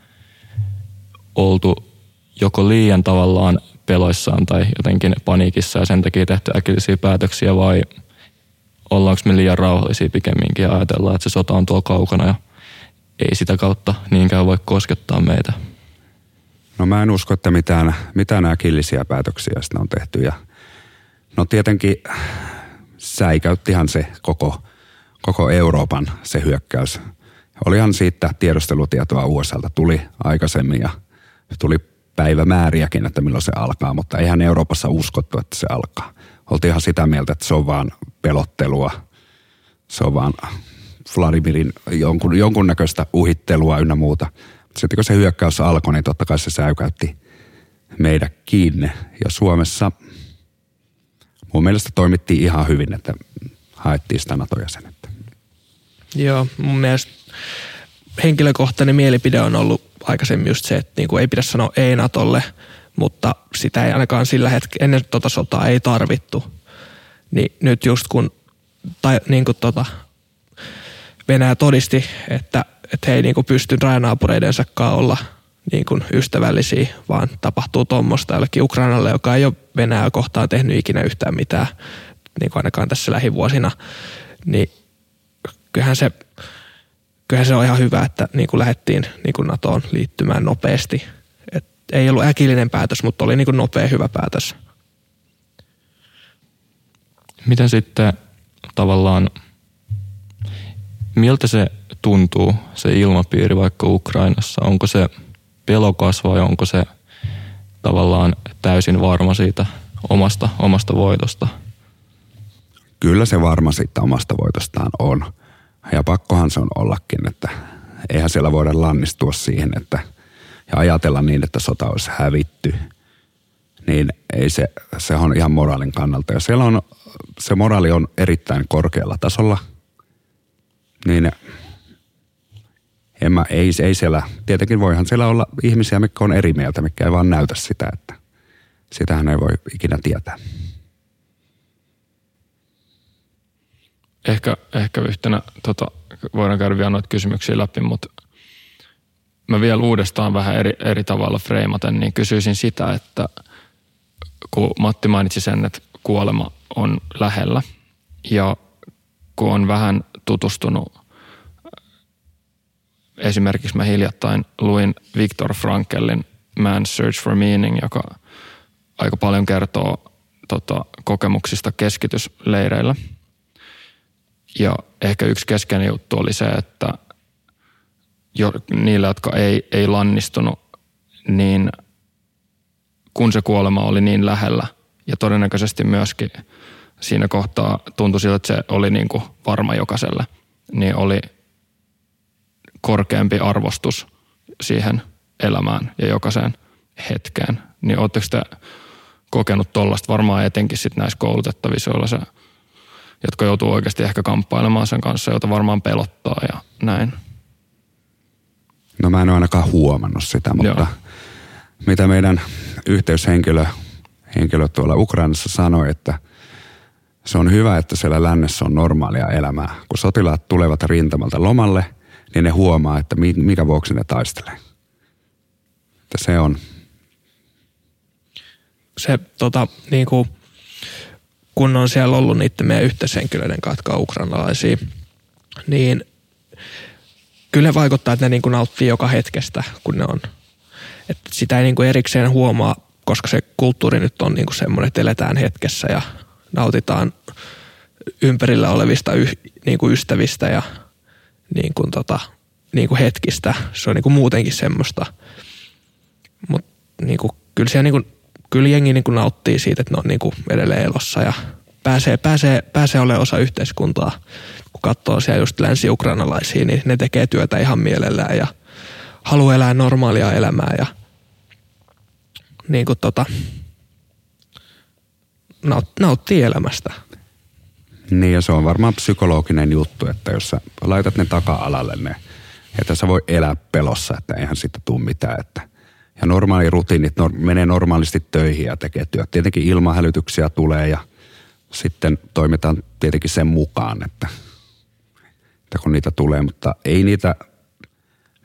oltu 1.34 1.94
joko 2.40 2.68
liian 2.68 3.04
tavallaan 3.04 3.60
peloissaan 3.86 4.46
tai 4.46 4.66
jotenkin 4.78 5.14
paniikissa 5.24 5.78
ja 5.78 5.86
sen 5.86 6.02
takia 6.02 6.26
tehty 6.26 6.50
äkillisiä 6.56 6.96
päätöksiä 6.96 7.56
vai 7.56 7.82
ollaanko 8.90 9.20
me 9.24 9.36
liian 9.36 9.58
rauhallisia 9.58 10.10
pikemminkin 10.10 10.62
ja 10.62 10.72
ajatellaan, 10.72 11.14
että 11.14 11.28
se 11.28 11.32
sota 11.32 11.54
on 11.54 11.66
tuolla 11.66 11.82
kaukana 11.82 12.26
ja 12.26 12.34
ei 13.18 13.34
sitä 13.34 13.56
kautta 13.56 13.94
niinkään 14.10 14.46
voi 14.46 14.58
koskettaa 14.64 15.20
meitä? 15.20 15.52
No 16.78 16.86
mä 16.86 17.02
en 17.02 17.10
usko, 17.10 17.34
että 17.34 17.50
mitään, 17.50 17.94
mitään 18.14 18.44
äkillisiä 18.44 19.04
päätöksiä 19.04 19.54
sitä 19.60 19.78
on 19.80 19.88
tehty 19.88 20.20
ja 20.20 20.32
no 21.36 21.44
tietenkin 21.44 21.96
säikäyttihan 22.98 23.88
se 23.88 24.06
koko, 24.22 24.62
koko 25.22 25.50
Euroopan 25.50 26.10
se 26.22 26.42
hyökkäys. 26.44 27.00
Olihan 27.66 27.94
siitä 27.94 28.30
tiedustelutietoa 28.38 29.26
USAlta 29.26 29.70
tuli 29.74 30.00
aikaisemmin 30.24 30.80
ja 30.80 30.90
tuli 31.58 31.78
päivämääriäkin, 32.16 33.06
että 33.06 33.20
milloin 33.20 33.42
se 33.42 33.52
alkaa, 33.56 33.94
mutta 33.94 34.18
eihän 34.18 34.42
Euroopassa 34.42 34.88
uskottu, 34.88 35.38
että 35.38 35.56
se 35.56 35.66
alkaa. 35.70 36.12
Oltiin 36.50 36.68
ihan 36.68 36.80
sitä 36.80 37.06
mieltä, 37.06 37.32
että 37.32 37.44
se 37.44 37.54
on 37.54 37.66
vaan 37.66 37.90
pelottelua, 38.22 38.90
se 39.88 40.04
on 40.04 40.14
vaan 40.14 40.32
Vladimirin 41.16 41.72
jonkun, 41.90 42.38
jonkunnäköistä 42.38 43.06
uhittelua 43.12 43.78
ynnä 43.78 43.94
muuta. 43.94 44.26
Sitten 44.78 44.96
kun 44.96 45.04
se 45.04 45.14
hyökkäys 45.14 45.60
alkoi, 45.60 45.92
niin 45.92 46.04
totta 46.04 46.24
kai 46.24 46.38
se 46.38 46.50
säykäytti 46.50 47.16
meidät 47.98 48.32
kiinni. 48.44 48.86
Ja 49.24 49.30
Suomessa 49.30 49.92
mun 51.52 51.64
mielestä 51.64 51.90
toimittiin 51.94 52.42
ihan 52.42 52.68
hyvin, 52.68 52.94
että 52.94 53.14
haettiin 53.72 54.20
sitä 54.20 54.36
NATO-jäsenettä. 54.36 55.08
Joo, 56.14 56.46
mun 56.58 56.78
mielestä 56.78 57.12
henkilökohtainen 58.24 58.96
mielipide 58.96 59.40
on 59.40 59.56
ollut 59.56 59.82
aikaisemmin 60.04 60.48
just 60.48 60.64
se, 60.64 60.76
että 60.76 60.92
niin 60.96 61.08
kuin 61.08 61.20
ei 61.20 61.28
pidä 61.28 61.42
sanoa 61.42 61.72
ei 61.76 61.96
Natolle, 61.96 62.42
mutta 62.96 63.34
sitä 63.54 63.86
ei 63.86 63.92
ainakaan 63.92 64.26
sillä 64.26 64.50
hetkellä, 64.50 64.84
ennen 64.84 65.04
tota 65.10 65.28
sotaa 65.28 65.68
ei 65.68 65.80
tarvittu. 65.80 66.44
Niin 67.30 67.56
nyt 67.60 67.84
just 67.84 68.08
kun 68.08 68.32
tai, 69.02 69.20
niin 69.28 69.44
kuin 69.44 69.56
tota, 69.60 69.84
Venäjä 71.28 71.54
todisti, 71.54 72.04
että, 72.28 72.64
että 72.94 73.10
he 73.10 73.16
ei 73.16 73.22
niin 73.22 73.34
kuin 73.34 73.44
pysty 73.44 73.76
rajanaapureidensakaan 73.82 74.94
olla 74.94 75.16
niin 75.72 75.84
kuin 75.84 76.04
ystävällisiä, 76.12 76.86
vaan 77.08 77.28
tapahtuu 77.40 77.84
tuommoista 77.84 78.34
jollekin 78.34 78.62
Ukrainalle, 78.62 79.10
joka 79.10 79.34
ei 79.34 79.44
ole 79.44 79.54
Venäjää 79.76 80.10
kohtaan 80.10 80.48
tehnyt 80.48 80.78
ikinä 80.78 81.02
yhtään 81.02 81.34
mitään, 81.34 81.66
niin 82.40 82.50
kuin 82.50 82.58
ainakaan 82.60 82.88
tässä 82.88 83.12
lähivuosina, 83.12 83.70
niin 84.44 84.70
kyllähän 85.72 85.96
se 85.96 86.10
kyllähän 87.28 87.46
se 87.46 87.54
on 87.54 87.64
ihan 87.64 87.78
hyvä, 87.78 88.02
että 88.02 88.28
niin 88.34 88.46
kuin 88.46 88.58
lähdettiin 88.58 89.06
niin 89.24 89.32
kuin 89.32 89.48
NATOon 89.48 89.82
liittymään 89.92 90.44
nopeasti. 90.44 91.04
Et 91.52 91.64
ei 91.92 92.10
ollut 92.10 92.24
äkillinen 92.24 92.70
päätös, 92.70 93.02
mutta 93.02 93.24
oli 93.24 93.36
niin 93.36 93.44
kuin 93.44 93.56
nopea 93.56 93.88
hyvä 93.88 94.08
päätös. 94.08 94.54
Miten 97.46 97.68
sitten 97.68 98.12
tavallaan, 98.74 99.30
miltä 101.14 101.46
se 101.46 101.66
tuntuu, 102.04 102.54
se 102.74 103.00
ilmapiiri 103.00 103.56
vaikka 103.56 103.86
Ukrainassa? 103.86 104.64
Onko 104.64 104.86
se 104.86 105.08
pelokas 105.66 106.24
vai 106.24 106.40
onko 106.40 106.64
se 106.64 106.84
tavallaan 107.82 108.36
täysin 108.62 109.00
varma 109.00 109.34
siitä 109.34 109.66
omasta, 110.08 110.48
omasta 110.58 110.94
voitosta? 110.94 111.48
Kyllä 113.00 113.26
se 113.26 113.40
varma 113.40 113.72
siitä 113.72 114.02
omasta 114.02 114.34
voitostaan 114.42 114.90
on 114.98 115.32
ja 115.92 116.04
pakkohan 116.04 116.50
se 116.50 116.60
on 116.60 116.68
ollakin, 116.74 117.28
että 117.28 117.48
eihän 118.10 118.30
siellä 118.30 118.52
voida 118.52 118.70
lannistua 118.80 119.32
siihen, 119.32 119.70
että 119.76 119.98
ja 120.72 120.78
ajatella 120.78 121.22
niin, 121.22 121.44
että 121.44 121.58
sota 121.58 121.86
olisi 121.86 122.10
hävitty. 122.18 122.74
Niin 123.86 124.08
ei 124.32 124.50
se, 124.50 124.64
se 124.98 125.16
on 125.16 125.36
ihan 125.36 125.52
moraalin 125.52 125.92
kannalta. 125.92 126.32
Ja 126.32 126.40
siellä 126.40 126.64
on, 126.64 126.82
se 127.40 127.54
moraali 127.54 127.90
on 127.90 128.08
erittäin 128.18 128.64
korkealla 128.68 129.16
tasolla. 129.20 129.58
Niin 131.06 131.32
en 133.24 133.32
mä, 133.32 133.44
ei, 133.50 133.70
ei 133.82 133.94
siellä, 133.94 134.22
tietenkin 134.46 134.80
voihan 134.80 135.06
siellä 135.06 135.26
olla 135.26 135.46
ihmisiä, 135.62 136.00
mikä 136.00 136.24
on 136.24 136.32
eri 136.32 136.52
mieltä, 136.52 136.82
mikä 136.82 137.04
ei 137.04 137.12
vaan 137.12 137.30
näytä 137.30 137.54
sitä, 137.54 137.88
että 137.92 138.14
sitähän 138.92 139.28
ei 139.28 139.36
voi 139.40 139.52
ikinä 139.74 139.98
tietää. 140.02 140.36
ehkä, 144.28 144.56
ehkä 144.74 145.00
yhtenä, 145.00 145.42
tota, 145.62 145.86
voidaan 146.34 146.58
käydä 146.58 146.76
vielä 146.76 146.90
noita 146.90 147.08
kysymyksiä 147.08 147.58
läpi, 147.58 147.80
mutta 147.80 148.08
mä 149.46 149.60
vielä 149.60 149.82
uudestaan 149.82 150.34
vähän 150.34 150.56
eri, 150.56 150.72
eri 150.84 151.04
tavalla 151.04 151.38
freimaten, 151.38 152.00
niin 152.00 152.12
kysyisin 152.12 152.56
sitä, 152.56 152.92
että 152.92 153.28
kun 154.50 154.70
Matti 154.78 155.08
mainitsi 155.08 155.40
sen, 155.40 155.64
että 155.64 155.78
kuolema 156.02 156.50
on 156.76 157.00
lähellä. 157.20 157.62
Ja 158.30 158.56
kun 159.36 159.52
on 159.52 159.68
vähän 159.68 160.04
tutustunut, 160.24 160.92
esimerkiksi 163.18 163.76
mä 163.76 163.84
hiljattain 163.84 164.44
luin 164.60 164.94
Viktor 165.16 165.54
Frankelin 165.54 166.24
Man's 166.60 166.86
Search 166.86 167.22
for 167.22 167.34
Meaning, 167.34 167.78
joka 167.82 168.02
aika 168.98 169.16
paljon 169.16 169.46
kertoo 169.46 170.12
tota, 170.48 170.84
kokemuksista 171.04 171.72
keskitysleireillä. 171.72 172.94
Ja 174.58 174.76
ehkä 175.02 175.26
yksi 175.26 175.46
keskeinen 175.46 175.88
juttu 175.88 176.16
oli 176.16 176.32
se, 176.32 176.44
että 176.44 176.88
jo, 178.34 178.52
niille, 178.74 179.06
jotka 179.06 179.36
ei, 179.36 179.68
ei 179.72 179.86
lannistunut, 179.86 180.58
niin 181.28 181.72
kun 183.14 183.32
se 183.32 183.42
kuolema 183.42 183.80
oli 183.80 184.00
niin 184.00 184.26
lähellä 184.26 184.66
ja 185.06 185.16
todennäköisesti 185.16 185.84
myöskin 185.84 186.30
siinä 187.00 187.28
kohtaa 187.28 187.78
tuntui 187.96 188.20
siltä, 188.20 188.36
että 188.36 188.46
se 188.46 188.64
oli 188.68 188.90
niin 188.90 189.08
kuin 189.08 189.22
varma 189.46 189.74
jokaiselle, 189.74 190.24
niin 190.72 190.96
oli 190.96 191.20
korkeampi 192.84 193.38
arvostus 193.38 194.06
siihen 194.62 195.02
elämään 195.42 195.92
ja 195.98 196.08
jokaiseen 196.08 196.54
hetkeen. 197.10 197.58
Niin 197.80 197.98
ootteko 197.98 198.26
te 198.30 198.42
kokenut 199.30 199.72
tollasta 199.72 200.12
varmaan 200.12 200.44
etenkin 200.44 200.78
sit 200.78 200.96
näissä 200.96 201.18
koulutettavissa, 201.18 201.90
joilla 201.90 202.06
se, 202.06 202.18
jotka 203.26 203.44
joutuu 203.44 203.72
oikeasti 203.72 204.02
ehkä 204.02 204.22
kamppailemaan 204.22 204.86
sen 204.86 205.00
kanssa, 205.00 205.32
jota 205.32 205.50
varmaan 205.50 205.82
pelottaa 205.82 206.40
ja 206.52 206.60
näin. 206.82 207.12
No 209.02 209.10
mä 209.10 209.22
en 209.22 209.28
ole 209.28 209.34
ainakaan 209.34 209.72
huomannut 209.72 210.24
sitä, 210.24 210.54
mutta 210.54 210.68
Joo. 210.78 210.86
mitä 211.86 212.08
meidän 212.08 212.40
yhteyshenkilö 212.86 213.66
henkilö 214.36 214.68
tuolla 214.68 214.94
Ukrainassa 214.96 215.48
sanoi, 215.48 215.90
että 215.90 216.18
se 217.26 217.38
on 217.38 217.50
hyvä, 217.50 217.78
että 217.78 217.96
siellä 217.96 218.22
lännessä 218.22 218.64
on 218.64 218.74
normaalia 218.74 219.28
elämää. 219.28 219.74
Kun 219.88 219.98
sotilaat 219.98 220.48
tulevat 220.48 220.82
rintamalta 220.82 221.42
lomalle, 221.42 221.84
niin 222.34 222.44
ne 222.44 222.50
huomaa, 222.50 222.98
että 222.98 223.16
mikä 223.36 223.66
vuoksi 223.66 223.94
ne 223.94 224.04
taistelee. 224.04 224.56
Että 226.02 226.18
se 226.24 226.38
on. 226.38 226.58
Se 228.98 229.18
tota, 229.38 229.68
niin 229.90 230.06
kuin, 230.06 230.28
kun 231.54 231.76
on 231.76 231.88
siellä 231.88 232.16
ollut 232.16 232.38
niiden 232.38 232.66
meidän 232.66 232.84
yhteishenkilöiden 232.84 233.58
on 233.88 233.98
ukrainalaisia, 233.98 234.76
niin 235.66 236.04
kyllä 237.52 237.74
vaikuttaa, 237.74 238.14
että 238.14 238.24
ne 238.24 238.28
niin 238.28 238.42
kuin 238.42 238.52
nauttii 238.52 238.88
joka 238.88 239.08
hetkestä, 239.08 239.64
kun 239.84 239.98
ne 239.98 240.04
on. 240.04 240.20
Että 241.08 241.30
sitä 241.32 241.58
ei 241.58 241.64
niin 241.64 241.74
kuin 241.74 241.88
erikseen 241.88 242.30
huomaa, 242.30 242.76
koska 243.04 243.28
se 243.28 243.42
kulttuuri 243.56 244.00
nyt 244.00 244.22
on 244.22 244.34
niin 244.34 244.46
kuin 244.46 244.56
semmoinen, 244.56 244.86
että 244.86 245.00
eletään 245.00 245.36
hetkessä 245.36 245.88
ja 245.90 246.02
nautitaan 246.52 247.12
ympärillä 248.22 248.70
olevista 248.70 249.12
yh, 249.12 249.32
niin 249.66 249.78
kuin 249.78 249.92
ystävistä 249.92 250.46
ja 250.46 250.62
niin 251.54 251.74
kuin 251.74 251.90
tota, 251.90 252.20
niin 252.72 252.88
kuin 252.88 252.98
hetkistä. 252.98 253.54
Se 253.72 253.90
on 253.90 253.96
niin 253.96 254.02
kuin 254.02 254.12
muutenkin 254.12 254.52
semmoista. 254.52 255.06
Mutta 256.48 256.70
niin 257.02 257.18
kyllä, 257.54 257.70
siellä, 257.70 257.82
niin 257.82 257.92
kuin, 257.92 258.06
kyllä 258.50 258.68
jengi 258.68 258.92
niin 258.92 259.04
kuin 259.04 259.14
nauttii 259.14 259.58
siitä, 259.58 259.82
että 259.82 259.94
ne 259.94 259.98
on 259.98 260.08
niin 260.08 260.18
kuin 260.18 260.34
edelleen 260.50 260.82
elossa 260.82 261.22
ja 261.22 261.32
pääsee, 261.82 262.16
pääsee, 262.16 262.62
pääsee 262.62 263.00
olemaan 263.00 263.22
osa 263.22 263.38
yhteiskuntaa. 263.38 264.12
Kun 264.72 264.82
katsoo 264.82 265.20
siellä 265.20 265.42
just 265.42 265.60
länsi-ukrainalaisia, 265.60 266.64
niin 266.64 266.82
ne 266.84 266.96
tekee 266.96 267.26
työtä 267.26 267.58
ihan 267.58 267.78
mielellään 267.78 268.36
ja 268.36 268.46
haluaa 269.24 269.54
elää 269.54 269.74
normaalia 269.74 270.32
elämää 270.32 270.74
ja 270.78 270.86
niin 272.68 272.84
kuin 272.84 272.98
tota, 272.98 273.26
naut, 275.62 275.88
nauttii 276.00 276.42
elämästä. 276.42 276.90
Niin 278.20 278.32
ja 278.32 278.40
se 278.40 278.52
on 278.52 278.64
varmaan 278.64 278.94
psykologinen 278.94 279.72
juttu, 279.72 280.06
että 280.06 280.32
jos 280.32 280.50
sä 280.50 280.60
laitat 280.84 281.16
ne 281.16 281.24
taka-alalle 281.24 281.96
ne, 281.96 282.16
että 282.80 282.94
sä 282.94 283.08
voi 283.08 283.20
elää 283.28 283.56
pelossa, 283.72 284.14
että 284.18 284.34
eihän 284.34 284.56
siitä 284.56 284.78
tule 284.84 285.04
mitään. 285.04 285.40
Että, 285.40 285.68
ja 286.20 286.26
normaali 286.26 286.70
rutiinit 286.70 287.16
nor, 287.16 287.32
menee 287.32 287.66
normaalisti 287.66 288.20
töihin 288.30 288.66
ja 288.66 288.76
tekee 288.76 289.04
työt. 289.10 289.30
Tietenkin 289.30 289.62
ilmahälytyksiä 289.62 290.50
tulee 290.50 290.88
ja 290.88 290.98
sitten 291.72 292.18
toimitaan 292.34 292.82
tietenkin 293.00 293.30
sen 293.30 293.46
mukaan, 293.46 294.04
että, 294.04 294.28
että 295.64 295.78
kun 295.82 295.92
niitä 295.92 296.10
tulee, 296.10 296.42
mutta 296.42 296.74
ei 296.84 297.02
niitä 297.02 297.34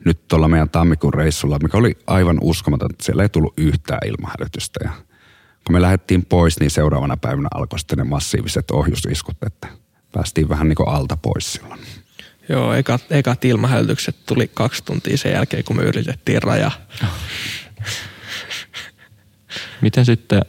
nyt 0.04 0.28
tuolla 0.28 0.48
meidän 0.48 0.70
tammikuun 0.70 1.14
reissulla, 1.14 1.58
mikä 1.62 1.78
oli 1.78 1.98
aivan 2.06 2.38
uskomaton, 2.40 2.90
että 2.90 3.04
siellä 3.04 3.22
ei 3.22 3.28
tullut 3.28 3.54
yhtään 3.56 4.00
ilmahälytystä 4.08 4.80
ja 4.84 4.90
kun 5.66 5.76
me 5.76 5.82
lähdettiin 5.82 6.24
pois, 6.24 6.60
niin 6.60 6.70
seuraavana 6.70 7.16
päivänä 7.16 7.48
alkoi 7.54 7.78
sitten 7.78 7.98
ne 7.98 8.04
massiiviset 8.04 8.70
ohjusiskut, 8.70 9.36
että 9.46 9.68
päästiin 10.12 10.48
vähän 10.48 10.68
niin 10.68 10.76
kuin 10.76 10.88
alta 10.88 11.16
pois 11.16 11.52
silloin. 11.52 11.80
Joo, 12.48 12.72
ekat, 12.74 13.02
ekat 13.10 13.44
ilmahälytykset 13.44 14.16
tuli 14.26 14.50
kaksi 14.54 14.84
tuntia 14.84 15.16
sen 15.16 15.32
jälkeen, 15.32 15.64
kun 15.64 15.76
me 15.76 15.82
yritettiin 15.82 16.42
raja. 16.42 16.70
Miten 19.80 20.04
sitten, 20.04 20.42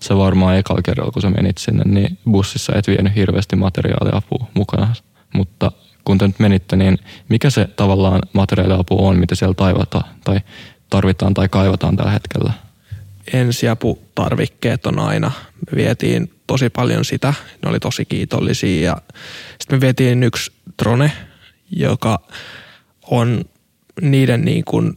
sä 0.00 0.16
varmaan 0.16 0.56
ekalla 0.56 0.82
kerralla, 0.82 1.12
kun 1.12 1.22
sä 1.22 1.30
menit 1.30 1.58
sinne, 1.58 1.84
niin 1.84 2.18
bussissa 2.30 2.72
et 2.76 2.86
vienyt 2.86 3.14
hirveästi 3.14 3.56
materiaaliapua 3.56 4.46
mukana, 4.54 4.94
mutta 5.34 5.72
kun 6.04 6.18
te 6.18 6.26
nyt 6.26 6.38
menitte, 6.38 6.76
niin 6.76 6.98
mikä 7.28 7.50
se 7.50 7.68
tavallaan 7.76 8.20
materiaaliapu 8.32 9.06
on, 9.06 9.18
mitä 9.18 9.34
siellä 9.34 9.54
taivata 9.54 10.02
tai 10.24 10.40
tarvitaan 10.90 11.34
tai 11.34 11.48
kaivataan 11.48 11.96
tällä 11.96 12.10
hetkellä? 12.10 12.52
Ensiaputarvikkeet 13.34 14.86
on 14.86 14.98
aina. 14.98 15.32
Me 15.70 15.76
vietiin 15.76 16.30
tosi 16.46 16.70
paljon 16.70 17.04
sitä, 17.04 17.34
ne 17.62 17.70
oli 17.70 17.80
tosi 17.80 18.04
kiitollisia 18.04 18.90
ja 18.90 18.96
sitten 19.60 19.76
me 19.76 19.80
vietiin 19.80 20.22
yksi 20.22 20.52
drone, 20.82 21.12
joka 21.70 22.18
on 23.02 23.44
niiden 24.02 24.44
niin 24.44 24.64
kuin, 24.64 24.94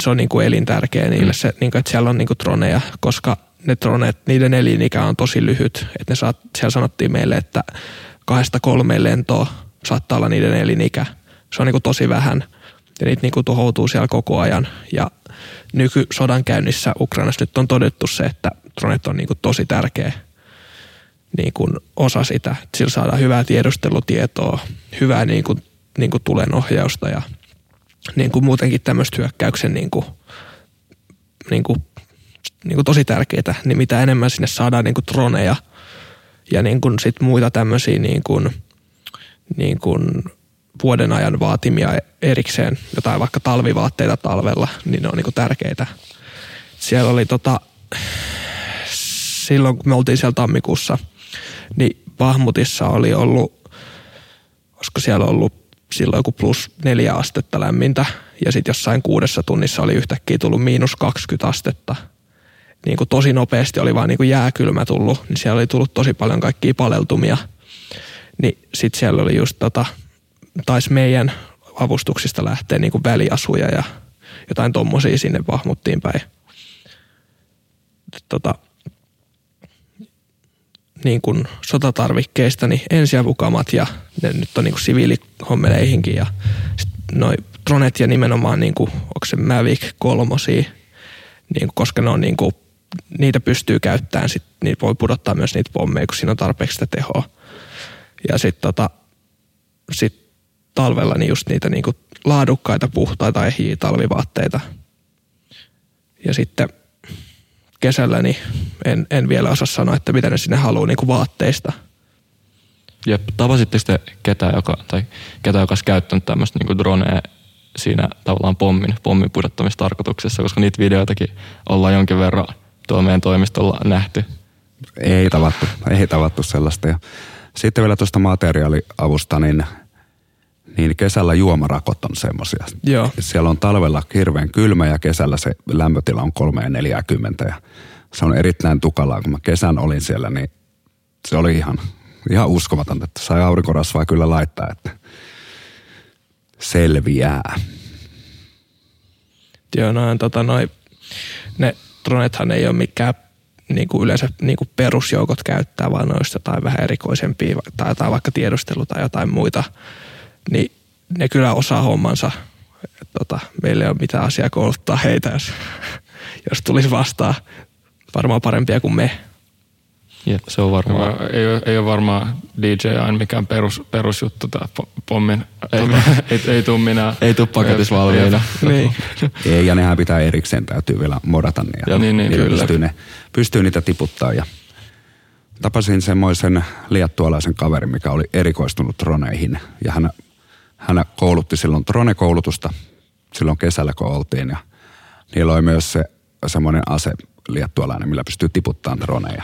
se 0.00 0.10
on 0.10 0.16
niin 0.16 0.28
kuin 0.28 0.46
elintärkeä 0.46 1.08
niille, 1.08 1.32
mm. 1.32 1.36
se, 1.36 1.54
niin 1.60 1.70
kuin, 1.70 1.78
että 1.78 1.90
siellä 1.90 2.10
on 2.10 2.18
niin 2.18 2.28
kuin 2.28 2.38
droneja, 2.44 2.80
koska 3.00 3.36
ne 3.66 3.76
droneet, 3.80 4.18
niiden 4.26 4.54
elinikä 4.54 5.04
on 5.04 5.16
tosi 5.16 5.46
lyhyt. 5.46 5.86
Että 6.00 6.12
ne 6.12 6.16
saat, 6.16 6.40
siellä 6.58 6.70
sanottiin 6.70 7.12
meille, 7.12 7.36
että 7.36 7.64
kahdesta 8.26 8.60
kolmeen 8.60 9.04
lentoa 9.04 9.46
saattaa 9.84 10.18
olla 10.18 10.28
niiden 10.28 10.54
elinikä. 10.54 11.06
Se 11.52 11.62
on 11.62 11.66
niin 11.66 11.72
kuin 11.72 11.82
tosi 11.82 12.08
vähän 12.08 12.44
ja 13.00 13.06
niitä 13.06 13.22
niin 13.22 13.32
kuin 13.32 13.44
tuhoutuu 13.44 13.88
siellä 13.88 14.08
koko 14.08 14.38
ajan. 14.40 14.68
Ja 14.92 15.10
nykysodan 15.72 16.44
käynnissä 16.44 16.92
Ukrainassa 17.00 17.42
nyt 17.42 17.58
on 17.58 17.68
todettu 17.68 18.06
se, 18.06 18.22
että 18.24 18.50
dronet 18.80 19.06
on 19.06 19.16
niin 19.16 19.26
kuin 19.26 19.38
tosi 19.42 19.66
tärkeä 19.66 20.12
niin 21.36 21.52
kuin 21.52 21.70
osa 21.96 22.24
sitä. 22.24 22.56
Sillä 22.76 22.90
saadaan 22.90 23.20
hyvää 23.20 23.44
tiedustelutietoa, 23.44 24.58
hyvää 25.00 25.24
niin 25.24 25.44
kuin, 25.44 25.62
niin 25.98 26.10
kuin 26.10 26.22
tulenohjausta 26.22 27.08
ja 27.08 27.22
niin 28.16 28.30
kuin 28.30 28.44
muutenkin 28.44 28.80
tämmöistä 28.80 29.16
hyökkäyksen 29.16 29.74
niin 29.74 29.90
kuin, 29.90 30.04
niin 31.50 31.62
kuin, 31.62 31.82
niin 32.64 32.74
kuin 32.74 32.84
tosi 32.84 33.04
tärkeitä. 33.04 33.54
Niin 33.64 33.78
mitä 33.78 34.02
enemmän 34.02 34.30
sinne 34.30 34.46
saadaan 34.46 34.84
niin 34.84 34.94
kuin 34.94 35.04
droneja 35.12 35.56
ja 36.52 36.62
niin 36.62 36.80
kuin 36.80 36.98
sit 36.98 37.20
muita 37.20 37.50
tämmöisiä 37.50 37.98
niin 37.98 38.22
kuin, 38.22 38.50
niin 39.56 39.78
kuin 39.78 40.24
vuoden 40.82 41.12
ajan 41.12 41.40
vaatimia 41.40 41.98
erikseen, 42.22 42.78
jotain 42.96 43.20
vaikka 43.20 43.40
talvivaatteita 43.40 44.16
talvella, 44.16 44.68
niin 44.84 45.02
ne 45.02 45.08
on 45.08 45.18
niin 45.18 45.34
tärkeitä. 45.34 45.86
Siellä 46.78 47.10
oli 47.10 47.26
tota, 47.26 47.60
silloin 49.46 49.76
kun 49.76 49.88
me 49.88 49.94
oltiin 49.94 50.18
siellä 50.18 50.32
tammikuussa, 50.32 50.98
niin 51.76 52.02
Bahmutissa 52.18 52.88
oli 52.88 53.14
ollut, 53.14 53.70
olisiko 54.76 55.00
siellä 55.00 55.26
ollut 55.26 55.52
silloin 55.92 56.18
joku 56.18 56.32
plus 56.32 56.70
neljä 56.84 57.14
astetta 57.14 57.60
lämmintä, 57.60 58.04
ja 58.44 58.52
sitten 58.52 58.70
jossain 58.70 59.02
kuudessa 59.02 59.42
tunnissa 59.42 59.82
oli 59.82 59.94
yhtäkkiä 59.94 60.38
tullut 60.38 60.64
miinus 60.64 60.96
20 60.96 61.48
astetta. 61.48 61.96
Niin 62.86 62.96
kuin 62.96 63.08
tosi 63.08 63.32
nopeasti 63.32 63.80
oli 63.80 63.94
vaan 63.94 64.08
niin 64.08 64.16
kuin 64.16 64.28
jääkylmä 64.28 64.84
tullut, 64.84 65.24
niin 65.28 65.36
siellä 65.36 65.58
oli 65.58 65.66
tullut 65.66 65.94
tosi 65.94 66.14
paljon 66.14 66.40
kaikkia 66.40 66.74
paleltumia. 66.74 67.36
Niin 68.42 68.58
sitten 68.74 68.98
siellä 68.98 69.22
oli 69.22 69.36
just 69.36 69.56
tota, 69.58 69.86
taisi 70.66 70.92
meidän 70.92 71.32
avustuksista 71.80 72.44
lähteä 72.44 72.78
niin 72.78 72.92
kuin 72.92 73.04
väliasuja 73.04 73.66
ja 73.68 73.82
jotain 74.48 74.72
tommosia 74.72 75.18
sinne 75.18 75.40
vahmuttiin 75.48 76.00
päin. 76.00 76.20
Tota, 78.28 78.54
niin 81.04 81.20
kuin 81.20 81.44
sotatarvikkeista, 81.66 82.66
niin 82.66 82.80
ensiavukamat 82.90 83.72
ja 83.72 83.86
ne 84.22 84.32
nyt 84.32 84.58
on 84.58 84.64
niin 84.64 84.72
kuin 84.72 84.82
siviilihommeleihinkin 84.82 86.14
ja 86.14 86.26
noin 87.12 87.44
dronet 87.66 88.00
ja 88.00 88.06
nimenomaan 88.06 88.60
niin 88.60 88.74
kuin, 88.74 88.90
onko 88.90 89.26
se 89.26 89.36
Mavic 89.36 89.92
kolmosia, 89.98 90.62
niin 91.54 91.68
kuin, 91.68 91.74
koska 91.74 92.02
ne 92.02 92.10
on 92.10 92.20
niin 92.20 92.36
kuin, 92.36 92.52
niitä 93.18 93.40
pystyy 93.40 93.80
käyttämään, 93.80 94.28
sit, 94.28 94.42
niin 94.64 94.76
voi 94.82 94.94
pudottaa 94.94 95.34
myös 95.34 95.54
niitä 95.54 95.70
pommeja, 95.72 96.06
kun 96.06 96.16
siinä 96.16 96.30
on 96.30 96.36
tarpeeksi 96.36 96.74
sitä 96.74 96.86
tehoa. 96.86 97.22
Ja 98.28 98.38
sitten 98.38 98.62
tota, 98.62 98.90
sit 99.92 100.23
talvella 100.74 101.14
niin 101.14 101.28
just 101.28 101.48
niitä 101.48 101.68
niinku 101.68 101.94
laadukkaita, 102.24 102.88
puhtaita, 102.88 103.46
ehjiä 103.46 103.76
talvivaatteita. 103.76 104.60
Ja 106.26 106.34
sitten 106.34 106.68
kesällä, 107.80 108.22
niin 108.22 108.36
en, 108.84 109.06
en 109.10 109.28
vielä 109.28 109.50
osaa 109.50 109.66
sanoa, 109.66 109.96
että 109.96 110.12
mitä 110.12 110.30
ne 110.30 110.38
sinne 110.38 110.56
haluaa 110.56 110.86
niin 110.86 110.96
kuin 110.96 111.08
vaatteista. 111.08 111.72
Jep, 113.06 113.22
tapasitte 113.36 113.78
sitten 113.78 113.98
ketä, 114.22 114.52
joka, 114.54 114.76
tai 114.88 115.02
ketä, 115.42 115.58
joka 115.58 115.72
olisi 115.72 115.84
käyttänyt 115.84 116.24
tämmöistä 116.24 116.58
niin 116.58 116.78
dronea 116.78 117.22
siinä 117.76 118.08
tavallaan 118.24 118.56
pommin, 118.56 118.94
pommin 119.02 119.30
pudottamistarkoituksessa, 119.30 120.42
koska 120.42 120.60
niitä 120.60 120.78
videoitakin 120.78 121.28
ollaan 121.68 121.94
jonkin 121.94 122.18
verran 122.18 122.46
tuolla 122.88 123.04
meidän 123.04 123.20
toimistolla 123.20 123.80
nähty. 123.84 124.24
Ei 125.00 125.30
tavattu, 125.30 125.66
ei 125.90 126.06
tavattu 126.06 126.42
sellaista. 126.42 126.88
Ja 126.88 126.98
sitten 127.56 127.82
vielä 127.82 127.96
tuosta 127.96 128.18
materiaaliavusta, 128.18 129.40
niin, 129.40 129.64
niin 130.76 130.96
kesällä 130.96 131.34
juomarakot 131.34 132.04
on 132.04 132.16
semmoisia. 132.16 132.64
Siellä 133.20 133.50
on 133.50 133.58
talvella 133.58 134.02
hirveän 134.14 134.50
kylmä 134.50 134.86
ja 134.86 134.98
kesällä 134.98 135.36
se 135.36 135.52
lämpötila 135.72 136.22
on 136.22 136.32
3 136.32 136.62
ja 136.62 136.70
40 136.70 137.44
ja 137.44 137.54
se 138.14 138.24
on 138.24 138.36
erittäin 138.36 138.80
tukalaa. 138.80 139.22
Kun 139.22 139.32
mä 139.32 139.38
kesän 139.42 139.78
olin 139.78 140.00
siellä, 140.00 140.30
niin 140.30 140.50
se 141.28 141.36
oli 141.36 141.56
ihan, 141.56 141.78
ihan 142.30 142.48
uskomatonta, 142.48 143.04
että 143.04 143.20
sai 143.22 143.42
aurinkorasvaa 143.42 144.06
kyllä 144.06 144.30
laittaa, 144.30 144.68
että 144.72 144.90
selviää. 146.58 147.54
Joo, 149.76 149.92
noin, 149.92 150.18
tota, 150.18 150.42
noi, 150.42 150.68
ne 151.58 151.76
dronethan 152.04 152.50
ei 152.50 152.66
ole 152.66 152.76
mikään 152.76 153.14
niin 153.68 153.88
kuin 153.88 154.04
yleensä 154.04 154.28
niin 154.42 154.56
kuin 154.56 154.70
perusjoukot 154.76 155.42
käyttää, 155.42 155.90
vaan 155.90 156.08
noista 156.08 156.40
tai 156.44 156.62
vähän 156.62 156.80
erikoisempia 156.80 157.56
tai 157.76 157.90
jotain 157.90 158.10
vaikka 158.10 158.30
tiedustelu 158.30 158.86
tai 158.86 159.02
jotain 159.02 159.32
muita, 159.32 159.64
niin 160.50 160.72
ne 161.18 161.28
kyllä 161.28 161.54
osaa 161.54 161.82
hommansa. 161.82 162.30
Et, 162.84 163.08
tota, 163.18 163.40
meillä 163.62 163.84
ei 163.84 163.90
ole 163.90 163.96
mitään 164.00 164.24
asiaa 164.24 164.50
kouluttaa 164.50 164.96
heitä, 164.96 165.30
jos, 165.30 165.52
jos 166.50 166.62
tulisi 166.62 166.90
vastaan 166.90 167.34
varmaan 168.14 168.40
parempia 168.40 168.80
kuin 168.80 168.94
me. 168.94 169.10
Jep, 170.26 170.40
se 170.48 170.62
on 170.62 170.72
varmaan. 170.72 171.34
Ei, 171.34 171.46
ole, 171.46 171.62
ei 171.66 171.78
ole 171.78 171.86
varmaan 171.86 172.36
DJI 172.62 173.18
mikään 173.18 173.46
perus, 173.46 173.82
perusjuttu 173.90 174.48
tämä 174.48 174.66
pommin. 175.06 175.44
Ei, 175.72 175.80
ei, 176.30 176.40
ei 176.54 176.62
tule 176.62 176.78
minä. 176.78 177.14
Ei 177.20 177.34
tuu 177.34 177.46
paketissa 177.46 177.94
valmiina. 177.94 178.40
niin. 178.68 178.94
Ei, 179.46 179.66
ja 179.66 179.74
nehän 179.74 179.96
pitää 179.96 180.20
erikseen, 180.20 180.66
täytyy 180.66 180.98
vielä 181.00 181.20
modata 181.26 181.62
ne. 181.62 181.70
Ja 181.86 181.98
niin, 181.98 182.16
niin, 182.16 182.30
niillä 182.30 182.44
kyllä. 182.44 182.58
pystyy, 182.58 182.78
ne, 182.78 182.94
pystyy 183.32 183.62
niitä 183.62 183.80
tiputtaa. 183.80 184.32
Ja 184.32 184.46
tapasin 185.62 186.02
semmoisen 186.02 186.64
liattualaisen 186.88 187.54
kaverin, 187.54 187.90
mikä 187.90 188.10
oli 188.10 188.24
erikoistunut 188.32 188.96
droneihin. 188.98 189.58
Ja 189.84 189.92
hän, 189.92 190.10
hän 190.88 191.04
koulutti 191.16 191.56
silloin 191.56 191.84
drone-koulutusta 191.86 192.72
silloin 193.34 193.58
kesällä, 193.58 193.92
kun 193.96 194.06
oltiin. 194.06 194.48
Ja 194.48 194.56
niillä 195.34 195.52
oli 195.52 195.62
myös 195.62 195.92
se 195.92 196.04
semmoinen 196.46 196.82
ase 196.86 197.12
liattualainen, 197.48 198.08
millä 198.08 198.22
pystyy 198.26 198.48
tiputtamaan 198.48 199.00
droneja. 199.00 199.42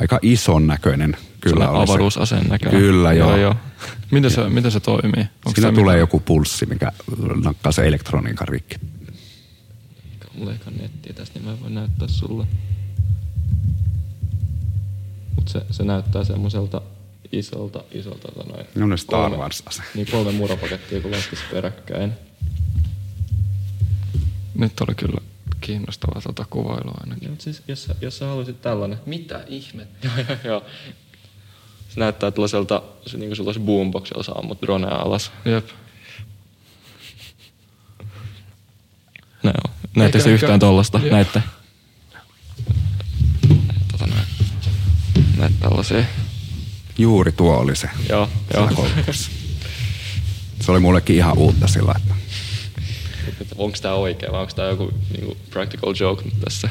Aika 0.00 0.18
ison 0.22 0.66
näköinen 0.66 1.16
kyllä 1.40 1.64
se. 1.64 1.70
avaruusaseen 1.70 2.48
näköinen. 2.48 2.80
Kyllä, 2.80 3.12
joo. 3.12 3.28
joo, 3.28 3.36
joo. 3.38 3.54
Miten 4.10 4.30
se, 4.30 4.48
miten 4.48 4.70
se 4.70 4.80
toimii? 4.80 5.20
Onko 5.20 5.54
Siinä 5.54 5.68
se 5.68 5.74
tulee 5.74 5.82
mitään? 5.84 5.98
joku 5.98 6.20
pulssi, 6.20 6.66
mikä 6.66 6.92
nakkaa 7.44 7.72
se 7.72 7.86
elektroniikan 7.88 8.48
rikki. 8.48 8.76
Mulla 10.34 10.52
ei 10.52 10.58
nettiä 10.80 11.12
tästä, 11.12 11.38
niin 11.38 11.48
mä 11.48 11.60
voin 11.60 11.74
näyttää 11.74 12.08
sulle. 12.08 12.46
Mut 15.36 15.48
se, 15.48 15.62
se 15.70 15.84
näyttää 15.84 16.24
semmoiselta 16.24 16.82
isolta, 17.32 17.84
isolta 17.92 18.28
tota 18.32 18.52
noin. 18.52 18.66
No 18.74 18.86
ne 18.86 18.96
Star 18.96 19.30
kolme- 19.30 19.36
Wars-ase. 19.36 19.82
Niin 19.94 20.06
kolme 20.10 20.32
murapakettia, 20.32 21.00
kun 21.00 21.10
laskisi 21.10 21.42
peräkkäin. 21.52 22.12
Nyt 24.54 24.80
oli 24.80 24.94
kyllä 24.94 25.20
kiinnostavaa 25.60 26.20
tuota 26.20 26.44
kuvailua 26.50 26.94
ainakin. 27.00 27.28
Joo, 27.28 27.36
siis 27.38 27.62
jos, 27.68 27.88
jos 28.00 28.18
sä 28.18 28.26
haluaisit 28.26 28.62
tällainen. 28.62 28.98
Mitä 29.06 29.44
ihmettä? 29.48 30.08
joo, 30.16 30.26
joo, 30.28 30.38
joo. 30.44 30.62
Se 31.88 32.00
näyttää 32.00 32.30
tällaiselta, 32.30 32.82
se 33.06 33.16
niin 33.18 33.28
kuin 33.28 33.36
sulla 33.36 33.48
olisi 33.48 33.60
boomboxilla 33.60 34.22
sä 34.22 34.32
ammut 34.34 34.62
dronea 34.62 34.94
alas. 34.96 35.32
Jep. 35.44 35.68
No 39.42 39.50
joo. 39.64 39.74
Näettekö 39.96 40.18
Eikä- 40.18 40.24
se 40.24 40.30
yhtään 40.30 40.60
tollasta? 40.60 40.98
Joo. 40.98 41.10
Näette? 41.10 41.42
Tota 43.92 44.06
näin. 44.06 44.26
Näet 45.36 45.52
tällaisia. 45.60 46.04
Juuri 47.00 47.32
tuo 47.32 47.56
oli 47.56 47.76
se. 47.76 47.90
Joo, 48.08 48.28
joo. 48.54 48.86
Se 50.60 50.72
oli 50.72 50.80
mullekin 50.80 51.16
ihan 51.16 51.38
uutta 51.38 51.66
sillä, 51.66 51.94
että 51.96 52.14
Onko 53.56 53.78
tämä 53.82 53.94
oikea 53.94 54.32
vai 54.32 54.40
onko 54.40 54.52
tämä 54.56 54.68
joku 54.68 54.90
niinku 55.12 55.36
practical 55.50 55.94
joke 56.00 56.24
nyt 56.24 56.40
tässä? 56.40 56.68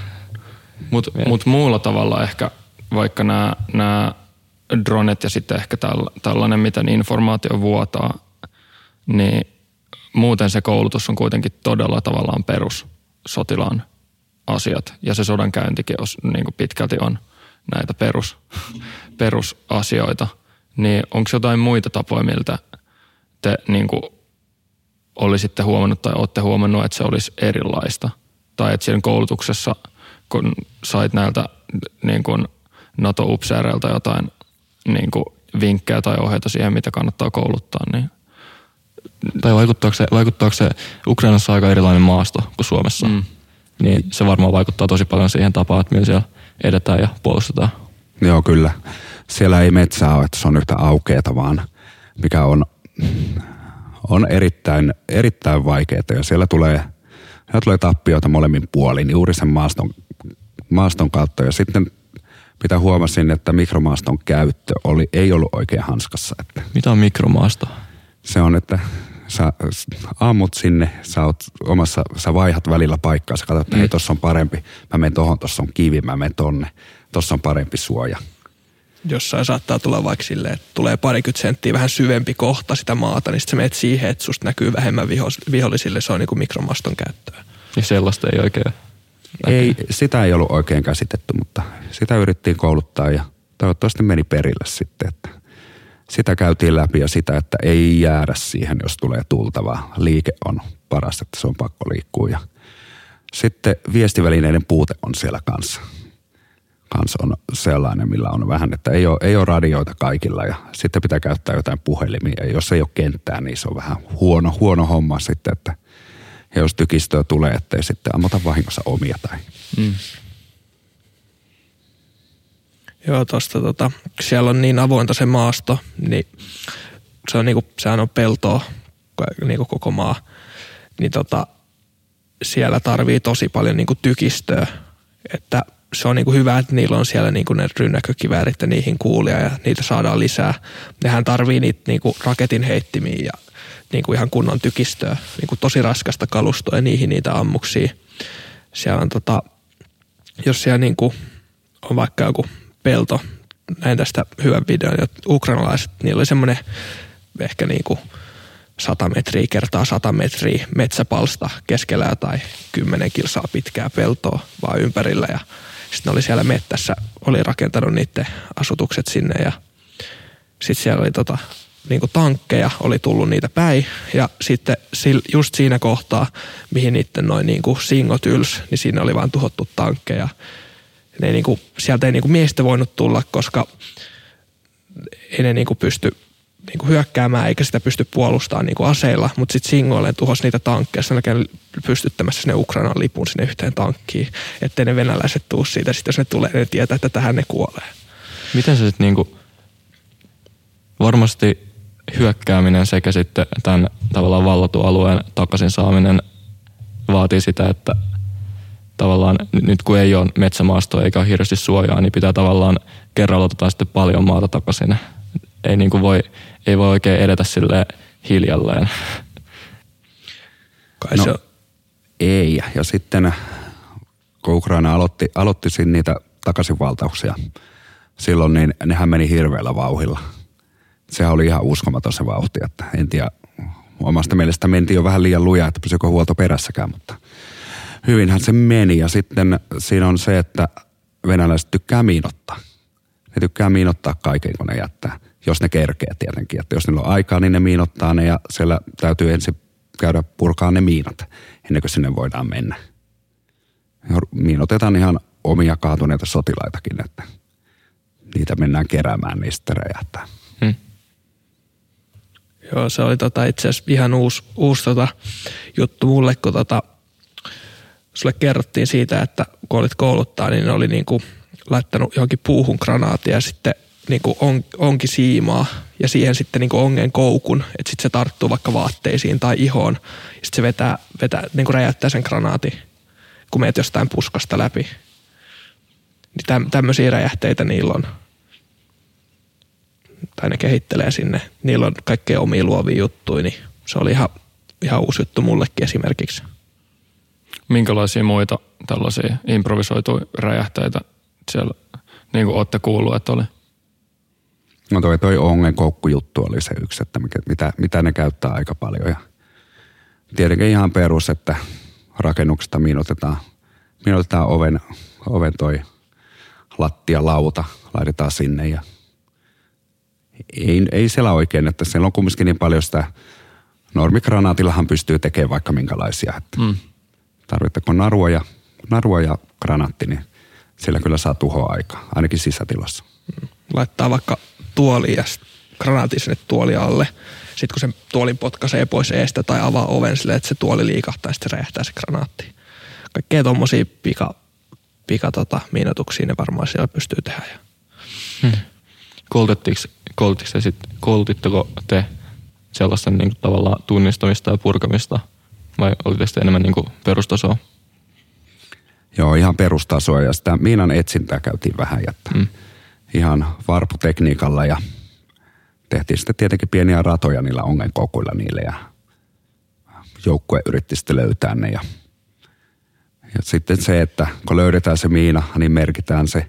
Mutta 0.92 1.12
mut 1.28 1.46
muulla 1.46 1.80
tavalla 1.80 2.24
ehkä 2.24 2.52
vaikka 2.94 3.24
nämä, 3.24 4.14
dronet 4.86 5.24
ja 5.24 5.30
sitten 5.30 5.58
ehkä 5.58 5.78
täll, 5.78 6.06
tällainen, 6.22 6.60
miten 6.60 6.90
informaatio 6.90 7.62
vuotaa, 7.62 8.18
niin 9.06 9.42
muuten 10.14 10.50
se 10.50 10.62
koulutus 10.62 11.10
on 11.10 11.16
kuitenkin 11.16 11.52
todella 11.64 12.02
tavallaan 12.02 12.44
perus 12.44 12.88
sotilaan 13.28 13.84
asiat. 14.48 14.94
Ja 15.02 15.14
se 15.14 15.24
sodan 15.24 15.52
käyntikin 15.52 16.02
os, 16.02 16.18
niin 16.24 16.44
kuin 16.44 16.56
pitkälti 16.58 16.98
on 17.02 17.20
näitä 17.76 17.94
perus, 17.94 18.38
perusasioita. 19.20 20.28
Niin 20.78 21.04
onko 21.12 21.30
jotain 21.34 21.60
muita 21.60 21.90
tapoja, 21.90 22.24
miltä 22.24 22.58
te 23.42 23.58
niin 23.68 23.88
kuin 23.88 24.02
olisitte 25.16 25.64
huomannut 25.64 26.02
tai 26.02 26.14
olette 26.16 26.42
huomannut, 26.42 26.86
että 26.86 26.98
se 26.98 27.04
olisi 27.04 27.34
erilaista? 27.38 28.10
Tai 28.56 28.74
että 28.74 28.86
siinä 28.86 29.00
koulutuksessa, 29.04 29.76
kun 30.30 30.54
sait 30.84 31.14
näiltä 31.14 31.46
niin 32.04 32.24
kuin 32.24 32.48
NATO-upseereilta 32.98 33.90
jotain 33.90 34.32
niin 34.88 35.12
kuin 35.12 35.26
vinkkejä 35.60 36.02
tai 36.02 36.16
ohjeita 36.20 36.50
siihen, 36.50 36.74
mitä 36.74 36.92
kannattaa 36.92 37.32
kouluttaa, 37.32 37.82
niin 37.94 38.10
Tai 39.42 39.54
vaikuttaako 39.54 39.96
se, 39.96 40.06
vaikuttaako 40.12 40.54
se 40.54 40.70
Ukrainassa 41.08 41.54
aika 41.54 41.72
erilainen 41.72 42.02
maasto 42.02 42.40
kuin 42.40 42.66
Suomessa? 42.66 43.08
Mm. 43.08 43.24
Niin 43.82 44.04
se 44.12 44.26
varmaan 44.26 44.52
vaikuttaa 44.52 44.88
tosi 44.88 45.06
paljon 45.06 45.30
siihen 45.30 45.54
tapaan, 45.54 45.82
että 45.82 45.96
millä 45.96 46.06
siellä 46.06 46.22
edetään 46.64 47.00
ja 47.00 47.08
puolustetaan. 47.24 47.70
Joo 48.22 48.42
kyllä. 48.42 48.72
Siellä 49.30 49.62
ei 49.62 49.72
metsää 49.72 50.16
ole, 50.16 50.26
että 50.26 50.38
se 50.38 50.48
on 50.48 50.58
yhtä 50.58 50.76
aukeata, 50.76 51.36
vaan 51.36 51.62
mikä 52.24 52.46
on, 52.46 52.66
on 54.10 54.28
erittäin, 54.30 54.94
erittäin 55.10 55.66
vaikeaa. 55.66 56.02
Ja 56.10 56.24
siellä 56.24 56.48
tulee, 56.48 56.76
siellä 56.76 57.62
tulee 57.64 57.78
tappioita 57.78 58.30
molemmin 58.30 58.70
puolin 58.72 59.10
juuri 59.10 59.34
sen 59.34 59.48
maaston, 59.48 59.90
maaston 60.70 61.12
kautta. 61.12 61.44
Ja 61.44 61.52
sitten 61.52 61.92
pitää 62.62 62.80
huomasin, 62.80 63.32
että 63.32 63.54
mikromaaston 63.54 64.20
käyttö 64.26 64.74
oli, 64.84 65.10
ei 65.14 65.32
ollut 65.32 65.50
oikein 65.52 65.82
hanskassa. 65.82 66.36
Että 66.40 66.62
Mitä 66.76 66.92
on 66.92 66.98
mikromaasto? 66.98 67.68
se 68.24 68.42
on, 68.42 68.56
että 68.56 68.80
sä 69.28 69.54
ammut 70.20 70.54
sinne, 70.54 70.90
sä, 71.02 71.26
oot 71.26 71.44
omassa, 71.62 72.02
sä 72.16 72.34
vaihat 72.34 72.70
välillä 72.70 72.98
paikkaa, 73.02 73.38
sä 73.38 73.46
katsot, 73.46 73.68
että 73.68 73.78
hei, 73.78 73.90
tossa 73.90 74.14
on 74.14 74.18
parempi, 74.18 74.58
mä 74.94 74.98
menen 74.98 75.14
tohon, 75.14 75.40
tossa 75.40 75.64
on 75.64 75.70
kivi, 75.74 76.02
mä 76.02 76.18
menen 76.18 76.36
tonne, 76.36 76.72
tossa 77.12 77.36
on 77.36 77.42
parempi 77.42 77.78
suoja. 77.78 78.18
Jossain 79.06 79.46
saattaa 79.46 79.80
tulla 79.80 80.04
vaikka 80.04 80.24
silleen, 80.24 80.54
että 80.54 80.66
tulee 80.74 80.98
parikymmentä 80.98 81.42
senttiä 81.42 81.74
vähän 81.74 81.90
syvempi 81.90 82.34
kohta 82.34 82.76
sitä 82.76 82.96
maata, 82.96 83.32
niin 83.32 83.40
sitten 83.40 83.52
sä 83.52 83.56
menet 83.56 83.74
siihen, 83.74 84.10
että 84.10 84.24
susta 84.24 84.46
näkyy 84.46 84.74
vähemmän 84.74 85.08
vihos- 85.08 85.52
vihollisille, 85.52 86.02
se 86.02 86.14
on 86.14 86.20
niinku 86.20 86.36
mikromaston 86.36 86.96
käyttöä. 86.96 87.44
Ja 87.76 87.82
sellaista 87.82 88.28
ei 88.34 88.40
oikein. 88.40 88.74
Ei, 89.48 89.76
sitä 89.90 90.24
ei 90.24 90.34
ollut 90.34 90.52
oikein 90.52 90.84
käsitetty, 90.84 91.34
mutta 91.40 91.62
sitä 91.92 92.18
yrittiin 92.18 92.58
kouluttaa 92.58 93.12
ja 93.12 93.24
toivottavasti 93.58 94.04
meni 94.04 94.24
perille 94.24 94.66
sitten, 94.66 95.08
että 95.08 95.30
sitä 96.10 96.36
käytiin 96.36 96.76
läpi 96.76 97.00
ja 97.00 97.08
sitä, 97.08 97.38
että 97.38 97.58
ei 97.64 98.02
jäädä 98.02 98.34
siihen, 98.36 98.78
jos 98.84 98.98
tulee 98.98 99.22
tultava. 99.30 99.92
Liike 99.98 100.32
on 100.46 100.62
paras, 100.90 101.22
että 101.22 101.40
se 101.40 101.48
on 101.48 101.56
pakko 101.56 101.90
liikkua 101.94 102.30
ja 102.30 102.40
sitten 103.34 103.76
viestivälineiden 103.94 104.66
puute 104.66 104.94
on 105.02 105.16
siellä 105.16 105.40
kanssa. 105.46 105.82
Kans 106.90 107.16
on 107.16 107.34
sellainen, 107.54 108.10
millä 108.10 108.30
on 108.30 108.48
vähän, 108.48 108.74
että 108.74 108.92
ei 108.92 109.08
ole, 109.08 109.18
ei 109.22 109.36
ole 109.36 109.46
radioita 109.46 109.94
kaikilla 110.00 110.46
ja 110.46 110.56
sitten 110.72 111.02
pitää 111.02 111.20
käyttää 111.20 111.56
jotain 111.56 111.80
puhelimia. 111.80 112.44
Ja 112.44 112.52
jos 112.52 112.72
ei 112.72 112.82
ole 112.82 112.90
kenttää, 112.96 113.42
niin 113.42 113.58
se 113.58 113.68
on 113.68 113.76
vähän 113.76 113.98
huono, 114.20 114.58
huono 114.60 114.86
homma 114.86 115.20
sitten, 115.20 115.54
että 115.54 115.76
ja 116.56 116.62
jos 116.62 116.76
tykistöä 116.76 117.24
tulee, 117.24 117.52
ettei 117.52 117.84
sitten 117.84 118.16
ammata 118.16 118.42
vahingossa 118.44 118.82
omia 118.86 119.16
tai 119.22 119.38
mm. 119.78 119.94
Joo, 123.08 123.26
tosta 123.26 123.62
tota, 123.62 123.92
siellä 124.22 124.50
on 124.50 124.62
niin 124.62 124.80
avointa 124.80 125.14
se 125.14 125.26
maasto, 125.26 125.80
niin 126.08 126.28
se 127.32 127.38
on 127.38 127.46
niinku, 127.46 127.64
sehän 127.80 128.00
on 128.00 128.10
peltoa 128.10 128.62
niinku 129.46 129.66
koko 129.66 129.92
maa, 129.92 130.16
niin 131.00 131.12
tota, 131.12 131.48
siellä 132.44 132.80
tarvii 132.80 133.20
tosi 133.20 133.50
paljon 133.50 133.78
niinku 133.78 133.96
tykistöä, 133.96 134.68
että 135.34 135.62
se 135.94 136.08
on 136.08 136.16
niinku 136.16 136.32
hyvä, 136.32 136.60
että 136.60 136.76
niillä 136.76 136.98
on 136.98 137.06
siellä 137.06 137.32
niinku 137.32 137.54
ne 137.54 137.68
rynnäkkökiväärit 137.80 138.62
ja 138.62 138.68
niihin 138.68 138.98
kuulia 139.00 139.40
ja 139.40 139.52
niitä 139.66 139.84
saadaan 139.84 140.20
lisää. 140.20 140.54
Nehän 141.04 141.24
tarvii 141.24 141.60
niitä 141.60 141.82
niinku 141.88 142.16
raketin 142.24 142.64
heittimiä 142.64 143.20
ja 143.24 143.32
niinku 143.94 144.14
ihan 144.14 144.30
kunnon 144.30 144.60
tykistöä, 144.60 145.18
niinku 145.42 145.56
tosi 145.56 145.82
raskasta 145.82 146.28
kalustoa 146.28 146.78
ja 146.78 146.82
niihin 146.82 147.10
niitä 147.10 147.34
ammuksia. 147.34 147.90
Siellä 148.74 149.02
on 149.02 149.10
tota, 149.10 149.44
jos 150.46 150.62
siellä 150.62 150.78
niin 150.78 150.96
kuin 150.96 151.14
on 151.82 151.96
vaikka 151.96 152.24
joku 152.24 152.46
pelto, 152.84 153.22
näin 153.86 153.98
tästä 153.98 154.26
hyvän 154.44 154.64
videon, 154.68 154.96
ja 154.98 155.08
ukrainalaiset, 155.28 155.92
niillä 156.04 156.20
oli 156.20 156.26
semmoinen 156.26 156.58
ehkä 157.40 157.66
niin 157.66 157.84
kuin 157.84 158.00
100 158.80 159.10
metriä 159.10 159.46
kertaa 159.50 159.86
100 159.86 160.12
metriä 160.12 160.68
metsäpalsta 160.76 161.50
keskellä 161.68 162.06
jotain 162.10 162.42
10 162.72 163.12
kilsaa 163.14 163.44
pitkää 163.54 163.90
peltoa 163.90 164.40
vaan 164.62 164.80
ympärillä 164.80 165.28
ja 165.30 165.40
sitten 165.92 166.14
oli 166.14 166.22
siellä 166.22 166.44
mettässä, 166.44 166.96
oli 167.26 167.44
rakentanut 167.44 167.94
niiden 167.94 168.28
asutukset 168.60 169.08
sinne 169.08 169.44
ja 169.44 169.52
sitten 170.62 170.84
siellä 170.84 171.02
oli 171.02 171.12
tota, 171.12 171.38
niin 171.90 172.02
tankkeja, 172.14 172.72
oli 172.80 173.00
tullut 173.00 173.30
niitä 173.30 173.50
päin 173.50 173.86
ja 174.14 174.30
sitten 174.42 174.78
just 175.34 175.56
siinä 175.56 175.80
kohtaa, 175.80 176.28
mihin 176.74 176.94
niiden 176.94 177.26
noin 177.26 177.46
niin 177.46 177.62
singot 177.82 178.26
yls, 178.26 178.62
niin 178.70 178.78
siinä 178.78 179.02
oli 179.02 179.16
vain 179.16 179.32
tuhottu 179.32 179.68
tankkeja. 179.76 180.28
Ne 181.22 181.32
niin 181.32 181.44
kuin, 181.44 181.62
sieltä 181.78 182.06
ei 182.06 182.12
niin 182.12 182.22
kuin 182.22 182.32
miehistä 182.32 182.64
voinut 182.64 182.96
tulla, 182.96 183.24
koska 183.32 183.68
ei 185.30 185.44
ne 185.44 185.54
niin 185.54 185.68
pysty 185.80 186.12
niin 186.68 186.78
kuin 186.78 186.90
hyökkäämään 186.90 187.48
eikä 187.48 187.64
sitä 187.64 187.80
pysty 187.80 188.08
puolustamaan 188.12 188.66
niin 188.66 188.76
kuin 188.76 188.90
aseilla, 188.90 189.30
mutta 189.38 189.54
sitten 189.54 189.70
Singoille 189.70 190.14
tuhosi 190.14 190.44
niitä 190.44 190.60
tankkeja, 190.60 191.04
sen 191.04 191.16
jälkeen 191.16 191.46
pystyttämässä 191.86 192.42
sinne 192.42 192.54
Ukrainan 192.54 193.00
lipun 193.00 193.28
sinne 193.28 193.44
yhteen 193.44 193.74
tankkiin, 193.74 194.28
ettei 194.62 194.86
ne 194.86 194.96
venäläiset 194.96 195.44
tuu 195.50 195.66
siitä. 195.66 195.94
Sitten 195.94 196.12
jos 196.12 196.18
ne 196.18 196.26
tulee, 196.26 196.52
ne 196.54 196.66
tietää, 196.66 196.96
että 196.96 197.10
tähän 197.10 197.36
ne 197.36 197.44
kuolee. 197.48 197.88
Miten 198.54 198.78
se 198.78 198.86
sitten 198.86 199.06
niinku, 199.06 199.38
varmasti 201.00 201.70
hyökkääminen 202.18 202.86
sekä 202.86 203.12
sitten 203.12 203.46
tämän 203.64 203.88
tavallaan 204.14 204.46
vallatun 204.46 204.86
alueen 204.86 205.20
takaisin 205.36 205.72
saaminen 205.72 206.22
vaatii 207.08 207.42
sitä, 207.42 207.70
että 207.70 207.96
tavallaan 208.98 209.36
nyt 209.62 209.84
kun 209.84 209.98
ei 210.00 210.16
ole 210.16 210.30
metsämaastoa 210.38 211.04
eikä 211.04 211.20
ole 211.20 211.28
hirveästi 211.28 211.56
suojaa, 211.56 212.02
niin 212.02 212.12
pitää 212.12 212.34
tavallaan 212.34 212.80
kerralla 213.16 213.46
ottaa 213.46 213.70
sitten 213.70 213.88
paljon 213.88 214.24
maata 214.24 214.48
takaisin. 214.48 214.96
Ei, 215.64 215.78
niin 215.78 215.90
kuin 215.90 216.04
voi, 216.04 216.24
ei 216.68 216.78
voi 216.78 216.90
oikein 216.90 217.22
edetä 217.22 217.44
sille 217.44 217.86
hiljalleen. 218.30 218.90
Kai 221.00 221.18
no, 221.18 221.24
se 221.24 221.34
ei. 222.20 222.62
Ja 222.76 222.84
sitten 222.84 223.34
kun 224.46 224.54
Ukraina 224.54 224.94
aloitti, 224.94 225.32
aloitti 225.36 225.70
siinä 225.70 225.92
niitä 225.92 226.16
takaisinvaltauksia 226.44 227.36
silloin, 228.18 228.54
niin 228.54 228.74
nehän 228.86 229.10
meni 229.10 229.30
hirveällä 229.30 229.76
vauhilla. 229.76 230.20
Sehän 231.10 231.34
oli 231.34 231.46
ihan 231.46 231.64
uskomaton 231.64 232.14
se 232.14 232.26
vauhti, 232.26 232.60
että 232.66 232.86
en 232.98 233.10
tiedä, 233.10 233.28
omasta 234.00 234.36
mielestä 234.36 234.68
mentiin 234.68 234.96
jo 234.96 235.04
vähän 235.04 235.24
liian 235.24 235.44
lujaa, 235.44 235.68
että 235.68 235.80
pysyykö 235.80 236.08
huolto 236.08 236.36
perässäkään, 236.36 236.90
mutta 236.92 237.16
hyvinhän 238.08 238.40
se 238.40 238.52
meni. 238.52 238.98
Ja 238.98 239.08
sitten 239.08 239.60
siinä 239.78 240.08
on 240.08 240.18
se, 240.18 240.38
että 240.38 240.68
venäläiset 241.28 241.72
tykkää 241.72 242.04
miinottaa. 242.04 242.60
Ne 243.30 243.40
tykkää 243.40 243.70
miinottaa 243.70 244.16
kaiken, 244.24 244.52
kun 244.58 244.68
ne 244.68 244.78
jättää, 244.78 245.20
jos 245.50 245.62
ne 245.62 245.70
kerkee 245.70 246.10
tietenkin. 246.20 246.60
Että 246.60 246.76
jos 246.76 246.88
niillä 246.88 247.02
on 247.02 247.08
aikaa, 247.08 247.40
niin 247.40 247.52
ne 247.52 247.60
miinottaa 247.60 248.14
ne 248.14 248.26
ja 248.26 248.40
siellä 248.50 248.80
täytyy 249.02 249.34
ensin 249.34 249.56
käydä 250.00 250.24
purkaa 250.24 250.72
ne 250.72 250.82
miinat, 250.82 251.30
ennen 251.66 251.82
kuin 251.82 251.90
sinne 251.90 252.16
voidaan 252.16 252.50
mennä. 252.50 252.76
Miinotetaan 254.32 254.96
ihan 254.96 255.20
omia 255.44 255.76
kaatuneita 255.76 256.26
sotilaitakin, 256.26 257.06
että 257.06 257.24
niitä 258.36 258.56
mennään 258.56 258.88
keräämään, 258.88 259.40
niistä 259.40 259.74
räjähtää. 259.74 260.28
Hmm. 260.62 260.76
Joo, 262.76 262.90
se 262.90 263.02
oli 263.02 263.18
tota 263.18 263.46
itse 263.46 263.68
asiassa 263.68 263.92
ihan 263.92 264.14
uusi, 264.14 264.44
uusi 264.56 264.84
tota 264.84 265.08
juttu 265.78 266.08
mulle, 266.08 266.36
kun 266.36 266.54
tota, 266.54 266.84
sulle 268.14 268.34
kerrottiin 268.34 268.88
siitä, 268.88 269.22
että 269.22 269.46
kun 269.70 269.80
olit 269.80 269.96
kouluttaa, 269.96 270.50
niin 270.50 270.66
ne 270.66 270.72
oli 270.72 270.88
niinku 270.88 271.22
laittanut 271.70 272.16
johonkin 272.16 272.40
puuhun 272.46 272.78
granaatia 272.82 273.34
ja 273.34 273.42
sitten 273.42 273.74
niinku 274.10 274.38
on, 274.40 274.64
onki 274.78 275.08
siimaa 275.08 275.66
ja 276.00 276.08
siihen 276.08 276.36
sitten 276.36 276.60
niinku 276.60 276.78
ongen 276.78 277.12
koukun, 277.12 277.64
että 277.80 277.90
sitten 277.90 278.04
se 278.04 278.10
tarttuu 278.10 278.50
vaikka 278.50 278.74
vaatteisiin 278.74 279.40
tai 279.40 279.56
ihoon 279.60 279.98
sitten 280.34 280.56
se 280.56 280.62
vetää, 280.62 280.98
vetää 281.22 281.44
niinku 281.54 281.72
räjäyttää 281.72 282.10
sen 282.10 282.24
granaatin, 282.26 282.74
kun 283.52 283.62
meet 283.62 283.78
jostain 283.78 284.10
puskasta 284.10 284.58
läpi. 284.58 284.88
Niin 286.36 286.46
täm, 286.46 286.72
tämmöisiä 286.72 287.10
räjähteitä 287.10 287.64
niillä 287.64 287.94
on. 287.94 288.08
Tai 290.36 290.50
ne 290.50 290.58
kehittelee 290.58 291.12
sinne. 291.12 291.42
Niillä 291.64 291.88
on 291.88 291.94
kaikkea 292.04 292.42
omia 292.42 292.64
luovia 292.64 292.98
juttuja, 292.98 293.44
niin 293.44 293.56
se 293.86 294.00
oli 294.00 294.12
ihan, 294.12 294.30
ihan 294.82 295.00
uusi 295.00 295.22
juttu 295.22 295.42
mullekin 295.42 295.84
esimerkiksi. 295.84 296.44
Minkälaisia 297.70 298.24
muita 298.24 298.60
tällaisia 298.88 299.38
improvisoituja 299.48 300.26
räjähteitä 300.38 301.00
siellä 301.52 301.74
niin 302.34 302.46
kuin 302.46 302.58
olette 302.58 302.80
kuullut, 302.80 303.16
että 303.16 303.32
oli? 303.32 303.44
No 304.92 305.02
toi, 305.02 305.18
toi 305.18 305.38
ongenkoukkujuttu 305.38 306.46
oli 306.50 306.62
se 306.62 306.76
yksi, 306.84 307.04
että 307.04 307.20
mikä, 307.20 307.40
mitä, 307.50 307.74
mitä 307.78 308.02
ne 308.02 308.12
käyttää 308.12 308.52
aika 308.52 308.76
paljon. 308.76 309.08
Ja 309.08 309.16
tietenkin 310.36 310.68
ihan 310.68 310.92
perus, 310.92 311.30
että 311.30 311.56
rakennuksesta 312.20 312.80
minutetaan, 312.80 313.38
minutetaan 314.06 314.48
oven, 314.48 314.80
oven 315.30 315.54
toi 315.58 315.82
lattialauta, 316.78 317.64
laitetaan 317.94 318.32
sinne 318.32 318.68
ja 318.68 318.82
ei, 320.54 320.86
ei 320.92 321.10
siellä 321.10 321.34
oikein, 321.34 321.68
että 321.68 321.86
siellä 321.86 322.06
on 322.06 322.12
kumminkin 322.12 322.46
niin 322.46 322.60
paljon 322.60 322.82
sitä, 322.82 323.04
normigranaatillahan 323.94 324.88
pystyy 324.88 325.20
tekemään 325.20 325.50
vaikka 325.50 325.72
minkälaisia, 325.72 326.34
että 326.38 326.62
mm. 326.62 326.76
tarvittako 327.48 327.94
narua 327.94 328.30
ja, 328.30 328.42
narua 328.90 329.22
ja 329.22 329.38
granaatti, 329.62 330.06
niin 330.06 330.26
sillä 330.78 331.00
kyllä 331.00 331.18
saa 331.18 331.34
tuhoa 331.34 331.74
aikaa, 331.74 332.10
ainakin 332.16 332.40
sisätilassa. 332.40 333.04
Laittaa 333.74 334.10
vaikka 334.10 334.38
tuoli 334.80 335.14
ja 335.18 335.24
granaatin 335.80 336.20
sinne 336.20 336.38
tuoli 336.48 336.76
alle. 336.76 337.08
Sitten 337.56 337.68
kun 337.74 337.80
se 337.80 337.98
tuolin 338.12 338.38
potkaisee 338.38 338.86
pois 338.86 339.12
eestä 339.12 339.44
tai 339.44 339.60
avaa 339.62 339.86
oven 339.86 340.18
sille, 340.18 340.36
että 340.36 340.48
se 340.48 340.56
tuoli 340.56 340.86
liikahtaa 340.86 341.30
ja 341.30 341.34
sitten 341.34 341.52
räjähtää 341.52 341.84
se 341.84 341.92
granaatti. 341.94 342.56
Kaikkea 343.14 343.44
tuommoisia 343.44 343.86
pika, 343.86 344.36
pika 345.08 345.32
tota, 345.32 345.60
miinotuksia 345.72 346.26
ne 346.26 346.34
varmaan 346.38 346.68
siellä 346.68 346.88
pystyy 346.88 347.22
tehdä. 347.22 347.44
Hmm. 348.42 348.52
Koulutettiinko, 349.30 349.82
koulutettiinko 350.16 350.62
sit, 350.62 350.76
koulutitteko 351.00 351.70
te 351.88 352.06
sellaista 352.72 353.12
niin 353.12 353.30
kuin, 353.30 353.42
tavallaan 353.42 353.84
tunnistamista 353.88 354.52
ja 354.52 354.58
purkamista 354.58 355.20
vai 355.80 355.96
olitte 356.06 356.28
sitten 356.28 356.44
enemmän 356.44 356.62
niin 356.62 356.74
kuin, 356.74 356.88
perustasoa? 357.04 357.58
Joo, 359.18 359.36
ihan 359.36 359.56
perustasoa 359.56 360.22
ja 360.22 360.34
sitä 360.34 360.58
miinan 360.58 360.92
etsintää 360.92 361.40
käytiin 361.40 361.78
vähän 361.78 362.04
jättää. 362.08 362.34
Hmm 362.34 362.48
ihan 363.14 363.48
varputekniikalla 363.68 364.66
ja 364.66 364.78
tehtiin 365.90 366.18
sitten 366.18 366.36
tietenkin 366.36 366.70
pieniä 366.70 367.02
ratoja 367.02 367.42
niillä 367.42 367.64
ongenkoukuilla 367.64 368.32
niille 368.36 368.62
ja 368.62 368.74
joukkue 370.26 370.62
yritti 370.66 370.96
sitten 370.96 371.16
löytää 371.16 371.56
ne 371.56 371.70
ja, 371.70 371.82
ja 373.24 373.42
sitten 373.42 373.82
se, 373.82 374.02
että 374.02 374.28
kun 374.48 374.58
löydetään 374.58 374.98
se 374.98 375.08
miina, 375.08 375.44
niin 375.58 375.72
merkitään 375.72 376.28
se 376.28 376.48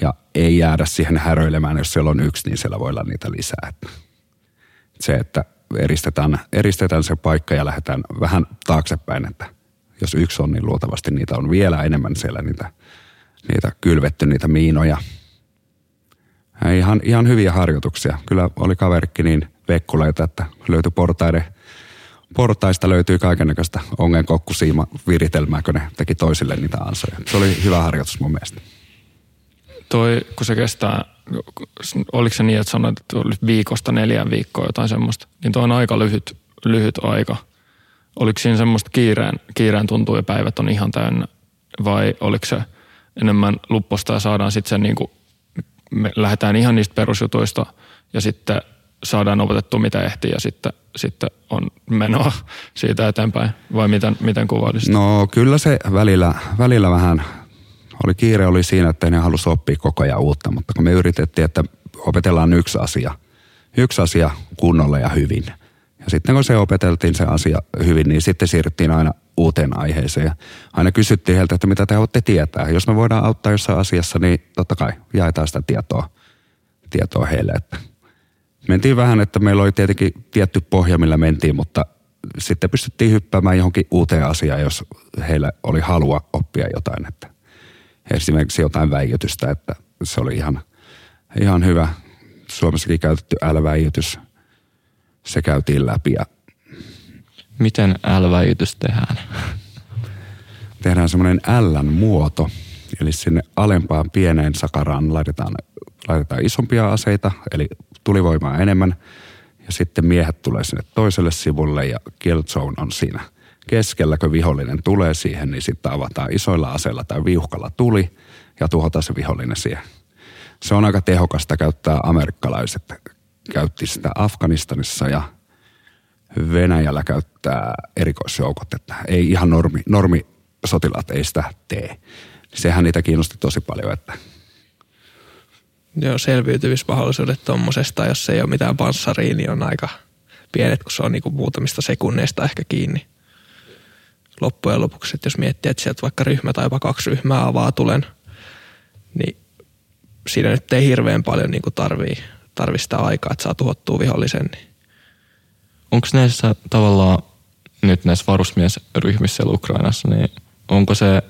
ja 0.00 0.14
ei 0.34 0.58
jäädä 0.58 0.84
siihen 0.86 1.16
häröilemään, 1.16 1.78
jos 1.78 1.92
siellä 1.92 2.10
on 2.10 2.20
yksi, 2.20 2.48
niin 2.48 2.58
siellä 2.58 2.78
voi 2.78 2.90
olla 2.90 3.02
niitä 3.02 3.30
lisää. 3.30 3.68
Että 3.68 3.88
se, 5.00 5.14
että 5.14 5.44
eristetään, 5.76 6.40
eristetään 6.52 7.02
se 7.02 7.16
paikka 7.16 7.54
ja 7.54 7.64
lähdetään 7.64 8.00
vähän 8.20 8.46
taaksepäin, 8.66 9.26
että 9.26 9.46
jos 10.00 10.14
yksi 10.14 10.42
on, 10.42 10.50
niin 10.50 10.66
luultavasti 10.66 11.10
niitä 11.10 11.36
on 11.36 11.50
vielä 11.50 11.82
enemmän 11.82 12.16
siellä 12.16 12.42
niitä, 12.42 12.72
niitä 13.48 13.72
kylvetty, 13.80 14.26
niitä 14.26 14.48
miinoja– 14.48 14.96
Ihan, 16.78 17.00
ihan 17.04 17.28
hyviä 17.28 17.52
harjoituksia. 17.52 18.18
Kyllä 18.26 18.50
oli 18.56 18.76
kaverikki 18.76 19.22
niin 19.22 19.48
vekkuleita, 19.68 20.24
että 20.24 20.46
löytyi 20.68 20.90
portaiden, 20.94 21.44
portaista 22.36 22.88
löytyi 22.88 23.18
kaikennäköistä 23.18 23.80
ongenkokkusiima 23.98 24.86
viritelmää, 25.08 25.62
kun 25.62 25.74
ne 25.74 25.82
teki 25.96 26.14
toisille 26.14 26.56
niitä 26.56 26.78
ansoja. 26.78 27.16
Se 27.26 27.36
oli 27.36 27.64
hyvä 27.64 27.82
harjoitus 27.82 28.20
mun 28.20 28.32
mielestä. 28.32 28.60
Toi, 29.88 30.20
kun 30.36 30.46
se 30.46 30.54
kestää, 30.54 31.04
oliko 32.12 32.34
se 32.34 32.42
niin, 32.42 32.58
että 32.58 32.70
sanoit, 32.70 33.00
että 33.00 33.18
oli 33.18 33.34
viikosta 33.46 33.92
neljään 33.92 34.30
viikkoa 34.30 34.66
jotain 34.66 34.88
semmoista, 34.88 35.28
niin 35.44 35.52
toi 35.52 35.62
on 35.62 35.72
aika 35.72 35.98
lyhyt, 35.98 36.36
lyhyt 36.64 36.98
aika. 37.02 37.36
Oliko 38.20 38.38
siinä 38.38 38.56
semmoista 38.56 38.90
kiireen, 38.90 39.40
kiireen 39.54 39.86
tuntuu 39.86 40.16
ja 40.16 40.22
päivät 40.22 40.58
on 40.58 40.68
ihan 40.68 40.90
täynnä 40.90 41.26
vai 41.84 42.14
oliko 42.20 42.46
se 42.46 42.62
enemmän 43.20 43.56
lupposta 43.68 44.12
ja 44.12 44.20
saadaan 44.20 44.52
sitten 44.52 44.68
sen 44.68 44.82
niin 44.82 44.94
kuin 44.94 45.10
me 45.94 46.12
lähdetään 46.16 46.56
ihan 46.56 46.74
niistä 46.74 46.94
perusjutuista 46.94 47.66
ja 48.12 48.20
sitten 48.20 48.62
saadaan 49.04 49.40
opetettua 49.40 49.80
mitä 49.80 50.02
ehtii 50.02 50.30
ja 50.30 50.40
sitten, 50.40 50.72
sitten 50.96 51.30
on 51.50 51.70
menoa 51.90 52.32
siitä 52.74 53.08
eteenpäin. 53.08 53.50
Vai 53.74 53.88
miten, 53.88 54.16
miten 54.20 54.46
kuvailisit? 54.46 54.88
No 54.88 55.26
kyllä 55.30 55.58
se 55.58 55.78
välillä, 55.92 56.34
välillä 56.58 56.90
vähän 56.90 57.24
oli 58.04 58.14
kiire 58.14 58.46
oli 58.46 58.62
siinä, 58.62 58.90
että 58.90 59.10
ne 59.10 59.18
halusi 59.18 59.48
oppia 59.48 59.76
koko 59.78 60.02
ajan 60.02 60.20
uutta, 60.20 60.50
mutta 60.50 60.72
kun 60.76 60.84
me 60.84 60.92
yritettiin, 60.92 61.44
että 61.44 61.64
opetellaan 61.98 62.52
yksi 62.52 62.78
asia, 62.78 63.14
yksi 63.76 64.02
asia 64.02 64.30
kunnolla 64.56 64.98
ja 64.98 65.08
hyvin. 65.08 65.44
Ja 66.04 66.10
sitten 66.10 66.34
kun 66.34 66.44
se 66.44 66.56
opeteltiin 66.56 67.14
se 67.14 67.24
asia 67.24 67.58
hyvin, 67.84 68.08
niin 68.08 68.22
sitten 68.22 68.48
siirryttiin 68.48 68.90
aina 68.90 69.14
uuteen 69.36 69.78
aiheeseen. 69.78 70.26
Ja 70.26 70.36
aina 70.72 70.92
kysyttiin 70.92 71.36
heiltä, 71.36 71.54
että 71.54 71.66
mitä 71.66 71.86
te 71.86 71.94
haluatte 71.94 72.20
tietää. 72.20 72.68
Jos 72.68 72.86
me 72.86 72.94
voidaan 72.94 73.24
auttaa 73.24 73.52
jossain 73.52 73.78
asiassa, 73.78 74.18
niin 74.18 74.38
totta 74.56 74.76
kai 74.76 74.92
jaetaan 75.14 75.46
sitä 75.46 75.62
tietoa, 75.66 76.10
tietoa 76.90 77.26
heille. 77.26 77.52
Että 77.52 77.76
mentiin 78.68 78.96
vähän, 78.96 79.20
että 79.20 79.38
meillä 79.38 79.62
oli 79.62 79.72
tietenkin 79.72 80.12
tietty 80.30 80.60
pohja, 80.60 80.98
millä 80.98 81.16
mentiin, 81.16 81.56
mutta 81.56 81.86
sitten 82.38 82.70
pystyttiin 82.70 83.10
hyppäämään 83.10 83.56
johonkin 83.56 83.86
uuteen 83.90 84.26
asiaan, 84.26 84.60
jos 84.60 84.84
heillä 85.28 85.52
oli 85.62 85.80
halua 85.80 86.20
oppia 86.32 86.66
jotain. 86.74 87.06
Että 87.08 87.30
esimerkiksi 88.10 88.62
jotain 88.62 88.90
väijytystä, 88.90 89.50
että 89.50 89.74
se 90.02 90.20
oli 90.20 90.36
ihan, 90.36 90.60
ihan 91.40 91.64
hyvä. 91.64 91.88
Suomessakin 92.48 93.00
käytetty 93.00 93.36
älväijytys, 93.42 94.18
se 95.24 95.42
käytiin 95.42 95.86
läpi 95.86 96.12
ja 96.12 96.26
Miten 97.58 97.90
L-väijytys 97.90 98.76
tehdään? 98.76 99.18
tehdään 100.82 101.08
semmoinen 101.08 101.40
Ln 101.60 101.92
muoto, 101.92 102.50
eli 103.00 103.12
sinne 103.12 103.40
alempaan 103.56 104.10
pieneen 104.10 104.54
sakaraan 104.54 105.14
laitetaan, 105.14 105.54
laitetaan 106.08 106.46
isompia 106.46 106.92
aseita, 106.92 107.30
eli 107.52 107.68
tulivoimaa 108.04 108.58
enemmän, 108.58 108.96
ja 109.66 109.72
sitten 109.72 110.06
miehet 110.06 110.42
tulee 110.42 110.64
sinne 110.64 110.82
toiselle 110.94 111.30
sivulle 111.30 111.86
ja 111.86 111.98
kill 112.18 112.42
zone 112.42 112.74
on 112.78 112.92
siinä 112.92 113.20
keskellä, 113.66 114.18
kun 114.18 114.32
vihollinen 114.32 114.82
tulee 114.82 115.14
siihen, 115.14 115.50
niin 115.50 115.62
sitten 115.62 115.92
avataan 115.92 116.32
isoilla 116.32 116.72
aseilla 116.72 117.04
tai 117.04 117.24
viuhkalla 117.24 117.70
tuli 117.76 118.16
ja 118.60 118.68
tuhotaan 118.68 119.02
se 119.02 119.14
vihollinen 119.14 119.56
siihen. 119.56 119.82
Se 120.62 120.74
on 120.74 120.84
aika 120.84 121.00
tehokasta 121.00 121.56
käyttää 121.56 122.00
amerikkalaiset. 122.02 123.13
Käytti 123.52 123.86
sitä 123.86 124.10
Afganistanissa 124.14 125.08
ja 125.08 125.22
Venäjällä 126.52 127.02
käyttää 127.04 127.74
erikoisjoukot, 127.96 128.74
että 128.74 128.94
ei 129.08 129.30
ihan 129.30 129.50
normi, 129.50 129.82
normi 129.88 130.26
sotilaat 130.66 131.10
ei 131.10 131.24
sitä 131.24 131.44
tee. 131.68 131.96
Sehän 132.54 132.84
niitä 132.84 133.02
kiinnosti 133.02 133.36
tosi 133.40 133.60
paljon, 133.60 133.92
että 133.92 134.12
Joo, 135.96 136.18
selviytymismahdollisuudet 136.18 137.44
tuommoisesta, 137.44 138.06
jos 138.06 138.28
ei 138.28 138.40
ole 138.40 138.50
mitään 138.50 138.76
panssaria, 138.76 139.34
niin 139.34 139.50
on 139.50 139.62
aika 139.62 139.88
pienet, 140.52 140.82
kun 140.82 140.92
se 140.92 141.02
on 141.02 141.12
niinku 141.12 141.30
muutamista 141.30 141.82
sekunneista 141.82 142.44
ehkä 142.44 142.62
kiinni. 142.68 143.06
Loppujen 144.40 144.80
lopuksi, 144.80 145.12
että 145.14 145.26
jos 145.26 145.38
miettii, 145.38 145.70
että 145.70 145.82
sieltä 145.82 146.02
vaikka 146.02 146.24
ryhmä 146.24 146.52
tai 146.52 146.64
jopa 146.64 146.80
kaksi 146.80 147.10
ryhmää 147.10 147.46
avaa 147.46 147.72
tulen, 147.72 148.06
niin 149.14 149.36
siinä 150.28 150.50
nyt 150.50 150.72
ei 150.72 150.86
hirveän 150.86 151.22
paljon 151.22 151.50
niinku 151.50 151.70
tarvii, 151.70 152.14
tarvii 152.14 152.33
sitä 152.76 152.96
aikaa, 152.96 153.30
että 153.32 153.42
saa 153.42 153.54
tuhottua 153.54 153.98
vihollisen. 153.98 154.48
Niin 154.52 154.68
Onko 155.90 156.08
näissä 156.14 156.54
tavallaan 156.70 157.22
nyt 157.82 158.04
näissä 158.04 158.24
varusmiesryhmissä 158.28 159.36
siellä 159.36 159.54
Ukrainassa, 159.54 160.08
niin 160.08 160.28
onko 160.68 160.94
se 160.94 161.22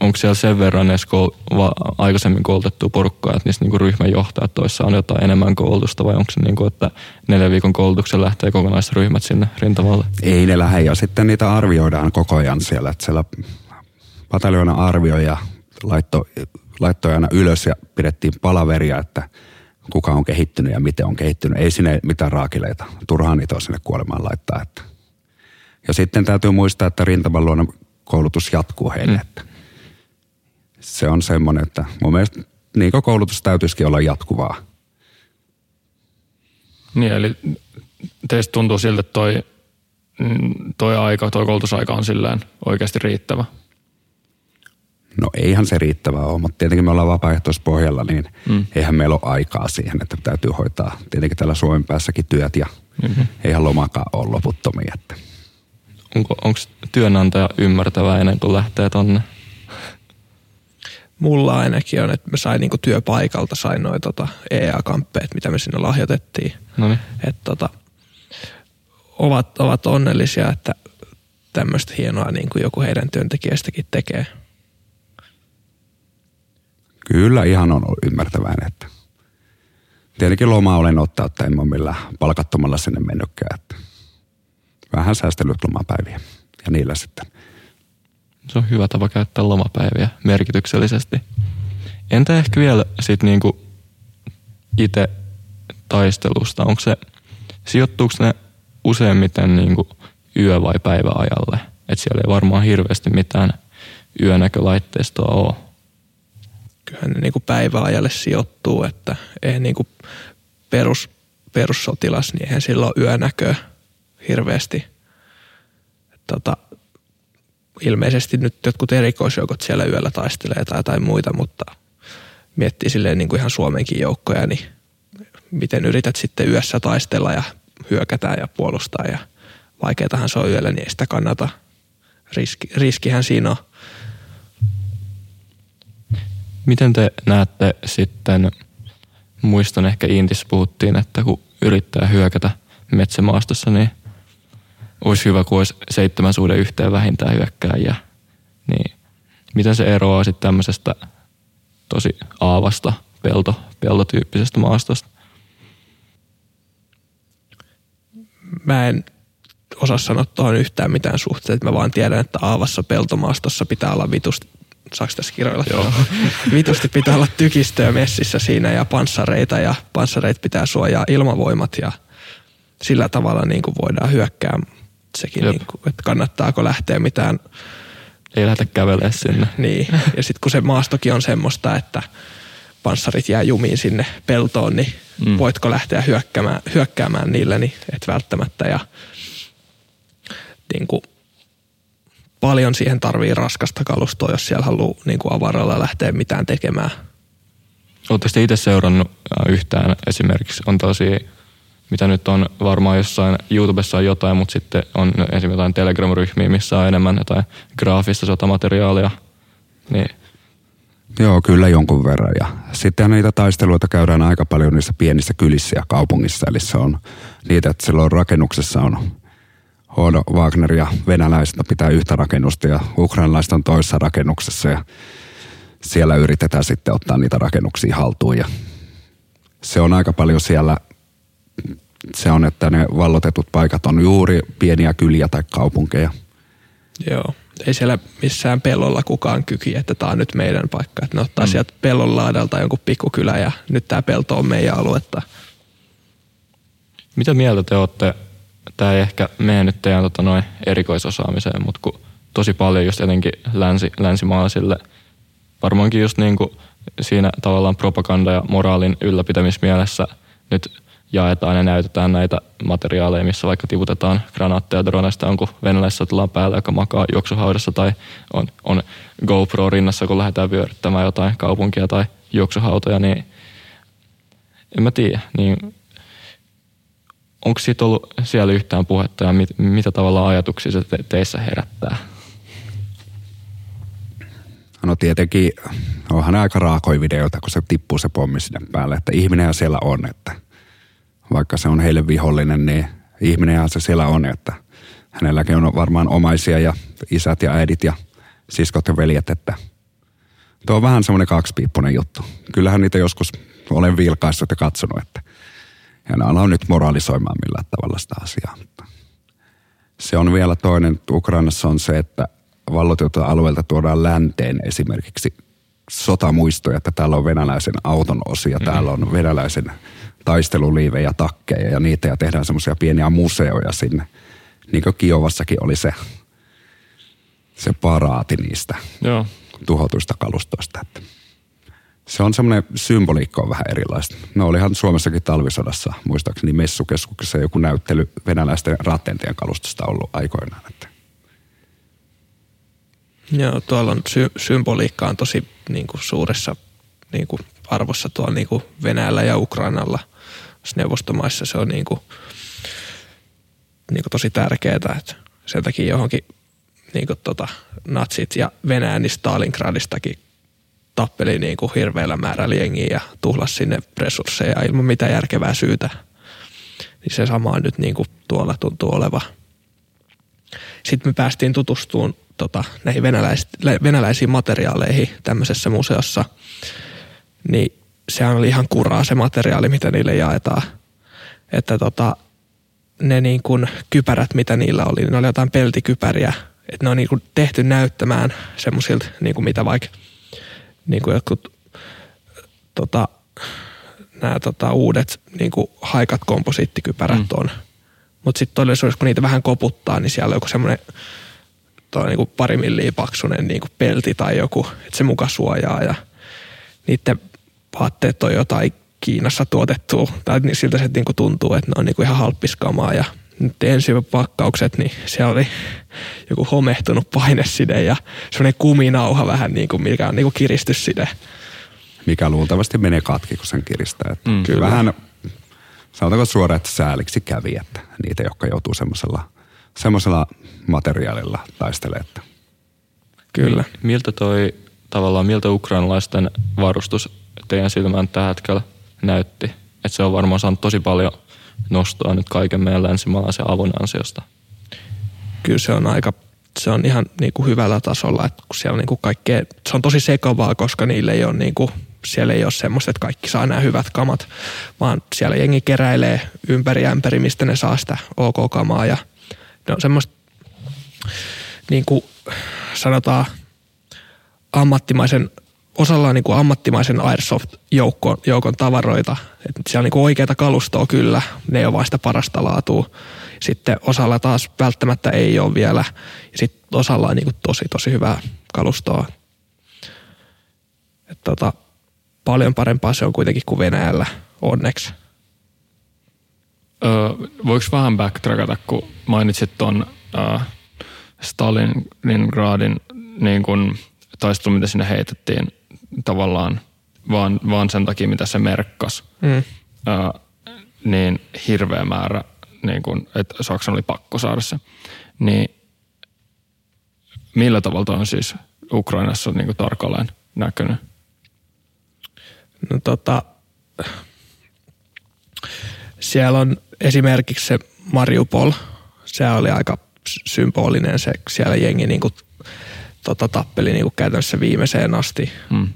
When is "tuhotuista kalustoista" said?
329.66-330.80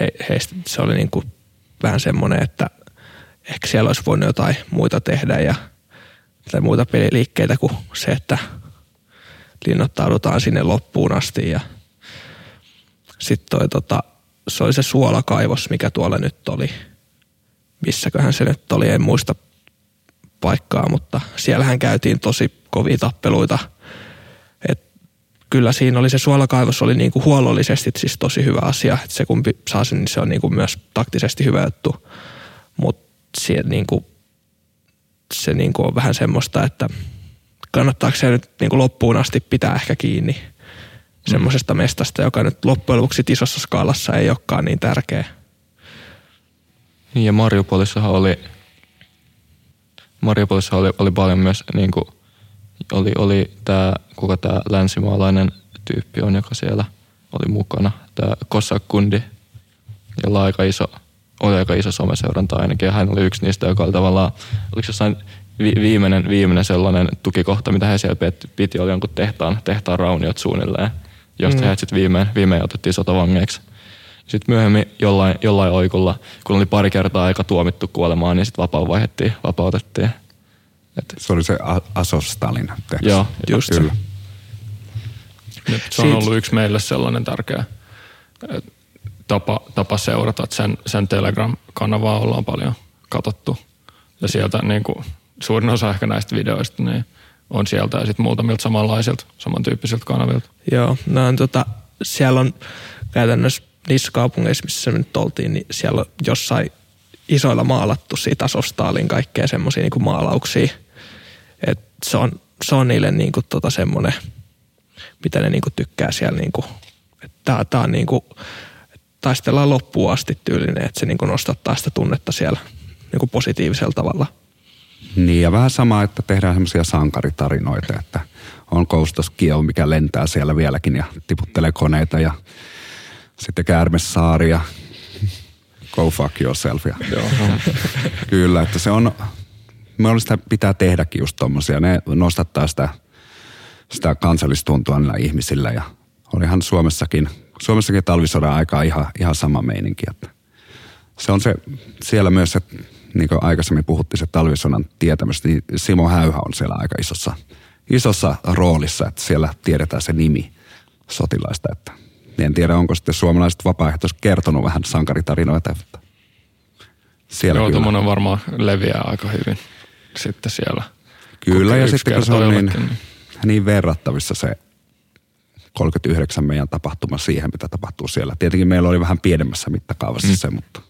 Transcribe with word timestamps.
He, 0.00 0.08
heistä 0.28 0.54
se 0.66 0.82
oli 0.82 0.94
niin 0.94 1.10
kuin 1.10 1.32
vähän 1.82 2.00
semmoinen, 2.00 2.42
että 2.42 2.70
ehkä 3.50 3.66
siellä 3.66 3.88
olisi 3.88 4.02
voinut 4.06 4.26
jotain 4.26 4.56
muita 4.70 5.00
tehdä 5.00 5.40
ja 5.40 5.54
tai 6.50 6.60
muita 6.60 6.86
peliliikkeitä 6.86 7.56
kuin 7.56 7.72
se, 7.94 8.10
että 8.10 8.38
linnoittaudutaan 9.66 10.40
sinne 10.40 10.62
loppuun 10.62 11.12
asti 11.12 11.50
ja 11.50 11.60
sitten 13.18 13.58
toi 13.58 13.68
tota, 13.68 14.02
se 14.48 14.64
oli 14.64 14.72
se 14.72 14.82
suolakaivos, 14.82 15.70
mikä 15.70 15.90
tuolla 15.90 16.18
nyt 16.18 16.48
oli. 16.48 16.70
Missäköhän 17.86 18.32
se 18.32 18.44
nyt 18.44 18.72
oli, 18.72 18.88
en 18.88 19.02
muista 19.02 19.34
paikkaa, 20.40 20.88
mutta 20.88 21.20
siellähän 21.36 21.78
käytiin 21.78 22.20
tosi 22.20 22.62
kovia 22.70 22.98
tappeluita. 22.98 23.58
Kyllä 25.50 25.72
siinä 25.72 25.98
oli 25.98 26.10
se 26.10 26.18
suolakaivos 26.18 26.82
oli 26.82 26.94
niinku 26.94 27.22
huollollisesti 27.24 27.90
siis 27.96 28.18
tosi 28.18 28.44
hyvä 28.44 28.60
asia. 28.62 28.98
Et 29.04 29.10
se 29.10 29.26
kumpi 29.26 29.56
saa 29.68 29.84
sen, 29.84 29.98
niin 29.98 30.08
se 30.08 30.20
on 30.20 30.28
niinku 30.28 30.50
myös 30.50 30.78
taktisesti 30.94 31.44
hyvä 31.44 31.64
juttu. 31.64 32.06
Mutta 32.76 33.06
niinku, 33.64 34.06
se 35.34 35.54
niinku 35.54 35.86
on 35.86 35.94
vähän 35.94 36.14
semmoista, 36.14 36.64
että 36.64 36.88
kannattaako 37.70 38.16
se 38.16 38.30
nyt 38.30 38.50
niinku 38.60 38.78
loppuun 38.78 39.16
asti 39.16 39.40
pitää 39.40 39.74
ehkä 39.74 39.96
kiinni 39.96 40.32
mm. 40.32 41.30
semmoisesta 41.30 41.74
mestasta, 41.74 42.22
joka 42.22 42.42
nyt 42.42 42.64
loppujen 42.64 42.96
lopuksi 42.96 43.22
isossa 43.28 43.60
skaalassa 43.60 44.12
ei 44.12 44.28
olekaan 44.28 44.64
niin 44.64 44.78
tärkeä. 44.78 45.24
Niin 47.14 47.26
ja 47.26 47.32
Mariupolissahan 47.32 48.10
oli, 48.10 48.38
Mariupolissa 50.20 50.76
oli, 50.76 50.90
oli 50.98 51.10
paljon 51.10 51.38
myös 51.38 51.64
niin 51.74 51.90
kuin, 51.90 52.04
oli, 52.92 53.12
oli 53.18 53.50
tämä, 53.64 53.92
kuka 54.16 54.36
tämä 54.36 54.60
länsimaalainen 54.70 55.52
tyyppi 55.84 56.20
on, 56.22 56.34
joka 56.34 56.54
siellä 56.54 56.84
oli 57.32 57.52
mukana, 57.52 57.90
tämä 58.14 58.34
Kossakundi, 58.48 59.22
jolla 60.24 60.44
aika 60.44 60.62
iso, 60.62 60.84
oli 61.42 61.56
aika 61.56 61.74
iso 61.74 61.92
someseuranta 61.92 62.56
ainakin, 62.56 62.86
ja 62.86 62.92
hän 62.92 63.10
oli 63.10 63.24
yksi 63.24 63.44
niistä, 63.44 63.66
joka 63.66 63.84
oli 63.84 63.92
tavallaan, 63.92 64.32
oliko 64.74 64.86
jossain 64.88 65.16
vi, 65.58 65.72
viimeinen, 65.80 66.28
viimeinen 66.28 66.64
sellainen 66.64 67.08
tukikohta, 67.22 67.72
mitä 67.72 67.86
he 67.86 67.98
siellä 67.98 68.16
piti, 68.16 68.48
piti 68.56 68.78
oli 68.78 68.90
jonkun 68.90 69.10
tehtaan, 69.14 69.58
tehtaan 69.64 69.98
rauniot 69.98 70.38
suunnilleen, 70.38 70.90
josta 71.38 71.60
mm. 71.60 71.62
heidät 71.62 71.78
sitten 71.78 71.96
viimein, 71.96 72.26
viimein 72.34 72.64
otettiin 72.64 72.92
sotavangeiksi. 72.92 73.60
Sitten 74.26 74.54
myöhemmin 74.54 74.86
jollain, 74.98 75.34
jollain 75.42 75.72
oikulla, 75.72 76.18
kun 76.44 76.56
oli 76.56 76.66
pari 76.66 76.90
kertaa 76.90 77.24
aika 77.24 77.44
tuomittu 77.44 77.88
kuolemaan, 77.92 78.36
niin 78.36 78.46
sitten 78.46 78.62
vapaa 78.62 78.88
vaihdettiin, 78.88 79.32
vapautettiin. 79.44 80.10
Et. 80.96 81.14
Se 81.18 81.32
oli 81.32 81.44
se 81.44 81.58
Asostalin 81.94 82.72
teksti. 82.90 83.08
Joo, 83.08 83.26
just 83.50 83.70
Kyllä. 83.70 83.92
se. 85.50 85.80
se 85.90 86.02
on 86.02 86.12
ollut 86.12 86.36
yksi 86.36 86.54
meille 86.54 86.80
sellainen 86.80 87.24
tärkeä 87.24 87.64
tapa, 89.28 89.60
tapa 89.74 89.98
seurata, 89.98 90.44
että 90.44 90.56
sen, 90.56 90.78
sen 90.86 91.08
Telegram-kanavaa 91.08 92.18
ollaan 92.18 92.44
paljon 92.44 92.74
katsottu. 93.08 93.58
Ja 94.20 94.28
sieltä 94.28 94.58
niin 94.62 94.82
kuin, 94.82 95.04
suurin 95.42 95.70
osa 95.70 95.90
ehkä 95.90 96.06
näistä 96.06 96.36
videoista 96.36 96.82
niin 96.82 97.04
on 97.50 97.66
sieltä 97.66 97.98
ja 97.98 98.06
sitten 98.06 98.22
muutamilta 98.22 98.62
samanlaisilta, 98.62 99.24
samantyyppisiltä 99.38 100.04
kanavilta. 100.04 100.48
Joo, 100.72 100.96
no 101.06 101.28
on, 101.28 101.36
tota, 101.36 101.66
siellä 102.02 102.40
on 102.40 102.54
käytännössä 103.10 103.62
niissä 103.88 104.12
kaupungeissa, 104.12 104.64
missä 104.64 104.90
me 104.90 104.98
nyt 104.98 105.16
oltiin, 105.16 105.52
niin 105.52 105.66
siellä 105.70 106.00
on 106.00 106.06
jossain 106.26 106.72
isoilla 107.28 107.64
maalattu 107.64 108.16
siitä 108.16 108.44
Asostaalin 108.44 109.08
kaikkea 109.08 109.46
semmoisia 109.46 109.82
niin 109.82 110.04
maalauksia– 110.04 110.68
et 111.66 111.80
se, 112.04 112.16
on, 112.16 112.40
se 112.64 112.74
on 112.74 112.88
niille 112.88 113.10
niinku 113.10 113.42
tota 113.42 113.70
semmoinen, 113.70 114.14
mitä 115.24 115.40
ne 115.40 115.50
niinku 115.50 115.70
tykkää 115.76 116.12
siellä. 116.12 116.38
Niinku, 116.38 116.64
että 117.22 117.64
tää 117.70 117.80
on 117.80 117.92
niinku, 117.92 118.24
taistellaan 119.20 119.70
loppuun 119.70 120.12
asti 120.12 120.38
tyylinen, 120.44 120.84
että 120.84 121.00
se 121.00 121.06
niinku 121.06 121.26
nostattaa 121.26 121.76
sitä 121.76 121.90
tunnetta 121.90 122.32
siellä 122.32 122.60
niinku 123.12 123.26
positiivisella 123.26 123.92
tavalla. 123.94 124.26
Niin 125.16 125.42
ja 125.42 125.52
vähän 125.52 125.70
sama, 125.70 126.02
että 126.02 126.22
tehdään 126.22 126.54
semmoisia 126.54 126.84
sankaritarinoita, 126.84 127.94
että 128.00 128.20
on 128.70 128.86
koustoskio, 128.86 129.62
mikä 129.62 129.90
lentää 129.90 130.26
siellä 130.26 130.56
vieläkin 130.56 130.96
ja 130.96 131.04
tiputtelee 131.26 131.72
koneita 131.72 132.20
ja 132.20 132.32
sitten 133.38 133.64
käärmessaari 133.64 134.50
ja 134.50 134.60
go 135.92 136.10
fuck 136.10 136.40
yourself. 136.40 136.86
Ja, 136.86 136.94
Joo. 137.10 137.28
Kyllä, 138.26 138.62
että 138.62 138.78
se 138.78 138.90
on, 138.90 139.12
sitä 140.18 140.38
pitää 140.48 140.74
tehdäkin 140.74 141.20
just 141.20 141.36
tommosia. 141.36 141.80
Ne 141.80 142.02
nostattaa 142.06 142.66
sitä, 142.66 142.88
sitä 143.92 144.14
kansallistuntua 144.14 144.98
niillä 144.98 145.14
ihmisillä 145.18 145.70
ja 145.70 145.82
olihan 146.32 146.62
Suomessakin, 146.62 147.28
Suomessakin 147.62 148.04
talvisodan 148.04 148.52
aikaa 148.52 148.82
ihan, 148.82 149.06
ihan 149.20 149.34
sama 149.34 149.62
meininki. 149.62 150.02
Että 150.10 150.28
se 151.18 151.32
on 151.32 151.40
se, 151.40 151.54
siellä 152.02 152.30
myös 152.30 152.56
että 152.56 152.76
niin 153.14 153.28
kuin 153.28 153.44
aikaisemmin 153.44 153.84
puhuttiin 153.84 154.18
se 154.18 154.26
talvisodan 154.26 154.84
tietämys, 154.98 155.44
niin 155.44 155.62
Simo 155.76 156.08
Häyhä 156.08 156.38
on 156.46 156.54
siellä 156.54 156.76
aika 156.78 156.94
isossa, 157.00 157.34
isossa 157.90 158.36
roolissa, 158.44 159.08
että 159.08 159.22
siellä 159.22 159.54
tiedetään 159.64 160.02
se 160.02 160.12
nimi 160.12 160.52
sotilaista. 161.08 161.68
Että 161.72 161.92
en 162.38 162.54
tiedä, 162.54 162.76
onko 162.76 162.94
sitten 162.94 163.14
suomalaiset 163.14 163.64
vapaaehtoiset 163.64 164.18
kertonut 164.20 164.64
vähän 164.64 164.84
sankaritarinoita. 164.84 165.76
Siellä 167.28 167.60
Joo, 167.60 167.70
tuommoinen 167.70 168.04
varmaan 168.04 168.38
leviää 168.56 169.02
aika 169.04 169.28
hyvin 169.28 169.58
sitten 170.18 170.52
siellä. 170.52 170.82
Kyllä, 171.44 171.76
ja 171.76 171.88
sitten 171.88 172.14
kun 172.14 172.26
se 172.26 172.32
on 172.32 172.54
niin, 172.54 172.66
niin. 172.66 172.90
niin 173.44 173.64
verrattavissa 173.64 174.34
se 174.34 174.56
39 175.72 176.44
meidän 176.44 176.68
tapahtuma 176.68 177.18
siihen, 177.18 177.50
mitä 177.52 177.68
tapahtuu 177.68 178.08
siellä. 178.08 178.36
Tietenkin 178.38 178.68
meillä 178.68 178.88
oli 178.88 179.00
vähän 179.00 179.20
pienemmässä 179.20 179.70
mittakaavassa 179.70 180.28
mm. 180.28 180.36
se, 180.36 180.50
mutta... 180.50 180.80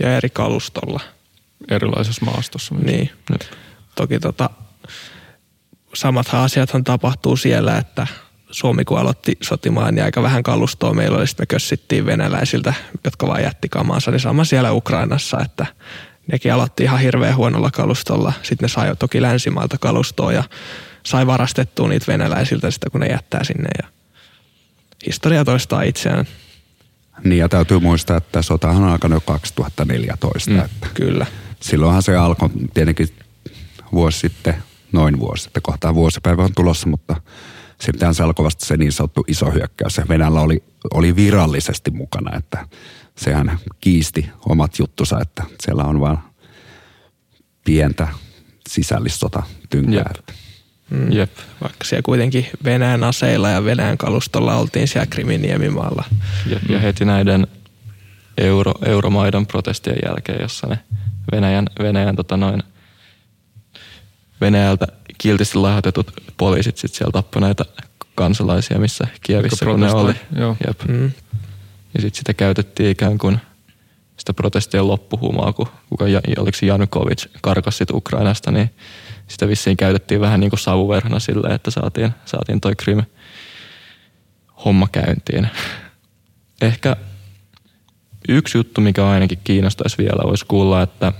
Ja 0.00 0.16
eri 0.16 0.30
kalustolla. 0.30 1.00
Erilaisessa 1.70 2.24
maastossa 2.24 2.74
myös. 2.74 2.86
Niin. 2.86 3.10
Nyt. 3.30 3.56
Toki 3.94 4.18
tota, 4.20 4.50
samat 5.94 6.26
asiathan 6.32 6.84
tapahtuu 6.84 7.36
siellä, 7.36 7.78
että 7.78 8.06
Suomi 8.50 8.84
kun 8.84 8.98
aloitti 8.98 9.38
sotimaan, 9.40 9.94
niin 9.94 10.04
aika 10.04 10.22
vähän 10.22 10.42
kalustoa 10.42 10.94
meillä 10.94 11.18
oli. 11.18 11.26
Sitten 11.26 11.42
me 11.42 11.46
kössittiin 11.46 12.06
venäläisiltä, 12.06 12.74
jotka 13.04 13.26
vaan 13.26 13.42
jätti 13.42 13.68
kamaansa, 13.68 14.10
niin 14.10 14.20
sama 14.20 14.44
siellä 14.44 14.72
Ukrainassa, 14.72 15.40
että 15.40 15.66
nekin 16.32 16.52
aloitti 16.52 16.82
ihan 16.82 17.00
hirveän 17.00 17.36
huonolla 17.36 17.70
kalustolla. 17.70 18.32
Sitten 18.42 18.64
ne 18.64 18.68
sai 18.68 18.96
toki 18.96 19.22
länsimailta 19.22 19.78
kalustoa 19.78 20.32
ja 20.32 20.44
sai 21.06 21.26
varastettua 21.26 21.88
niitä 21.88 22.06
venäläisiltä 22.08 22.70
sitä, 22.70 22.90
kun 22.90 23.00
ne 23.00 23.06
jättää 23.06 23.44
sinne. 23.44 23.68
Ja 23.82 23.88
historia 25.06 25.44
toistaa 25.44 25.82
itseään. 25.82 26.26
Niin 27.24 27.38
ja 27.38 27.48
täytyy 27.48 27.78
muistaa, 27.78 28.16
että 28.16 28.42
sotahan 28.42 28.82
on 28.82 28.88
alkanut 28.88 29.24
2014. 29.26 30.50
Mm, 30.50 30.58
että 30.58 30.88
kyllä. 30.94 31.26
Silloinhan 31.60 32.02
se 32.02 32.16
alkoi 32.16 32.50
tietenkin 32.74 33.08
vuosi 33.92 34.18
sitten, 34.18 34.54
noin 34.92 35.20
vuosi 35.20 35.42
sitten, 35.42 35.62
kohtaa 35.62 35.94
vuosipäivä 35.94 36.42
on 36.42 36.54
tulossa, 36.54 36.88
mutta 36.88 37.16
sitten 37.80 38.14
se 38.14 38.22
alkoi 38.22 38.44
vasta 38.44 38.66
se 38.66 38.76
niin 38.76 38.92
sanottu 38.92 39.24
iso 39.28 39.50
hyökkäys. 39.50 40.00
Venäjällä 40.08 40.40
oli, 40.40 40.64
oli 40.94 41.16
virallisesti 41.16 41.90
mukana, 41.90 42.36
että 42.36 42.66
sehän 43.16 43.58
kiisti 43.80 44.30
omat 44.48 44.78
juttusa, 44.78 45.20
että 45.20 45.44
siellä 45.60 45.84
on 45.84 46.00
vain 46.00 46.18
pientä 47.64 48.08
sisällissota 48.68 49.42
tynkää. 49.70 50.10
Jep. 50.16 50.28
Mm. 50.90 51.12
Jep. 51.12 51.30
Vaikka 51.60 51.84
siellä 51.84 52.02
kuitenkin 52.02 52.46
Venäjän 52.64 53.04
aseilla 53.04 53.50
ja 53.50 53.64
Venäjän 53.64 53.98
kalustolla 53.98 54.56
oltiin 54.56 54.88
siellä 54.88 55.06
Kriminiemimaalla. 55.06 56.04
Jep. 56.46 56.62
Ja 56.68 56.78
heti 56.78 57.04
näiden 57.04 57.46
euro, 58.38 58.74
euromaidan 58.86 59.46
protestien 59.46 59.96
jälkeen, 60.06 60.42
jossa 60.42 60.66
ne 60.66 60.78
Venäjän, 61.32 61.66
Venäjän 61.78 62.16
tota 62.16 62.36
noin, 62.36 62.62
Venäjältä 64.40 64.86
kiltisti 65.18 65.58
lahjoitetut 65.58 66.12
poliisit 66.36 66.76
sitten 66.76 66.96
siellä 66.98 67.12
tappoi 67.12 67.40
näitä 67.40 67.64
kansalaisia, 68.14 68.78
missä 68.78 69.06
Kievissä 69.22 69.64
kun 69.64 69.80
ne 69.80 69.92
oli. 69.92 70.14
Joo. 70.38 70.56
Jep. 70.66 70.80
Mm. 70.88 71.12
Ja 71.94 72.00
sitten 72.00 72.18
sitä 72.18 72.34
käytettiin 72.34 72.90
ikään 72.90 73.18
kuin 73.18 73.38
sitä 74.16 74.32
protestien 74.32 74.88
loppuhumaa, 74.88 75.52
kun 75.52 75.66
kuka, 75.90 76.04
oliko 76.38 76.58
Janukovic 76.62 77.26
karkas 77.42 77.78
sit 77.78 77.90
Ukrainasta, 77.90 78.50
niin 78.50 78.70
sitä 79.28 79.48
vissiin 79.48 79.76
käytettiin 79.76 80.20
vähän 80.20 80.40
niin 80.40 80.50
kuin 80.50 80.60
savuverhona 80.60 81.18
sille, 81.18 81.54
että 81.54 81.70
saatiin, 81.70 82.10
saatiin 82.24 82.60
toi 82.60 82.76
Krim 82.76 83.02
homma 84.64 84.88
käyntiin. 84.92 85.48
Ehkä 86.62 86.96
yksi 88.28 88.58
juttu, 88.58 88.80
mikä 88.80 89.08
ainakin 89.08 89.38
kiinnostaisi 89.44 89.98
vielä, 89.98 90.22
olisi 90.22 90.46
kuulla, 90.46 90.82
että 90.82 91.12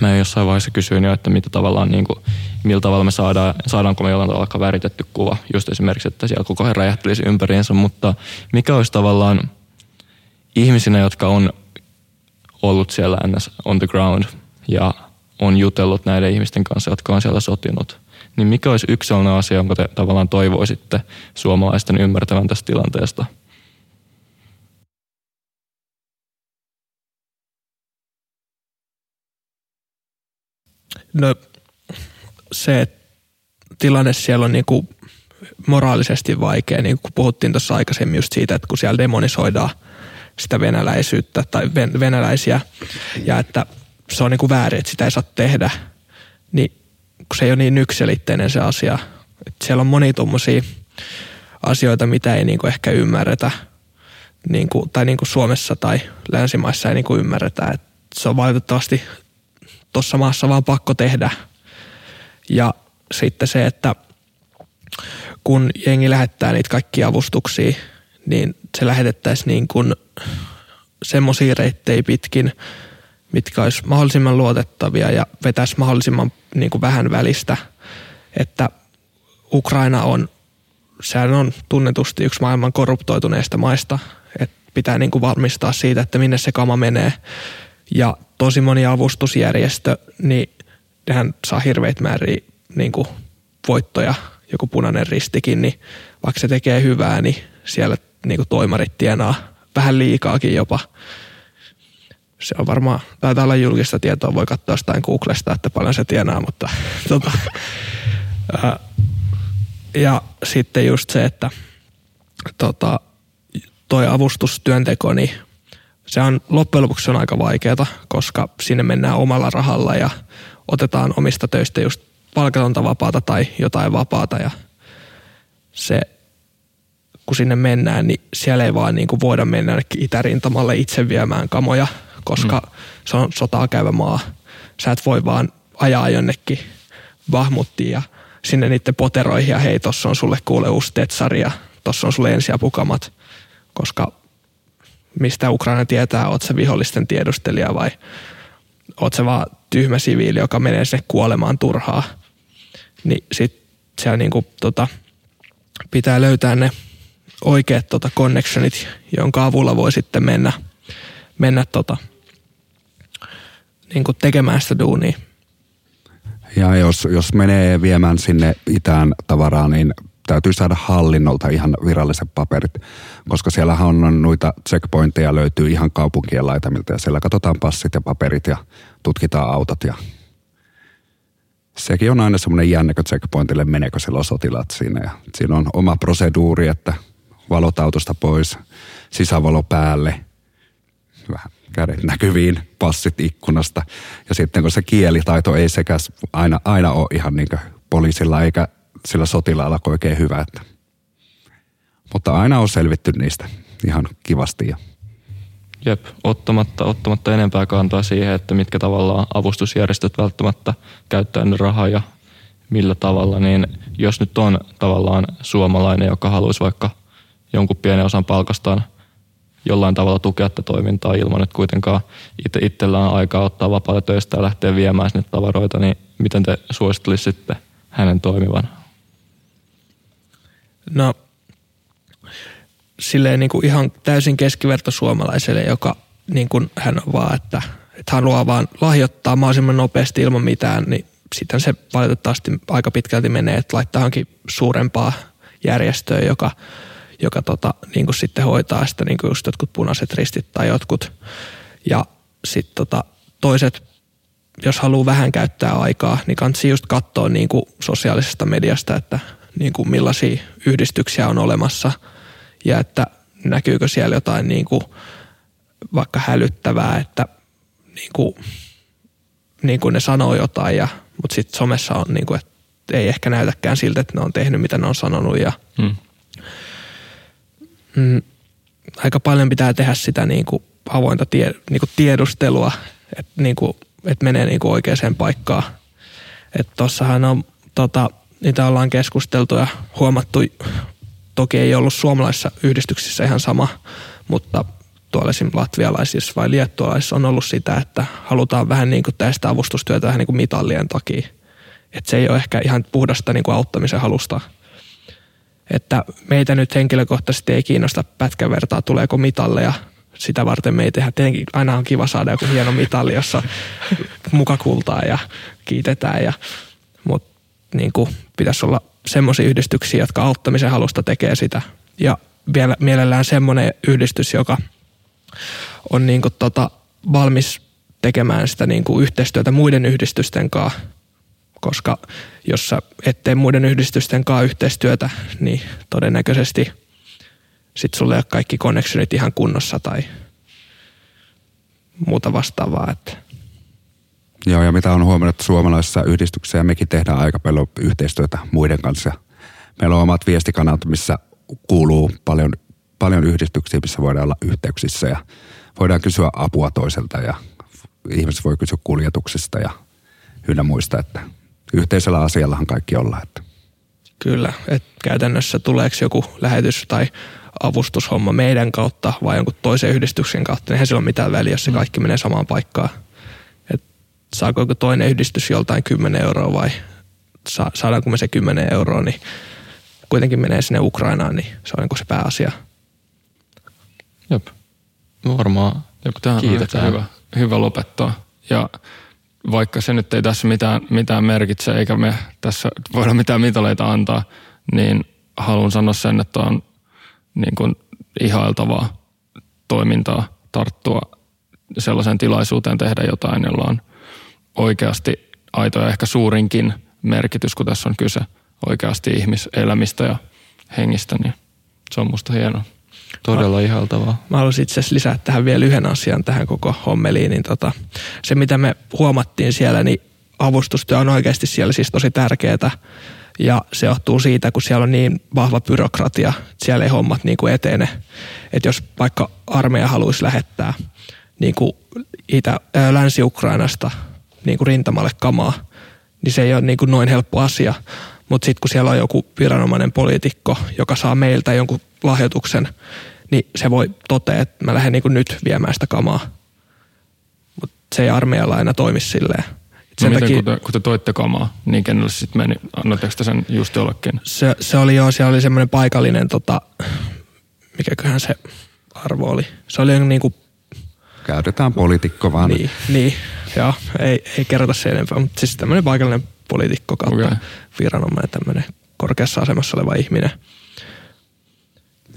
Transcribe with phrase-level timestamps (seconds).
[0.00, 2.24] mä jossain vaiheessa kysyin jo, että mitä tavallaan niin kuin,
[2.64, 6.64] millä tavalla me saadaan, saadaanko me jollain tavalla väritetty kuva, just esimerkiksi, että siellä koko
[6.64, 8.14] ajan räjähtelisi ympäriinsä, mutta
[8.52, 9.50] mikä olisi tavallaan
[10.56, 11.52] ihmisinä, jotka on
[12.62, 13.50] ollut siellä ns.
[13.64, 14.24] on the ground
[14.68, 14.94] ja
[15.38, 18.00] on jutellut näiden ihmisten kanssa, jotka on siellä sotinut,
[18.36, 21.00] niin mikä olisi yksi sellainen asia, jonka te tavallaan toivoisitte
[21.34, 23.26] suomalaisten ymmärtävän tästä tilanteesta?
[31.12, 31.34] No
[32.52, 32.88] se,
[33.78, 34.88] tilanne siellä on niinku
[35.66, 39.70] moraalisesti vaikea, niin kuin puhuttiin tuossa aikaisemmin just siitä, että kun siellä demonisoidaan
[40.38, 42.60] sitä venäläisyyttä tai ven, venäläisiä
[43.24, 43.66] ja että
[44.12, 45.70] se on niinku väärin, että sitä ei saa tehdä,
[46.52, 46.70] niin
[47.18, 48.98] kun se ei ole niin yksilitteinen se asia.
[49.46, 50.62] Että siellä on monia tuommoisia
[51.62, 53.50] asioita, mitä ei niinku ehkä ymmärretä
[54.48, 56.00] niinku, tai niinku Suomessa tai
[56.32, 57.70] länsimaissa ei niinku ymmärretä.
[57.74, 57.80] Et
[58.14, 59.02] se on valitettavasti
[59.92, 61.30] tuossa maassa vaan pakko tehdä.
[62.48, 62.74] Ja
[63.12, 63.94] sitten se, että
[65.44, 67.76] kun jengi lähettää niitä kaikki avustuksia,
[68.26, 69.94] niin se lähetettäisiin niin kuin
[71.02, 72.52] semmoisia reittejä pitkin,
[73.32, 77.56] mitkä olisi mahdollisimman luotettavia ja vetäisi mahdollisimman niin kuin vähän välistä,
[78.36, 78.70] että
[79.52, 80.28] Ukraina on,
[81.02, 83.98] sehän on tunnetusti yksi maailman korruptoituneista maista,
[84.38, 87.12] että pitää niin kuin valmistaa siitä, että minne se kama menee.
[87.94, 90.50] Ja tosi moni avustusjärjestö, niin
[91.08, 92.40] nehän saa hirveitä määriä
[92.74, 93.08] niin kuin
[93.68, 94.14] voittoja,
[94.52, 95.80] joku punainen ristikin, niin
[96.24, 100.78] vaikka se tekee hyvää, niin siellä niin kuin toimarit tienaa vähän liikaakin jopa.
[102.40, 106.40] Se on varmaan, taitaa olla julkista tietoa, voi katsoa jostain Googlesta, että paljon se tienaa,
[106.40, 106.68] mutta
[107.08, 107.30] tota,
[109.94, 111.50] ja sitten just se, että
[112.58, 113.00] tota,
[113.88, 115.30] toi avustustyönteko, niin
[116.06, 120.10] se on loppujen lopuksi on aika vaikeaa, koska sinne mennään omalla rahalla ja
[120.68, 122.00] otetaan omista töistä just
[122.34, 124.50] palkatonta vapaata tai jotain vapaata ja
[125.72, 126.00] se,
[127.26, 131.86] kun sinne mennään, niin siellä ei vaan niin kuin voida mennä itärintamalle itse viemään kamoja,
[132.24, 132.70] koska mm.
[133.04, 134.20] se on sotaa käyvä maa.
[134.82, 136.58] Sä et voi vaan ajaa jonnekin
[137.30, 138.02] Bahmuttiin ja
[138.44, 141.50] sinne niiden poteroihin ja hei, tossa on sulle kuule uusi tetsari ja
[141.84, 143.12] tossa on sulle ensiapukamat,
[143.74, 144.12] koska
[145.20, 147.90] mistä Ukraina tietää, oot se vihollisten tiedustelija vai
[149.00, 152.02] oot se vaan tyhmä siviili, joka menee sinne kuolemaan turhaa.
[153.04, 153.62] Niin sit
[154.00, 154.88] siellä niinku, tota,
[155.90, 156.70] pitää löytää ne
[157.44, 160.52] oikeat tota, connectionit, jonka avulla voi sitten mennä,
[161.38, 161.96] mennä tota,
[163.94, 165.18] niinku tekemään sitä duunia.
[166.56, 169.94] Ja jos, jos menee viemään sinne itään tavaraa, niin
[170.26, 172.72] täytyy saada hallinnolta ihan viralliset paperit,
[173.28, 178.46] koska siellähän on noita checkpointteja löytyy ihan kaupunkien laitamilta ja siellä katsotaan passit ja paperit
[178.46, 178.56] ja
[179.02, 179.94] tutkitaan autot ja
[181.76, 185.00] sekin on aina semmoinen jännäkö checkpointille, meneekö silloin sotilaat sinne.
[185.04, 186.94] Ja siinä on oma proseduuri, että
[187.50, 188.58] valot autosta pois,
[189.10, 190.24] sisävalo päälle,
[191.30, 193.82] vähän kädet näkyviin, passit ikkunasta.
[194.28, 195.96] Ja sitten kun se kielitaito ei sekä
[196.32, 197.48] aina, aina ole ihan niin
[197.90, 198.68] poliisilla eikä
[199.06, 200.40] sillä sotilaalla oikein hyvä.
[200.40, 200.60] Että.
[202.12, 203.48] Mutta aina on selvitty niistä
[203.86, 204.68] ihan kivasti.
[204.68, 204.76] Ja.
[205.84, 210.74] Jep, ottamatta, ottamatta enempää kantaa siihen, että mitkä tavallaan avustusjärjestöt välttämättä
[211.08, 212.02] käyttää ne rahaa ja
[212.70, 213.66] millä tavalla, niin
[213.98, 216.90] jos nyt on tavallaan suomalainen, joka haluaisi vaikka
[217.56, 218.84] jonkun pienen osan palkastaan
[219.64, 222.00] jollain tavalla tukea tätä toimintaa ilman, että kuitenkaan
[222.46, 226.58] itse itsellä on aikaa ottaa vapaata töistä ja lähteä viemään sinne tavaroita, niin miten te
[226.70, 227.56] suosittelisitte
[227.90, 228.68] hänen toimivan?
[230.90, 231.14] No
[233.00, 235.96] silleen niin kuin ihan täysin keskiverto suomalaiselle, joka
[236.26, 237.62] niin kuin hän on vaan, että,
[237.94, 243.56] että haluaa vaan lahjoittaa mahdollisimman nopeasti ilman mitään, niin sitten se valitettavasti aika pitkälti menee,
[243.56, 245.12] että laittaa johonkin suurempaa
[245.64, 246.50] järjestöä, joka,
[247.22, 251.12] joka tota, niin kuin sitten hoitaa sitä niin kuin just jotkut punaiset ristit tai jotkut.
[251.90, 252.04] Ja
[252.44, 253.04] sitten tota,
[253.40, 253.82] toiset,
[254.64, 259.18] jos haluaa vähän käyttää aikaa, niin kannattaa just katsoa niin kuin sosiaalisesta mediasta, että
[259.58, 261.92] niin kuin millaisia yhdistyksiä on olemassa
[262.64, 263.06] ja että
[263.44, 264.82] näkyykö siellä jotain niin kuin
[265.94, 267.24] vaikka hälyttävää, että
[267.94, 268.34] niin kuin,
[269.62, 270.88] niin kuin ne sanoo jotain, ja,
[271.22, 272.52] mutta sitten somessa on niin kuin, että
[272.92, 275.52] ei ehkä näytäkään siltä, että ne on tehnyt mitä ne on sanonut ja
[275.82, 275.96] hmm.
[277.96, 278.22] Mm,
[279.04, 282.72] aika paljon pitää tehdä sitä niin kuin avointa tie, niin kuin tiedustelua,
[283.16, 285.62] että, niin kuin, että menee niin kuin oikeaan paikkaan.
[286.58, 287.44] Että tossahan on
[287.74, 288.10] tota,
[288.40, 289.66] niitä ollaan keskusteltu ja
[290.00, 290.40] huomattu,
[291.34, 293.68] toki ei ollut suomalaisissa yhdistyksissä ihan sama,
[294.28, 294.64] mutta
[295.10, 300.06] tuolla esimerkiksi latvialaisissa vai liettualaisissa on ollut sitä, että halutaan vähän niin kuin tästä avustustyötä
[300.06, 301.28] vähän niin kuin mitallien takia.
[301.92, 304.40] Että se ei ole ehkä ihan puhdasta niin kuin auttamisen halusta.
[305.70, 309.72] Että meitä nyt henkilökohtaisesti ei kiinnosta pätkän vertaa, tuleeko mitalleja.
[310.14, 311.12] Sitä varten me ei tehdä.
[311.12, 313.42] Tietenkin aina on kiva saada joku hieno mitalli, jossa
[314.32, 315.18] muka kultaa ja
[315.64, 316.24] kiitetään.
[316.24, 316.32] Ja,
[317.04, 317.40] mutta
[317.74, 321.62] niin kuin pitäisi olla semmoisia yhdistyksiä, jotka auttamisen halusta tekee sitä.
[321.98, 322.18] Ja
[322.54, 324.56] vielä mielellään semmoinen yhdistys, joka
[325.90, 326.70] on niin kuin tota,
[327.12, 327.60] valmis
[328.02, 330.80] tekemään sitä niin kuin yhteistyötä muiden yhdistysten kanssa,
[331.60, 331.98] koska
[332.48, 335.10] jos sä et tee muiden yhdistysten kanssa yhteistyötä,
[335.40, 335.60] niin
[335.90, 336.72] todennäköisesti
[337.76, 340.04] sit sulle ei ole kaikki connectionit ihan kunnossa tai
[342.06, 342.90] muuta vastaavaa.
[342.90, 343.16] Että.
[344.46, 349.12] Joo, ja mitä on huomannut, suomalaisissa yhdistyksissä mekin tehdään aika paljon yhteistyötä muiden kanssa.
[349.80, 351.18] Meillä on omat viestikanavat, missä
[351.68, 352.52] kuuluu paljon,
[352.98, 355.24] paljon yhdistyksiä, missä voidaan olla yhteyksissä ja
[355.80, 357.34] voidaan kysyä apua toiselta ja
[358.10, 359.70] ihmiset voi kysyä kuljetuksista ja
[360.48, 361.20] ynnä muista, että
[361.76, 363.22] yhteisellä asiallahan kaikki ollaan.
[363.22, 363.42] Että.
[364.18, 367.06] Kyllä, että käytännössä tuleeko joku lähetys tai
[367.62, 371.64] avustushomma meidän kautta vai jonkun toisen yhdistyksen kautta, niin eihän sillä ole mitään väliä, jos
[371.64, 371.76] se mm.
[371.76, 372.88] kaikki menee samaan paikkaan.
[373.74, 373.84] Et
[374.36, 376.70] saako joku toinen yhdistys joltain 10 euroa vai
[377.74, 379.20] saadaanko me se 10 euroa, niin
[380.08, 382.52] kuitenkin menee sinne Ukrainaan, niin se on niin se pääasia.
[384.30, 384.46] Jep,
[385.24, 385.82] varmaan
[386.22, 386.42] Tämä on
[386.86, 387.04] hyvä,
[387.36, 388.24] hyvä lopettaa.
[388.50, 388.70] Ja
[389.50, 394.22] vaikka se nyt ei tässä mitään, mitään merkitse, eikä me tässä voida mitään mitaleita antaa,
[394.72, 395.04] niin
[395.36, 396.62] haluan sanoa sen, että on
[397.34, 397.74] niin kuin
[398.20, 399.02] ihailtavaa
[399.68, 401.00] toimintaa tarttua
[401.78, 403.80] sellaisen tilaisuuteen tehdä jotain, jolla on
[404.56, 408.20] oikeasti aito ja ehkä suurinkin merkitys, kun tässä on kyse
[408.66, 410.16] oikeasti ihmiselämistä ja
[410.78, 411.34] hengistä, niin
[411.94, 412.64] se on musta hienoa.
[413.22, 414.24] Todella ihaltavaa.
[414.28, 417.30] Mä haluaisin itse asiassa lisää tähän vielä yhden asian tähän koko hommeliin.
[417.30, 417.72] Niin tota,
[418.24, 420.00] se, mitä me huomattiin siellä, niin
[420.38, 422.70] avustustyö on oikeasti siellä siis tosi tärkeää.
[423.38, 427.36] Ja se johtuu siitä, kun siellä on niin vahva byrokratia, että siellä ei hommat niin
[427.36, 427.88] kuin etene.
[428.52, 430.74] Että jos vaikka armeija haluaisi lähettää
[431.38, 431.72] niin kuin
[432.28, 433.90] Itä, ää, Länsi-Ukrainasta
[434.44, 435.52] niin kuin rintamalle kamaa,
[436.22, 437.74] niin se ei ole niin kuin noin helppo asia.
[438.28, 442.68] Mutta sitten kun siellä on joku viranomainen poliitikko, joka saa meiltä jonkun lahjoituksen,
[443.30, 446.20] niin se voi totea, että mä lähden niin nyt viemään sitä kamaa.
[447.60, 449.44] Mutta se ei armeijalla aina toimi silleen.
[449.98, 452.54] Sen no takia, kun, te, kun te toitte kamaa, niin kenelle sitten meni?
[452.84, 454.20] Annatteko te sen just jollekin?
[454.22, 456.60] Se, se oli joo, siellä oli semmoinen paikallinen, tota,
[457.78, 458.34] mikäköhän se
[458.94, 459.46] arvo oli.
[459.68, 460.34] Se oli niin kuin...
[461.24, 462.50] Käytetään poliitikko vaan.
[462.50, 463.14] Niin, niin
[463.56, 467.36] joo, ei, ei kerrota se enempää, mutta siis tämmöinen paikallinen poliitikko kautta okay.
[467.80, 468.64] viranomainen, tämmöinen
[468.96, 470.30] korkeassa asemassa oleva ihminen.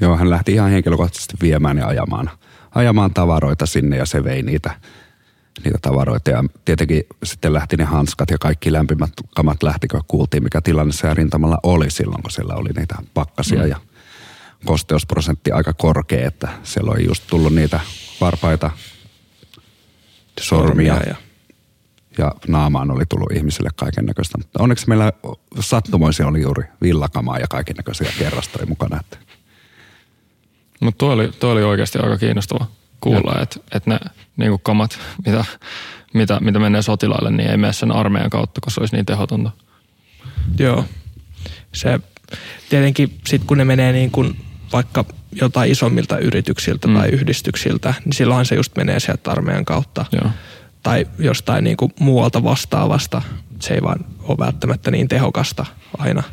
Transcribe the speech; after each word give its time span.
Joo, 0.02 0.18
hän 0.18 0.30
lähti 0.30 0.54
ihan 0.54 0.72
henkilökohtaisesti 0.72 1.34
viemään 1.42 1.78
ja 1.78 1.88
ajamaan, 1.88 2.30
ajamaan 2.76 3.14
tavaroita 3.14 3.66
sinne 3.66 3.98
ja 3.98 4.06
se 4.06 4.24
vei 4.24 4.44
niitä, 4.44 4.72
niitä 5.64 5.78
tavaroita. 5.82 6.32
Ja 6.32 6.44
tietenkin 6.66 7.04
sitten 7.24 7.54
lähti 7.54 7.78
ne 7.78 7.84
hanskat 7.84 8.30
ja 8.30 8.38
kaikki 8.38 8.72
lämpimät 8.74 9.12
kamat 9.36 9.64
lähti, 9.64 9.88
kun 9.88 10.02
kuultiin 10.08 10.44
mikä 10.44 10.62
tilanne 10.62 10.94
siellä 10.94 11.14
rintamalla 11.14 11.58
oli 11.64 11.92
silloin, 11.92 12.22
kun 12.22 12.32
siellä 12.32 12.54
oli 12.54 12.70
niitä 12.70 12.96
pakkasia 13.14 13.62
mm. 13.62 13.70
ja 13.70 13.78
kosteusprosentti 14.66 15.52
aika 15.52 15.74
korkea, 15.74 16.28
että 16.28 16.48
siellä 16.64 16.92
oli 16.92 17.06
just 17.06 17.24
tullut 17.28 17.54
niitä 17.54 17.80
varpaita, 18.22 18.72
sormia, 20.40 20.96
sormia 20.96 21.10
ja 21.10 21.29
ja 22.20 22.32
naamaan 22.48 22.92
oli 22.92 23.04
tullut 23.10 23.32
ihmisille 23.32 23.70
kaiken 23.76 24.06
näköistä. 24.06 24.38
Mutta 24.38 24.64
onneksi 24.64 24.90
meillä 24.90 25.14
sattumoisia 25.60 26.28
oli 26.28 26.42
juuri 26.42 26.64
villakamaa 26.82 27.38
ja 27.38 27.48
kaiken 27.48 27.76
näköisiä 27.76 28.12
kerrastoja 28.20 28.66
mukana. 28.66 29.00
Että. 29.00 29.18
Mutta 30.80 30.98
tuo 30.98 31.14
oli, 31.14 31.32
tuo 31.40 31.52
oli 31.52 31.64
oikeasti 31.64 32.00
aika 32.00 32.18
kiinnostava 32.18 32.66
kuulla, 33.02 33.42
että 33.42 33.60
et 33.72 33.86
ne 33.86 34.00
niinku 34.38 34.58
kamat, 34.58 35.00
mitä, 35.26 35.46
mitä, 36.14 36.40
mitä 36.40 36.60
menee 36.60 36.82
sotilaille, 36.82 37.32
niin 37.32 37.50
ei 37.50 37.58
mene 37.58 37.74
sen 37.74 37.92
armeijan 37.92 38.30
kautta, 38.30 38.62
koska 38.62 38.76
se 38.76 38.82
olisi 38.82 38.96
niin 38.96 39.06
tehotonta. 39.06 39.52
Joo. 40.60 40.86
Se 41.74 42.00
tietenkin 42.70 43.20
sitten 43.28 43.48
kun 43.48 43.58
ne 43.58 43.66
menee 43.66 43.92
niin 43.92 44.12
kuin 44.12 44.46
vaikka 44.74 45.06
jotain 45.32 45.72
isommilta 45.72 46.18
yrityksiltä 46.18 46.88
mm. 46.88 46.94
tai 46.94 47.10
yhdistyksiltä, 47.10 47.94
niin 48.06 48.14
silloin 48.14 48.46
se 48.46 48.56
just 48.56 48.76
menee 48.76 49.00
sieltä 49.00 49.32
armeijan 49.32 49.66
kautta. 49.66 50.06
Joo 50.12 50.32
tai 50.84 51.08
jostain 51.20 51.64
niin 51.64 51.78
kuin 51.78 51.94
muualta 52.00 52.44
vastaavasta. 52.44 53.22
Se 53.60 53.74
ei 53.74 53.82
vaan 53.82 54.06
ole 54.20 54.38
välttämättä 54.38 54.92
niin 54.92 55.08
tehokasta 55.08 55.66
aina. 55.98 56.24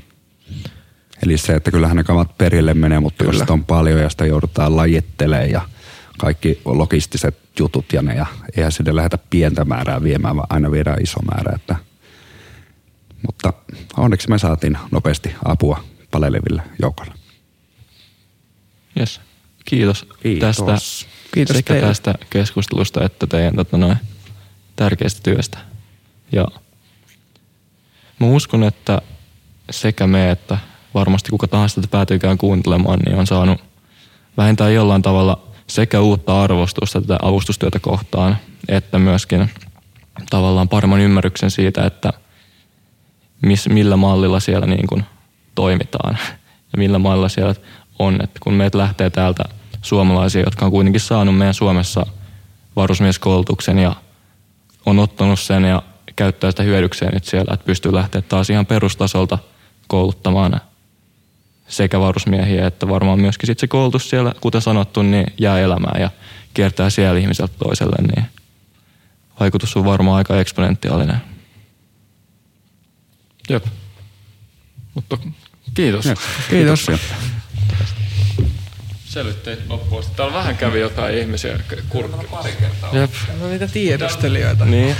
Eli 1.22 1.38
se, 1.38 1.54
että 1.54 1.70
kyllähän 1.70 1.96
ne 1.96 2.04
kamat 2.04 2.38
perille 2.38 2.74
menee, 2.74 3.00
mutta 3.00 3.24
Kyllä. 3.24 3.34
jos 3.34 3.40
sitä 3.40 3.52
on 3.52 3.64
paljon 3.64 4.00
ja 4.00 4.10
sitä 4.10 4.26
joudutaan 4.26 4.76
lajittelemaan 4.76 5.50
ja 5.50 5.60
kaikki 6.18 6.60
logistiset 6.64 7.38
jutut 7.58 7.92
ja 7.92 8.02
ne, 8.02 8.14
ja 8.14 8.26
eihän 8.56 8.72
sinne 8.72 8.96
lähdetä 8.96 9.18
pientä 9.30 9.64
määrää 9.64 10.02
viemään, 10.02 10.36
vaan 10.36 10.46
aina 10.50 10.70
viedään 10.70 11.02
iso 11.02 11.20
määrä. 11.34 11.52
Että. 11.54 11.76
Mutta 13.26 13.52
onneksi 13.96 14.28
me 14.28 14.38
saatiin 14.38 14.78
nopeasti 14.90 15.34
apua 15.44 15.84
paleleville 16.10 16.62
joukolle. 16.82 17.14
Yes. 19.00 19.20
Kiitos, 19.64 20.06
Kiitos. 20.22 20.56
tästä, 20.56 21.06
Kiitos 21.34 21.56
sekä 21.56 21.72
teille. 21.72 21.88
tästä 21.88 22.14
keskustelusta 22.30 23.04
että 23.04 23.26
teidän 23.26 23.56
tota 23.56 23.76
noin, 23.76 23.96
tärkeästä 24.76 25.20
työstä. 25.22 25.58
Ja 26.32 26.46
mä 28.20 28.26
uskon, 28.26 28.64
että 28.64 29.02
sekä 29.70 30.06
me 30.06 30.30
että 30.30 30.58
varmasti 30.94 31.30
kuka 31.30 31.48
tahansa 31.48 31.74
tätä 31.74 31.90
päätyykään 31.90 32.38
kuuntelemaan, 32.38 32.98
niin 32.98 33.18
on 33.18 33.26
saanut 33.26 33.60
vähintään 34.36 34.74
jollain 34.74 35.02
tavalla 35.02 35.40
sekä 35.66 36.00
uutta 36.00 36.42
arvostusta 36.42 37.00
tätä 37.00 37.18
avustustyötä 37.22 37.78
kohtaan, 37.78 38.36
että 38.68 38.98
myöskin 38.98 39.50
tavallaan 40.30 40.68
paremman 40.68 41.00
ymmärryksen 41.00 41.50
siitä, 41.50 41.86
että 41.86 42.12
miss, 43.42 43.68
millä 43.68 43.96
mallilla 43.96 44.40
siellä 44.40 44.66
niin 44.66 44.86
kuin 44.86 45.04
toimitaan 45.54 46.18
ja 46.72 46.78
millä 46.78 46.98
mallilla 46.98 47.28
siellä 47.28 47.54
on. 47.98 48.20
Että 48.24 48.40
kun 48.42 48.52
meitä 48.52 48.78
lähtee 48.78 49.10
täältä 49.10 49.44
suomalaisia, 49.82 50.42
jotka 50.42 50.64
on 50.64 50.70
kuitenkin 50.70 51.00
saanut 51.00 51.38
meidän 51.38 51.54
Suomessa 51.54 52.06
varusmieskoulutuksen 52.76 53.78
ja 53.78 53.96
on 54.86 54.98
ottanut 54.98 55.40
sen 55.40 55.64
ja 55.64 55.82
käyttää 56.16 56.50
sitä 56.50 56.62
hyödykseen 56.62 57.14
nyt 57.14 57.24
siellä, 57.24 57.54
että 57.54 57.66
pystyy 57.66 57.92
lähteä 57.94 58.22
taas 58.22 58.50
ihan 58.50 58.66
perustasolta 58.66 59.38
kouluttamaan 59.86 60.60
sekä 61.68 62.00
varusmiehiä 62.00 62.66
että 62.66 62.88
varmaan 62.88 63.20
myöskin 63.20 63.46
sit 63.46 63.58
se 63.58 63.66
koulutus 63.66 64.10
siellä, 64.10 64.32
kuten 64.40 64.62
sanottu, 64.62 65.02
niin 65.02 65.26
jää 65.38 65.60
elämään 65.60 66.00
ja 66.00 66.10
kiertää 66.54 66.90
siellä 66.90 67.20
ihmiseltä 67.20 67.54
toiselle, 67.58 67.96
niin 68.14 68.26
vaikutus 69.40 69.76
on 69.76 69.84
varmaan 69.84 70.16
aika 70.16 70.40
eksponentiaalinen. 70.40 71.16
Jep. 73.50 73.64
Mutta 74.94 75.18
kiitos. 75.74 76.06
Jep. 76.06 76.18
Kiitos. 76.50 76.86
Kiitoksia. 76.86 77.16
Selvitteit 79.16 79.60
loppuun. 79.68 80.04
Täällä 80.16 80.34
vähän 80.34 80.56
kävi 80.56 80.80
jotain 80.80 81.18
ihmisiä 81.18 81.58
kurkkia. 81.88 82.28
Jep. 82.92 83.10
No 83.40 83.48
niitä 83.48 83.68
tiedostelijoita. 83.68 84.64
Niin. 84.64 84.96